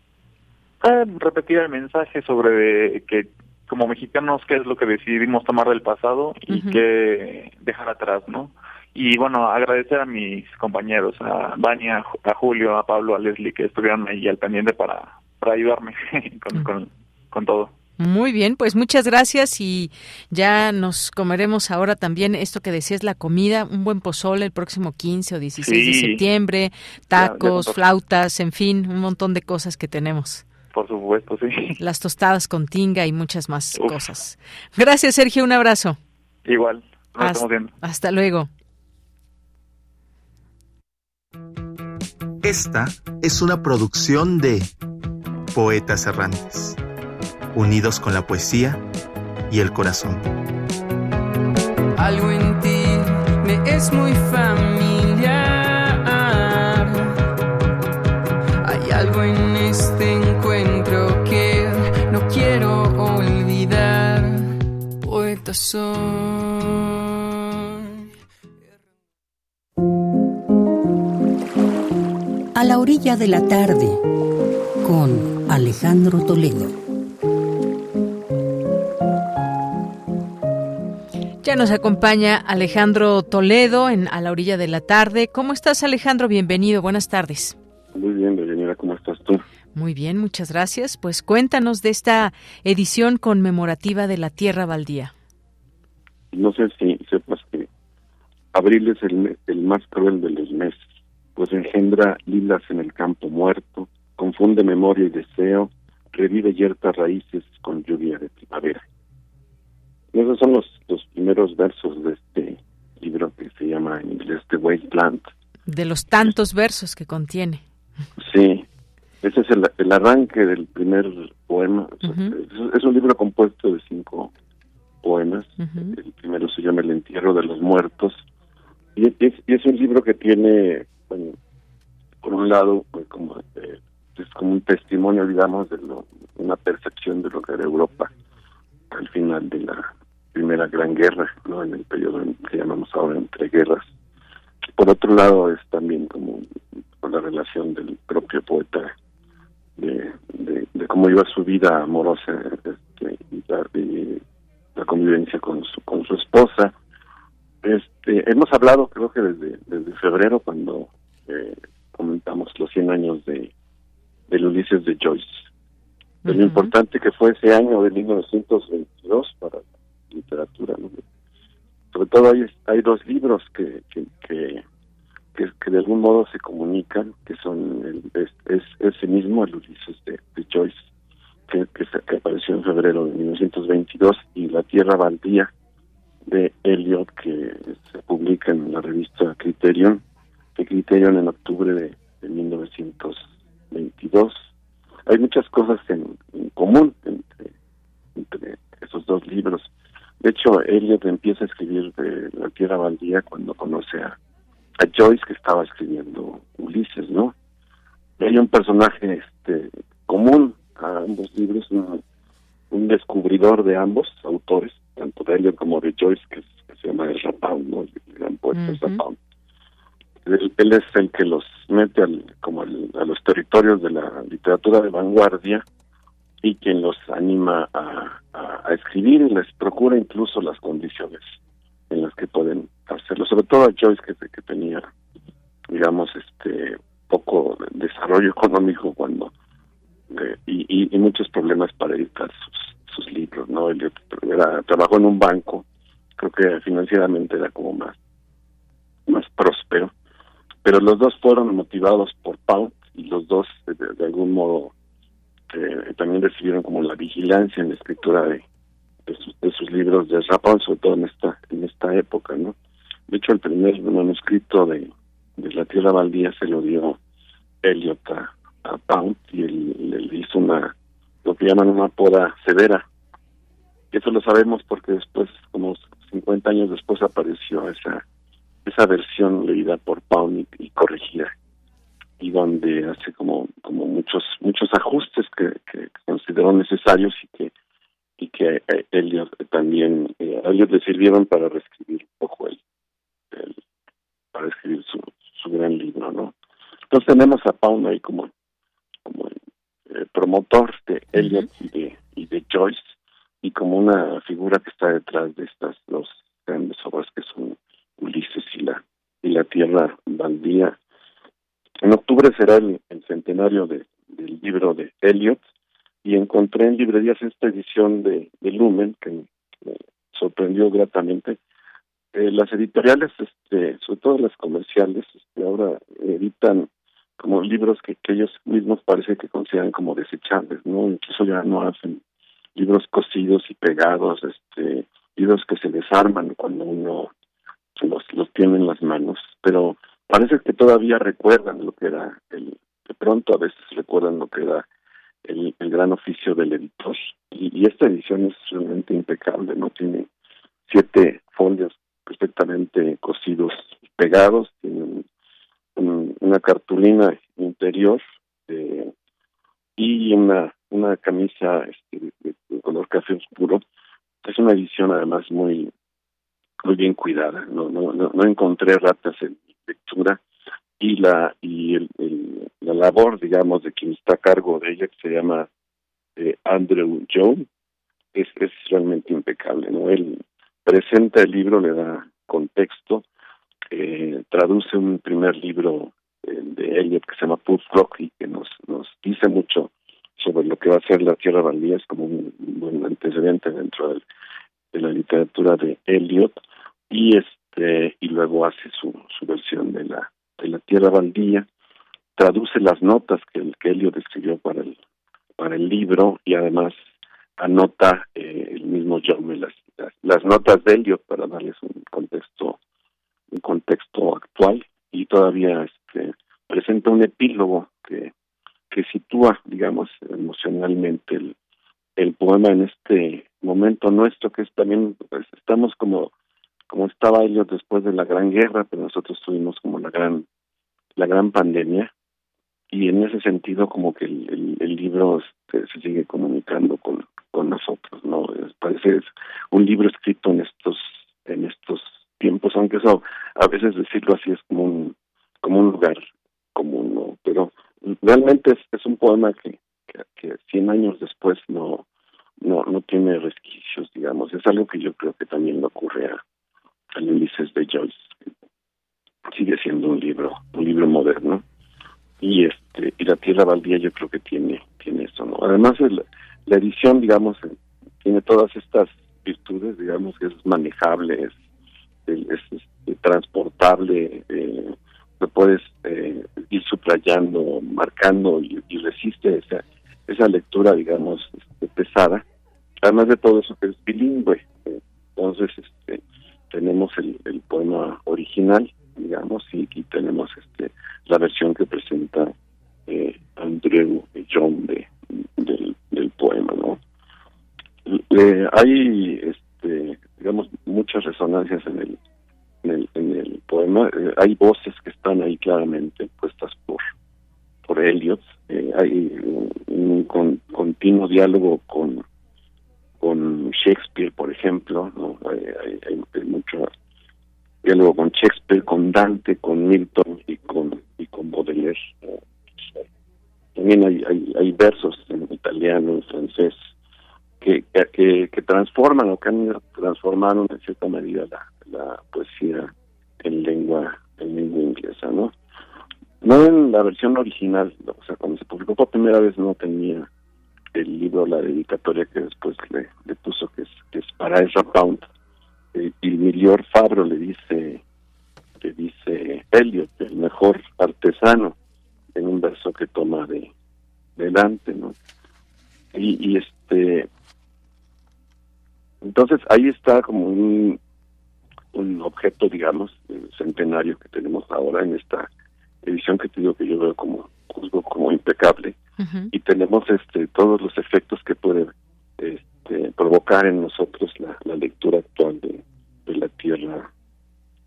[0.82, 3.26] Ah, repetir el mensaje sobre que
[3.68, 6.70] como mexicanos qué es lo que decidimos tomar del pasado y Ujú.
[6.70, 8.50] qué dejar atrás, ¿no?
[8.94, 13.18] Y bueno, agradecer a mis compañeros, a Vania, a Ju- a Julio, a Pablo, a
[13.18, 15.02] Leslie que estuvieron ahí al pendiente para,
[15.38, 15.94] para ayudarme
[16.42, 16.88] con, con,
[17.30, 17.70] con todo.
[17.98, 19.90] Muy bien, pues muchas gracias y
[20.30, 24.92] ya nos comeremos ahora también esto que decías, la comida, un buen pozole el próximo
[24.92, 29.76] 15 o 16 de septiembre, Ya- ya tacos, flautas, en fin, un montón de cosas
[29.76, 30.46] que tenemos.
[30.72, 31.74] Por supuesto, sí.
[31.80, 33.90] Las tostadas con tinga y muchas más Uf.
[33.92, 34.38] cosas.
[34.76, 35.98] Gracias, Sergio, un abrazo.
[36.44, 36.84] Igual, nos
[37.14, 37.72] Hasta- estamos viendo.
[37.80, 38.48] Hasta luego.
[42.42, 42.86] Esta
[43.22, 44.62] es una producción de
[45.54, 46.76] Poetas Errantes,
[47.54, 48.78] unidos con la poesía
[49.50, 50.18] y el corazón.
[51.96, 52.84] Algo en ti
[53.44, 55.26] me es muy familiar.
[58.66, 61.68] Hay algo en este encuentro que
[62.12, 64.24] no quiero olvidar.
[65.00, 66.58] poeta soy.
[72.54, 73.88] A la orilla de la tarde,
[74.86, 76.66] con Alejandro Toledo.
[81.42, 85.28] Ya nos acompaña Alejandro Toledo en A la orilla de la tarde.
[85.32, 86.28] ¿Cómo estás, Alejandro?
[86.28, 87.56] Bienvenido, buenas tardes.
[87.94, 89.40] Muy bien, Deyanira, ¿cómo estás tú?
[89.74, 90.98] Muy bien, muchas gracias.
[90.98, 92.34] Pues cuéntanos de esta
[92.64, 95.14] edición conmemorativa de la Tierra Baldía.
[96.32, 97.68] No sé si sepas que
[98.52, 100.78] abril es el, el más cruel de los meses,
[101.34, 103.88] pues engendra lilas en el campo muerto,
[104.18, 105.70] confunde memoria y deseo,
[106.10, 108.82] revive yertas raíces con lluvia de primavera.
[110.12, 112.58] Y esos son los, los primeros versos de este
[113.00, 115.20] libro que se llama en inglés The Wasteland.
[115.66, 117.62] De los tantos versos que contiene.
[118.34, 118.64] Sí,
[119.22, 121.06] ese es el, el arranque del primer
[121.46, 121.86] poema.
[122.00, 122.10] es,
[122.74, 124.32] es, un libro compuesto de cinco
[125.00, 125.46] poemas.
[125.58, 128.12] El primero se llama El entierro de los muertos.
[128.96, 131.34] Y es, y es un libro que tiene, bueno,
[132.20, 133.78] por un lado, pues, como eh,
[134.18, 136.04] es como un testimonio, digamos, de lo,
[136.36, 138.10] una percepción de lo que era Europa
[138.90, 139.94] al final de la
[140.32, 141.62] primera gran guerra, ¿no?
[141.62, 143.84] En el periodo que llamamos ahora entre guerras.
[144.76, 146.40] Por otro lado, es también como
[147.10, 148.94] la relación del propio poeta
[149.76, 150.12] de,
[150.86, 152.32] cómo iba su vida amorosa
[152.64, 153.18] este,
[153.74, 154.22] y
[154.74, 156.72] la convivencia con su, con su esposa.
[157.62, 160.88] Este, hemos hablado, creo que desde, desde febrero, cuando
[161.26, 161.54] eh,
[161.92, 163.52] comentamos los 100 años de
[164.28, 165.26] del Ulises de Joyce.
[166.24, 166.34] Uh -huh.
[166.34, 169.64] Lo importante que fue ese año de 1922 para la
[170.10, 170.74] literatura.
[170.78, 170.90] ¿no?
[171.92, 174.62] Sobre todo hay, hay dos libros que, que, que,
[175.34, 179.54] que, que de algún modo se comunican, que son el, es, es, ese mismo, el
[179.56, 180.76] Ulises de, de Joyce,
[181.48, 181.66] que,
[182.16, 185.50] apareció en febrero de 1922, y La Tierra Baldía
[186.26, 187.56] de Eliot, que
[187.90, 190.02] se publica en la revista Criterion,
[190.58, 193.16] de Criterion en octubre de, de 1922.
[195.08, 197.52] Hay muchas cosas en, en común entre,
[198.14, 199.62] entre esos dos libros.
[200.20, 204.18] De hecho, Eliot empieza a escribir de La Tierra Baldía cuando conoce a,
[204.78, 207.34] a Joyce, que estaba escribiendo Ulises, ¿no?
[208.20, 209.70] Y hay un personaje este
[210.04, 212.02] común a ambos libros, un,
[212.70, 217.10] un descubridor de ambos autores, tanto de Eliot como de Joyce, que, que se llama
[217.10, 217.82] Ezra Pound, ¿no?
[217.82, 219.16] El gran poeta uh -huh.
[220.28, 224.80] Él, es el que los mete al, como al, a los territorios de la literatura
[224.80, 225.64] de vanguardia
[226.42, 228.14] y quien los anima a,
[228.70, 231.20] escribir y les procura incluso las condiciones
[231.88, 233.24] en las que pueden hacerlo.
[233.24, 234.82] Sobre todo a Joyce, que, que tenía,
[235.68, 236.76] digamos, este
[237.08, 239.32] poco desarrollo económico cuando
[240.10, 243.70] eh, y, muchos problemas para editar sus, sus libros, ¿no?
[243.70, 243.90] Él
[244.22, 245.64] era, trabajó en un banco,
[246.16, 247.96] creo que financieramente era como más
[249.08, 249.90] más próspero,
[250.68, 254.72] pero los dos fueron motivados por Pound y los dos de, de algún modo
[255.54, 258.44] eh, también recibieron como la vigilancia en la escritura de,
[259.06, 262.54] de, sus, libros de Pound, sobre todo en esta en esta época, ¿no?
[263.06, 264.90] De hecho, el primer manuscrito de,
[265.38, 266.98] de La Tierra Baldía se lo dio
[267.62, 268.30] Eliot a,
[268.64, 270.76] a y él, él, hizo una
[271.24, 272.86] lo que llaman una poda severa.
[273.90, 275.76] Y eso lo sabemos porque después, como
[276.10, 278.04] 50 años después, apareció esa
[278.68, 281.30] esa versión leída por Pound y, y, corregida
[282.20, 287.52] y donde hace como como muchos muchos ajustes que, que consideró necesarios y que
[288.16, 292.60] y que eh, Eliot también eh, a le sirvieron para reescribir un poco el,
[293.32, 293.54] el
[294.32, 295.00] para escribir su,
[295.42, 296.34] su gran libro no
[296.82, 298.30] entonces tenemos a Pound ahí como
[299.02, 301.48] como eh, promotor de -huh.
[301.60, 302.82] y de y de Joyce
[303.42, 306.08] y como una figura que está detrás de estas dos
[306.46, 307.56] grandes obras que son
[308.00, 308.82] Ulises y la
[309.22, 310.78] y la tierra baldía.
[311.80, 315.40] En octubre será el, centenario de, del libro de Eliot
[316.02, 319.26] y encontré en librerías esta edición de, de Lumen que me
[320.12, 321.38] sorprendió gratamente.
[322.12, 326.68] Eh, las editoriales, este, sobre todo las comerciales, este, ahora editan
[327.16, 330.88] como libros que, que ellos mismos parece que consideran como desechables, ¿no?
[330.88, 332.00] Incluso ya no hacen
[332.54, 337.10] libros cosidos y pegados, este, libros que se desarman cuando uno
[338.38, 342.56] los, los tiene en las manos, pero parece que todavía recuerdan lo que era el,
[342.88, 344.66] de pronto a veces recuerdan lo que era
[345.24, 346.96] el, gran oficio del editor.
[347.30, 349.70] Y, esta edición es realmente impecable, ¿no?
[349.70, 350.06] Tiene
[350.70, 353.52] siete folios perfectamente cosidos
[353.82, 355.06] y pegados, tiene un,
[355.74, 358.00] un, una cartulina interior
[358.48, 358.92] eh,
[359.76, 363.60] y una, una camisa este, de, color café oscuro
[364.28, 365.70] es una edición además muy
[366.64, 367.46] muy bien cuidada.
[367.46, 369.36] No, no, no, encontré ratas en
[369.66, 370.20] lectura
[370.78, 371.88] y la y el,
[372.60, 375.48] la labor, digamos, de quien está a cargo de ella, que se llama
[376.16, 377.46] eh, Andrew Jones,
[378.14, 379.70] es, es realmente impecable.
[379.70, 379.90] ¿no?
[379.90, 380.18] Él
[380.64, 383.04] presenta el libro, le da contexto,
[383.70, 385.92] eh, traduce un primer libro
[386.24, 389.70] eh, de Eliot que se llama Puff Rock y que nos, nos dice mucho
[390.16, 393.94] sobre lo que va a ser la Tierra Baldía, es como un, buen antecedente dentro
[393.94, 396.32] de la literatura de Eliot
[396.90, 401.46] y este y luego hace su, su versión de la de la Tierra Baldía,
[402.14, 404.78] traduce las notas que el que Eliot escribió para el
[405.36, 406.74] para el libro y además
[407.36, 409.54] anota eh, el mismo John las,
[410.02, 412.58] las, notas de Eliot para darles un contexto
[413.30, 414.64] un contexto actual.
[414.90, 416.12] Y todavía este
[416.46, 418.12] presenta un epílogo que
[418.70, 421.36] que sitúa digamos emocionalmente el,
[421.96, 426.12] el poema en este momento nuestro que es también pues, estamos como
[426.68, 430.26] como estaba Eliot después de la gran guerra pero nosotros tuvimos como la gran
[430.94, 431.92] la gran pandemia
[432.70, 437.50] y en ese sentido como que el, el, libro este, se sigue comunicando con, con
[437.50, 438.26] nosotros no
[438.60, 439.00] parece
[439.50, 440.76] un libro escrito en estos
[441.24, 441.80] en estos
[442.18, 443.02] tiempos aunque eso
[443.34, 444.96] a veces decirlo así es como un
[445.40, 445.96] como un lugar
[446.52, 447.50] común no pero
[448.02, 451.86] realmente es, es un poema que, que, que 100 años después no
[452.40, 454.32] no no tiene resquicios digamos.
[454.32, 456.24] Es algo que yo creo que también le ocurre a
[456.94, 457.96] al Ulises de Joyce
[459.36, 461.42] sigue siendo un libro un libro moderno
[462.20, 465.74] y este y la tierra baldía yo creo que tiene tiene eso no además
[466.46, 467.36] la edición digamos
[468.02, 468.88] tiene todas estas
[469.24, 471.32] virtudes digamos que es manejable es,
[472.06, 474.74] es, este, transportable eh,
[475.20, 479.64] lo puedes eh, ir subrayando marcando y, resiste esa
[480.06, 482.24] esa lectura digamos este, pesada.
[482.80, 484.40] Además de todo eso que es bilingüe
[485.16, 486.00] entonces este
[486.50, 490.72] tenemos el, el poema original digamos, y aquí tenemos este
[491.06, 492.30] la versión que presenta
[492.86, 494.86] eh, Andrew John de,
[495.36, 496.78] del, poema, ¿no?
[498.52, 501.98] hay, este, digamos, muchas resonancias en el,
[502.64, 503.88] en el, en el poema.
[503.88, 506.78] Eh, hay voces que están ahí claramente puestas por
[507.66, 508.20] por Eliot.
[508.48, 509.12] Eh, hay
[509.68, 510.04] un,
[510.52, 512.02] continuo diálogo con
[513.00, 515.18] con Shakespeare, por ejemplo, ¿no?
[515.30, 516.66] hay, hay, hay mucho
[517.62, 521.78] diálogo con Shakespeare, con Dante, con Milton y con y con Baudelaire.
[523.54, 526.54] También hay, hay, hay versos en italiano, en francés,
[527.40, 532.72] que, que, que transforman o que han transformado en cierta medida la, la poesía
[533.20, 535.32] en lengua en lengua inglesa, ¿no?
[536.20, 540.10] No en la versión original, o sea, cuando se publicó por primera vez no tenía
[540.74, 545.00] el libro, la dedicatoria que después le, puso, que es, que es para Ezra Pound,
[545.74, 547.82] eh, y Milior Fabro le dice
[548.62, 551.56] le dice Elliot el mejor artesano
[552.14, 553.52] en un verso que toma de
[554.16, 554.92] delante no
[555.94, 557.08] y, y este
[559.00, 560.80] entonces ahí está como un
[561.72, 562.90] un objeto digamos
[563.36, 565.28] centenario que tenemos ahora en esta
[565.82, 568.74] edición que te digo que yo veo como juzgo como impecable
[569.30, 571.66] y tenemos este todos los efectos que puede
[572.18, 575.62] este, provocar en nosotros la, la lectura actual de,
[576.06, 576.90] de la tierra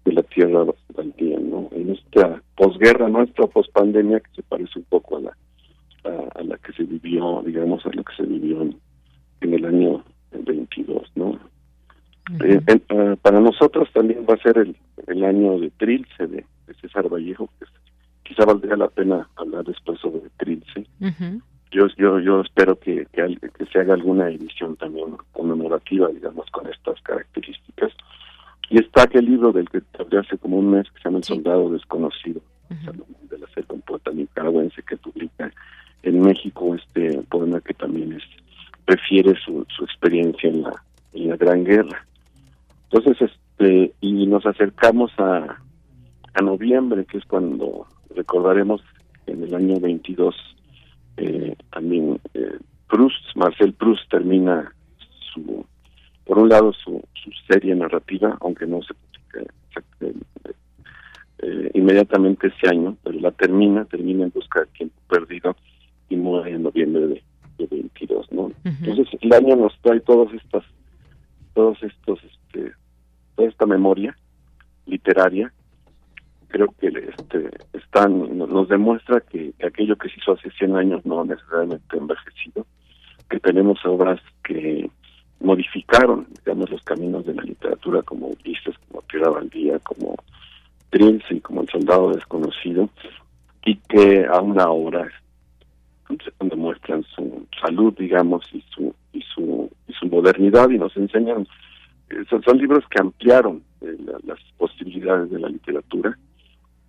[0.04, 1.70] de la tierra baldía, ¿no?
[1.72, 5.38] En esta posguerra nuestra, pospandemia, que se parece un poco a la
[6.04, 8.80] a, la que se vivió, digamos, a lo que se vivió en,
[9.42, 11.40] el año 22, ¿no?
[12.44, 12.62] Eh,
[13.22, 14.76] para nosotros también va a ser el,
[15.08, 16.46] el año de Trilce, de,
[16.80, 17.66] César Vallejo, que
[18.32, 20.86] quizá valdría la pena hablar después sobre Trilce.
[21.72, 26.68] Yo, yo, yo espero que, que, que se haga alguna edición también conmemorativa, digamos, con
[26.68, 27.92] estas características
[28.70, 31.24] y está aquel libro del que hablé hace como un mes que se llama El
[31.26, 35.52] Soldado Desconocido, de la selva, un poeta nicaragüense que publica
[36.04, 38.24] en México este poema que también es
[38.88, 40.84] refiere su, su experiencia en la,
[41.14, 42.06] en la Gran Guerra.
[42.90, 45.58] Entonces, este, y nos acercamos a,
[46.34, 48.82] a noviembre, que es cuando recordaremos
[49.28, 50.36] en el año 22
[51.18, 52.58] eh, también eh,
[52.88, 54.74] Proust, Marcel Proust termina
[55.34, 55.66] su
[56.26, 58.94] por un lado su, su serie narrativa, aunque no se
[60.02, 60.14] eh,
[61.40, 65.56] eh, inmediatamente ese año, pero la termina, termina en busca de tiempo perdido
[66.10, 67.24] y muere en noviembre de,
[67.70, 68.52] 22, ¿no?
[68.64, 70.64] Entonces el año nos trae todas estas,
[71.54, 72.72] todos estos, este,
[73.36, 74.18] toda esta memoria
[74.88, 75.54] literaria,
[76.52, 81.24] creo que este, están, nos demuestra que aquello que se hizo hace 100 años no
[81.24, 82.66] necesariamente envejecido,
[83.30, 84.90] que tenemos obras que
[85.40, 90.16] modificaron, digamos, los caminos de la literatura como Ulises, como Tierra Valdía, como
[90.90, 92.90] Trilce y como El Soldado Desconocido,
[93.66, 95.10] y que aún ahora
[96.40, 101.48] donde muestran su salud, digamos, y su y su y su modernidad y nos enseñan
[102.10, 103.96] eh, son, son libros que ampliaron eh,
[104.26, 106.18] las posibilidades de la literatura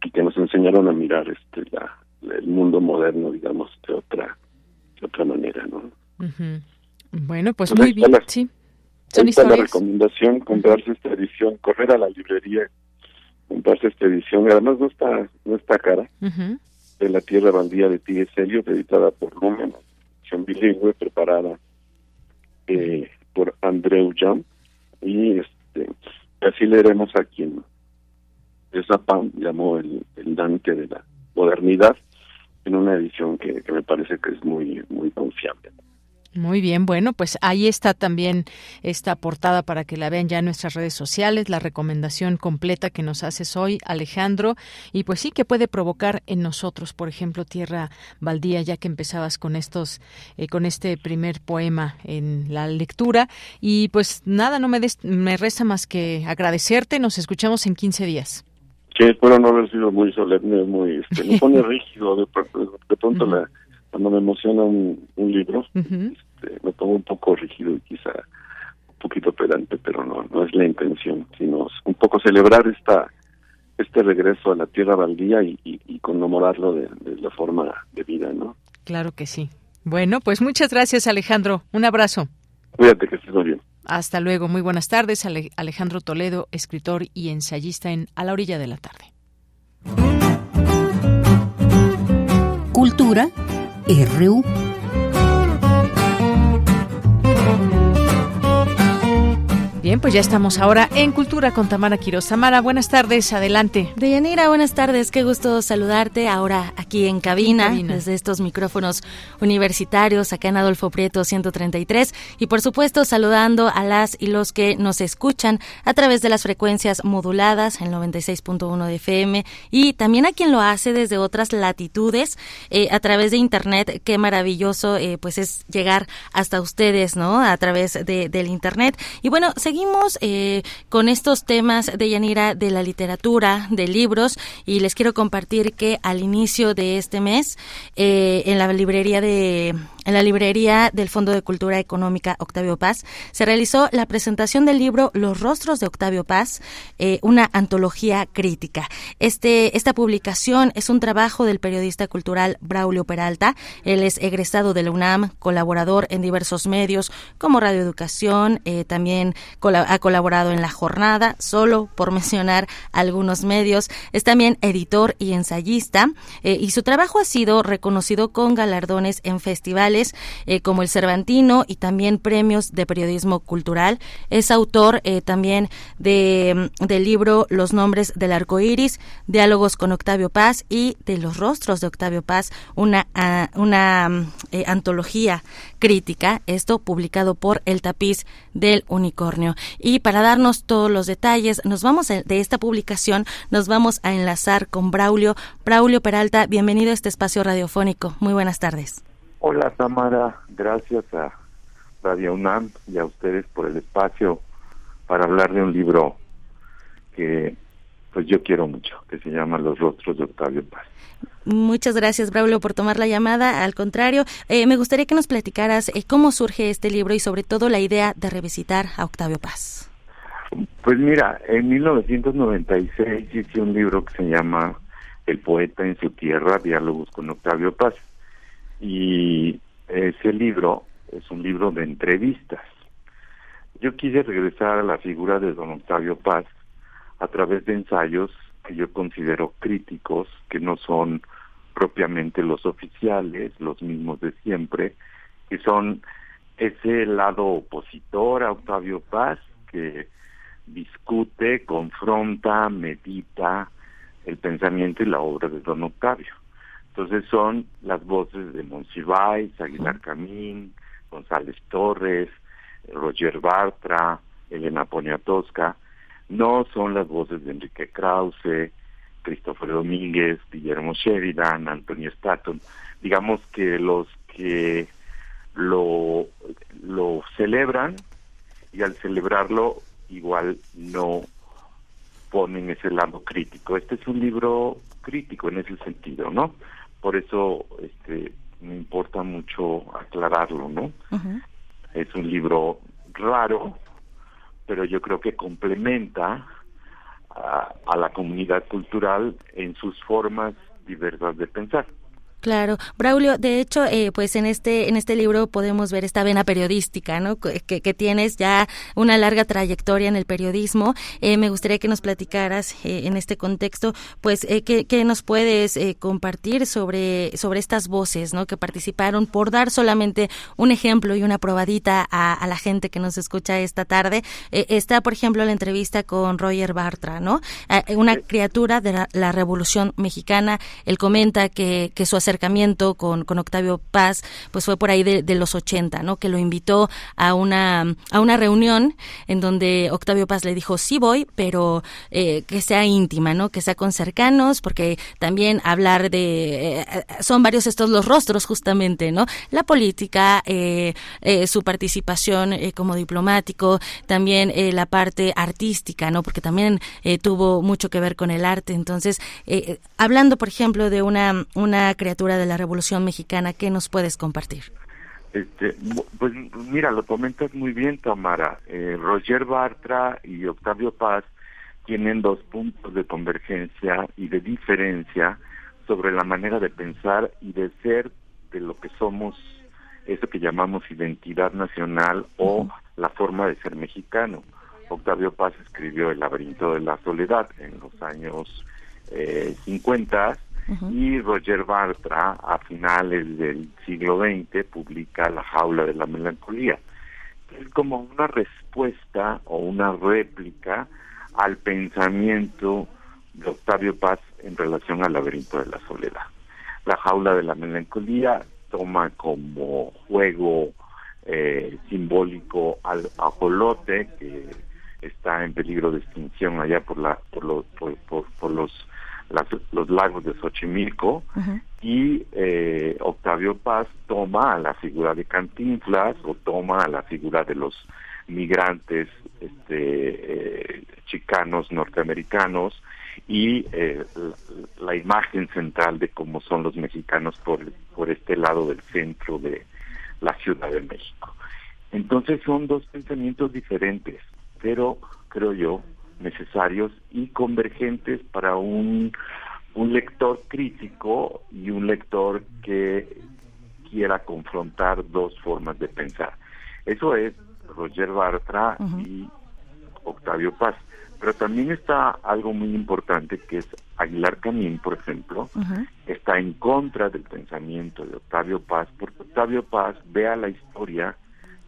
[0.05, 4.37] y que nos enseñaron a mirar este la, el mundo moderno, digamos, de otra
[5.01, 5.91] de otra manera, ¿no?
[7.11, 8.49] Bueno, pues muy bien, sí.
[9.09, 9.59] Son historias.
[9.59, 12.70] la recomendación, comprarse esta edición, correr a la librería,
[13.49, 18.31] comprarse esta edición, además no está no está cara de La Tierra Baldía de T.S.
[18.37, 19.74] Eliot, editada por Lumen,
[20.20, 21.59] edición bilingüe, preparada
[22.69, 24.45] eh, por Andreu Jam,
[25.03, 25.91] y este,
[26.41, 27.65] así leeremos a quien
[28.86, 31.05] Zapam llamó el, Dante de la
[31.35, 31.97] modernidad,
[32.65, 35.70] en una edición que, que me parece que es muy, muy confiable.
[36.35, 38.47] Muy bien, bueno, pues ahí está también
[38.82, 43.03] esta portada para que la vean ya en nuestras redes sociales, la recomendación completa que
[43.03, 44.57] nos haces hoy, Alejandro,
[44.94, 49.36] y pues sí que puede provocar en nosotros, por ejemplo, Tierra Baldía, ya que empezabas
[49.36, 50.01] con estos,
[50.39, 53.28] eh, con este primer poema en la lectura,
[53.61, 58.47] y pues nada, no me, me resta más que agradecerte, nos escuchamos en 15 días.
[59.03, 62.27] Sí, espero no haber sido muy solemne, muy, este, me pone rígido de,
[62.97, 63.49] pronto la
[63.91, 68.11] cuando me emociona un, libro, este, me pongo un poco rígido y quizá
[68.89, 73.09] un poquito pedante, pero no, no es la intención, sino un poco celebrar esta
[73.77, 76.89] este regreso a la tierra baldía y, y, conmemorarlo de,
[77.20, 78.57] la forma de vida, ¿no?
[78.85, 79.51] Claro que sí.
[79.83, 81.62] Bueno, pues muchas gracias, Alejandro.
[81.73, 82.29] Un abrazo.
[82.77, 83.61] Cuídate, que estés muy bien.
[83.84, 84.48] Hasta luego.
[84.48, 85.26] Muy buenas tardes.
[85.56, 89.12] Alejandro Toledo, escritor y ensayista en A la orilla de la tarde.
[92.72, 93.28] Cultura
[93.86, 94.42] RU.
[99.93, 102.27] Bien, pues ya estamos ahora en Cultura con Tamara Quiroz.
[102.27, 103.93] Tamara, buenas tardes, adelante.
[103.97, 109.02] Deyanira, buenas tardes, qué gusto saludarte ahora aquí en cabina, desde estos micrófonos
[109.43, 114.77] universitarios acá en Adolfo Prieto 133 y por supuesto saludando a las y los que
[114.77, 120.32] nos escuchan a través de las frecuencias moduladas en 96.1 de FM y también a
[120.32, 122.39] quien lo hace desde otras latitudes
[122.70, 124.01] eh, a través de internet.
[124.02, 127.43] Qué maravilloso eh, pues es llegar hasta ustedes, ¿no?
[127.43, 128.98] A través de, del internet.
[129.20, 134.38] Y bueno, se seguimos eh, con estos temas de Yanira de la literatura, de libros,
[134.64, 137.59] y les quiero compartir que al inicio de este mes,
[137.96, 143.04] eh, en la librería de en la librería del Fondo de Cultura Económica Octavio Paz
[143.30, 146.60] se realizó la presentación del libro Los rostros de Octavio Paz,
[146.98, 148.88] eh, una antología crítica.
[149.20, 153.54] Este, esta publicación es un trabajo del periodista cultural Braulio Peralta.
[153.84, 159.34] Él es egresado de la UNAM, colaborador en diversos medios como Radio Educación, también
[159.81, 163.89] ha colaborado en La Jornada, solo por mencionar algunos medios.
[164.12, 166.11] Es también editor y ensayista
[166.43, 170.15] eh, y su trabajo ha sido reconocido con galardones en festivales
[170.47, 173.99] eh, como el Cervantino y también premios de periodismo cultural.
[174.31, 175.69] Es autor eh, también
[175.99, 181.19] de, mm, del libro Los nombres del arco iris, Diálogos con Octavio Paz y de
[181.19, 184.32] los rostros de Octavio Paz, una, ah, una mm,
[184.66, 185.43] antología
[185.78, 189.55] crítica, esto publicado por El Tapiz del Unicornio.
[189.79, 194.69] Y para darnos todos los detalles, nos vamos de esta publicación, nos vamos a enlazar
[194.69, 195.35] con Braulio.
[195.65, 198.15] Braulio Peralta, bienvenido a este espacio radiofónico.
[198.20, 199.05] Muy buenas tardes.
[199.41, 201.33] Hola Tamara, gracias a
[202.03, 204.41] Radio UNAM y a ustedes por el espacio
[205.07, 206.16] para hablar de un libro
[207.16, 207.57] que
[208.12, 210.87] pues yo quiero mucho, que se llama Los rostros de Octavio Paz.
[211.44, 213.64] Muchas gracias, Braulio, por tomar la llamada.
[213.64, 217.43] Al contrario, eh, me gustaría que nos platicaras eh, cómo surge este libro y sobre
[217.43, 219.90] todo la idea de revisitar a Octavio Paz.
[220.82, 224.78] Pues mira, en 1996 hice un libro que se llama
[225.27, 227.94] El poeta en su tierra, diálogos con Octavio Paz.
[228.81, 232.60] Y ese libro es un libro de entrevistas.
[233.81, 236.44] Yo quise regresar a la figura de don Octavio Paz
[237.19, 238.31] a través de ensayos
[238.64, 241.23] que yo considero críticos, que no son
[241.74, 244.94] propiamente los oficiales, los mismos de siempre,
[245.49, 246.03] que son
[246.57, 249.39] ese lado opositor a Octavio Paz,
[249.70, 250.09] que
[250.66, 253.69] discute, confronta, medita
[254.24, 256.32] el pensamiento y la obra de don Octavio.
[256.89, 260.74] Entonces son las voces de Monsiváis, Aguilar Camín,
[261.11, 262.28] González Torres,
[262.93, 264.20] Roger Bartra,
[264.51, 265.77] Elena Poniatowska,
[266.28, 268.73] no son las voces de Enrique Krause,
[269.23, 272.61] Christopher Domínguez, Guillermo Sheridan, Antonio Staton,
[273.01, 274.89] digamos que los que
[275.55, 276.27] lo,
[276.82, 277.97] lo celebran
[278.73, 281.23] y al celebrarlo igual no
[282.31, 283.77] ponen ese lado crítico.
[283.77, 286.55] Este es un libro crítico en ese sentido, ¿no?
[287.01, 290.93] Por eso este me importa mucho aclararlo, ¿no?
[291.94, 292.78] Es un libro
[293.12, 293.77] raro,
[294.66, 296.47] pero yo creo que complementa
[297.34, 300.54] a, a la comunidad cultural en sus formas
[300.86, 301.86] diversas de pensar.
[302.43, 306.43] Claro, Braulio, de hecho, eh, pues en este en este libro podemos ver esta vena
[306.43, 307.36] periodística, ¿no?
[307.36, 310.94] Que, que tienes ya una larga trayectoria en el periodismo.
[311.20, 315.77] Eh, me gustaría que nos platicaras eh, en este contexto, pues, eh, ¿qué, nos puedes
[315.77, 318.44] eh, compartir sobre sobre estas voces, ¿no?
[318.47, 322.98] Que participaron, por dar solamente un ejemplo y una probadita a, a la gente que
[322.98, 324.24] nos escucha esta tarde.
[324.51, 327.40] está, por ejemplo, la entrevista con Roger Bartra, ¿no?
[327.97, 330.59] una criatura de la, la, Revolución Mexicana.
[330.85, 332.31] Él comenta que que su acercamiento
[332.96, 336.16] con, con Octavio Paz, pues fue por ahí de, los 80, ¿no?
[336.16, 338.94] Que lo invitó a una, a una reunión
[339.26, 343.48] en donde Octavio Paz le dijo, sí voy, pero eh, que sea íntima, ¿no?
[343.48, 346.86] Que sea con cercanos, porque también hablar de, eh,
[347.20, 349.26] son varios estos los rostros justamente, ¿no?
[349.50, 350.94] La política, eh,
[351.46, 356.22] su participación como diplomático, también la parte artística, ¿no?
[356.22, 356.80] Porque también
[357.22, 358.74] tuvo mucho que ver con el arte.
[358.74, 359.20] Entonces,
[359.96, 363.53] hablando, por ejemplo, de una, una criatura de la Revolución Mexicana.
[363.53, 364.73] ¿Qué nos puedes compartir?
[365.32, 365.74] Este,
[366.19, 366.32] pues
[366.70, 368.59] mira, lo comentas muy bien, Tamara.
[368.66, 371.24] Eh, Roger Bartra y Octavio Paz
[371.86, 375.39] tienen dos puntos de convergencia y de diferencia
[375.86, 378.11] sobre la manera de pensar y de ser
[378.53, 379.35] de lo que somos,
[380.07, 384.43] eso que llamamos identidad nacional o la forma de ser mexicano.
[384.89, 388.65] Octavio Paz escribió El laberinto de la soledad en los años
[389.11, 390.39] eh, 50
[390.90, 396.78] y Roger Bartra a finales del siglo XX publica La jaula de la melancolía.
[397.59, 400.86] Es como una respuesta o una réplica
[401.34, 402.89] al pensamiento
[403.34, 406.22] de Octavio Paz en relación al laberinto de la soledad.
[406.84, 410.72] La jaula de la melancolía toma como juego
[411.26, 414.51] eh, simbólico al ajolote que
[415.02, 417.97] está en peligro de extinción allá por la por los por,
[418.40, 418.72] por los
[419.72, 421.22] los lagos de Xochimilco
[421.80, 427.44] y eh, Octavio Paz toma a la figura de Cantinflas o toma a la figura
[427.44, 427.74] de los
[428.28, 429.09] migrantes
[429.40, 432.80] este, eh, chicanos norteamericanos
[433.26, 434.04] y eh,
[434.80, 437.60] la, imagen central de cómo son los mexicanos por,
[437.94, 439.66] por este lado del centro de
[440.20, 441.34] la Ciudad de México.
[441.90, 444.20] Entonces son dos pensamientos diferentes,
[444.60, 444.98] pero
[445.28, 445.82] creo yo
[446.23, 449.12] necesarios y convergentes para un,
[449.74, 453.09] un lector crítico y un lector que
[453.90, 456.32] quiera confrontar dos formas de pensar.
[456.86, 457.35] Eso es
[457.77, 459.28] Roger Bartra y
[460.05, 460.74] Octavio Paz.
[461.20, 465.49] Pero también está algo muy importante que es Aguilar Camín, por ejemplo,
[466.07, 471.15] está en contra del pensamiento de Octavio Paz, porque Octavio Paz ve a la historia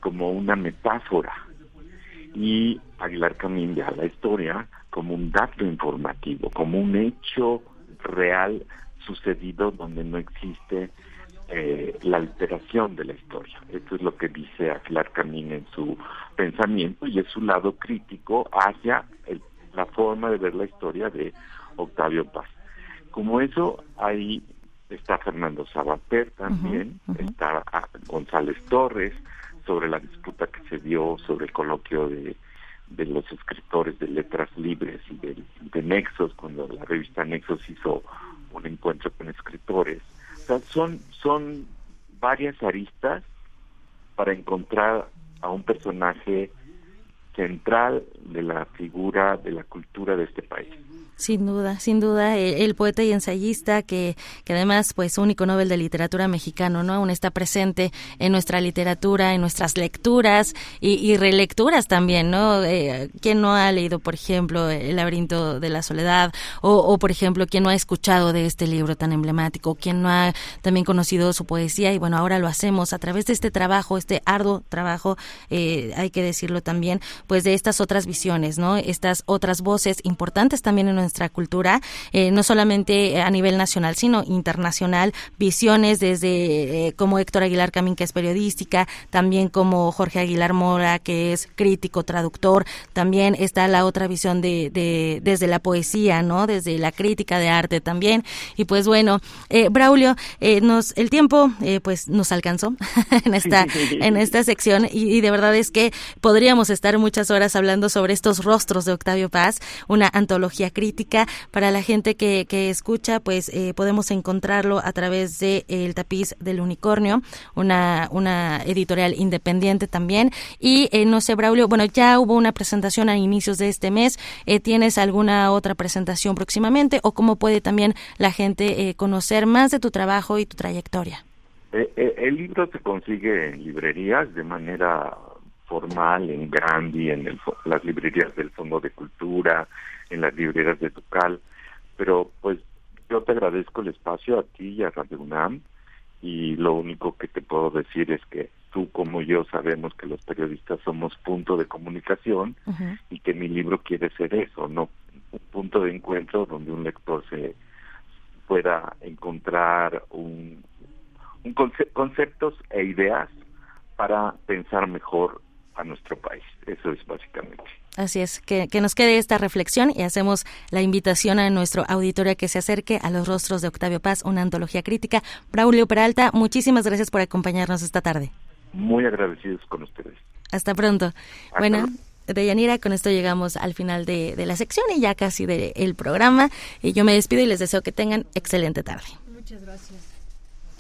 [0.01, 1.33] como una metáfora
[2.35, 7.63] y Aguilar Camín a la historia como un dato informativo, como un hecho
[8.03, 8.65] real
[9.07, 10.91] sucedido donde no existe
[11.49, 13.61] eh, la alteración de la historia.
[13.71, 15.97] Esto es lo que dice Aguilar Camín en su
[16.37, 19.05] pensamiento y es su lado crítico hacia
[19.75, 21.33] la forma de ver la historia de
[21.77, 22.49] Octavio Paz.
[23.11, 24.43] Como eso, ahí
[24.89, 29.13] está Fernando Sabater también, está ah, González Torres,
[29.67, 32.37] sobre la disputa que se dio sobre el coloquio de,
[32.89, 38.03] de los escritores de letras libres y de, de, Nexos, cuando la revista Nexos hizo
[38.53, 40.03] un encuentro con escritores.
[40.35, 41.67] O sea, son, son
[42.21, 43.23] varias aristas
[44.17, 45.09] para encontrar
[45.41, 46.51] a un personaje
[47.35, 50.75] central de la figura de la cultura de este país.
[51.17, 55.77] Sin duda, sin duda, el, poeta y ensayista que, que además, pues, único Nobel de
[55.77, 56.95] Literatura mexicano, ¿no?
[56.95, 62.65] Aún está presente en nuestra literatura, en nuestras lecturas y, relecturas también, ¿no?
[62.65, 66.33] Eh, ¿Quién no ha leído, por ejemplo, El laberinto de la soledad?
[66.63, 69.77] O, o, por ejemplo, ¿quién no ha escuchado de este libro tan emblemático?
[69.77, 70.33] ¿Quién no ha
[70.63, 71.93] también conocido su poesía?
[71.93, 75.17] Y bueno, ahora lo hacemos a través de este trabajo, este arduo trabajo,
[75.49, 78.77] eh, hay que decirlo también, pues de estas otras visiones, ¿no?
[78.77, 81.81] Estas otras voces importantes también en nuestra cultura,
[82.13, 87.97] eh, no solamente a nivel nacional, sino internacional, visiones desde eh, como Héctor Aguilar Camín,
[87.97, 93.85] que es periodística, también como Jorge Aguilar Mora, que es crítico, traductor, también está la
[93.85, 96.47] otra visión de, de desde la poesía, ¿no?
[96.47, 98.25] Desde la crítica de arte también.
[98.57, 102.75] Y pues bueno, eh, Braulio, eh, nos, el tiempo eh, pues nos alcanzó
[103.25, 107.89] en esta, en esta sección y, de verdad es que podríamos estar muchas horas hablando
[107.89, 113.21] sobre estos rostros de Octavio Paz, una antología crítica para la gente que, que escucha,
[113.21, 117.23] pues podemos encontrarlo a través de El tapiz del unicornio,
[117.55, 120.31] una, una editorial independiente también.
[120.59, 124.19] Y no sé, Braulio, bueno, ya hubo una presentación a inicios de este mes.
[124.65, 129.79] ¿Tienes alguna otra presentación próximamente o cómo puede también la gente eh, conocer más de
[129.79, 131.25] tu trabajo y tu trayectoria?
[131.73, 135.17] Eh, eh, el libro se consigue en librerías de manera
[135.75, 139.67] formal, en Gandhi, en las librerías del Fondo de Cultura,
[140.09, 141.41] en las librerías de Tucal,
[141.97, 142.61] pero pues
[143.11, 145.63] yo te agradezco el espacio a ti y a Radio UNAM
[146.23, 150.25] y lo único que te puedo decir es que tú como yo sabemos que los
[150.25, 152.55] periodistas somos punto de comunicación
[153.11, 154.89] y que mi libro quiere ser eso, no
[155.33, 157.57] un punto de encuentro donde un lector se
[158.47, 160.63] pueda encontrar un,
[161.93, 163.29] conceptos e ideas
[163.97, 165.41] para pensar mejor
[165.77, 166.43] a nuestro país.
[166.67, 167.65] Eso es básicamente.
[167.97, 172.37] Así es, que, que, nos quede esta reflexión y hacemos la invitación a nuestro auditorio
[172.37, 175.23] que se acerque a los rostros de Octavio Paz, una antología crítica.
[175.53, 178.33] Braulio Peralta, muchísimas gracias por acompañarnos esta tarde.
[178.73, 180.19] Muy agradecidos con ustedes.
[180.51, 181.13] Hasta pronto.
[181.59, 181.87] bueno.
[182.27, 186.49] Deyanira, con esto llegamos al final de, de la sección y ya casi del programa.
[186.83, 189.05] Y yo me despido y les deseo que tengan excelente tarde.
[189.29, 190.14] Muchas gracias.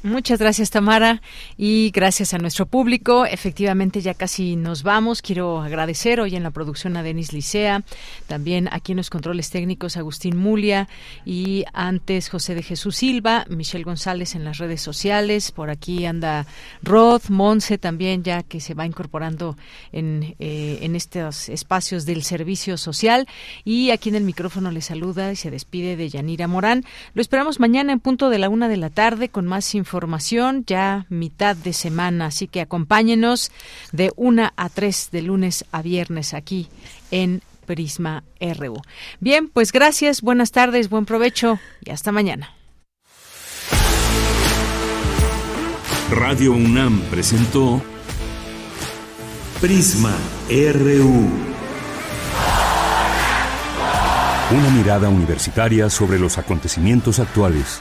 [0.04, 1.22] Muchas gracias, Tamara,
[1.56, 3.24] y gracias a nuestro público.
[3.24, 5.22] Efectivamente, ya casi nos vamos.
[5.22, 7.84] Quiero agradecer hoy en la producción a Denis Licea,
[8.26, 10.90] también aquí en los controles técnicos Agustín Mulia
[11.24, 15.50] y antes José de Jesús Silva, Michelle González en las redes sociales.
[15.52, 16.44] Por aquí anda
[16.82, 19.56] Rod, Monse también, ya que se va incorporando
[19.90, 23.26] en, eh, en estos espacios del servicio social.
[23.64, 26.84] Y aquí en el micrófono le saluda y se despide de Yanira Morán.
[27.14, 30.64] Lo esperamos mañana en punto de la una de la tarde con más información información
[30.66, 33.52] ya mitad de semana, así que acompáñenos
[33.92, 36.68] de una a tres de lunes a viernes aquí
[37.12, 38.82] en Prisma RU.
[39.20, 42.50] Bien, pues gracias, buenas tardes, buen provecho y hasta mañana.
[46.10, 47.80] Radio UNAM presentó
[49.60, 50.16] Prisma
[50.50, 51.30] RU.
[54.50, 57.80] Una mirada universitaria sobre los acontecimientos actuales.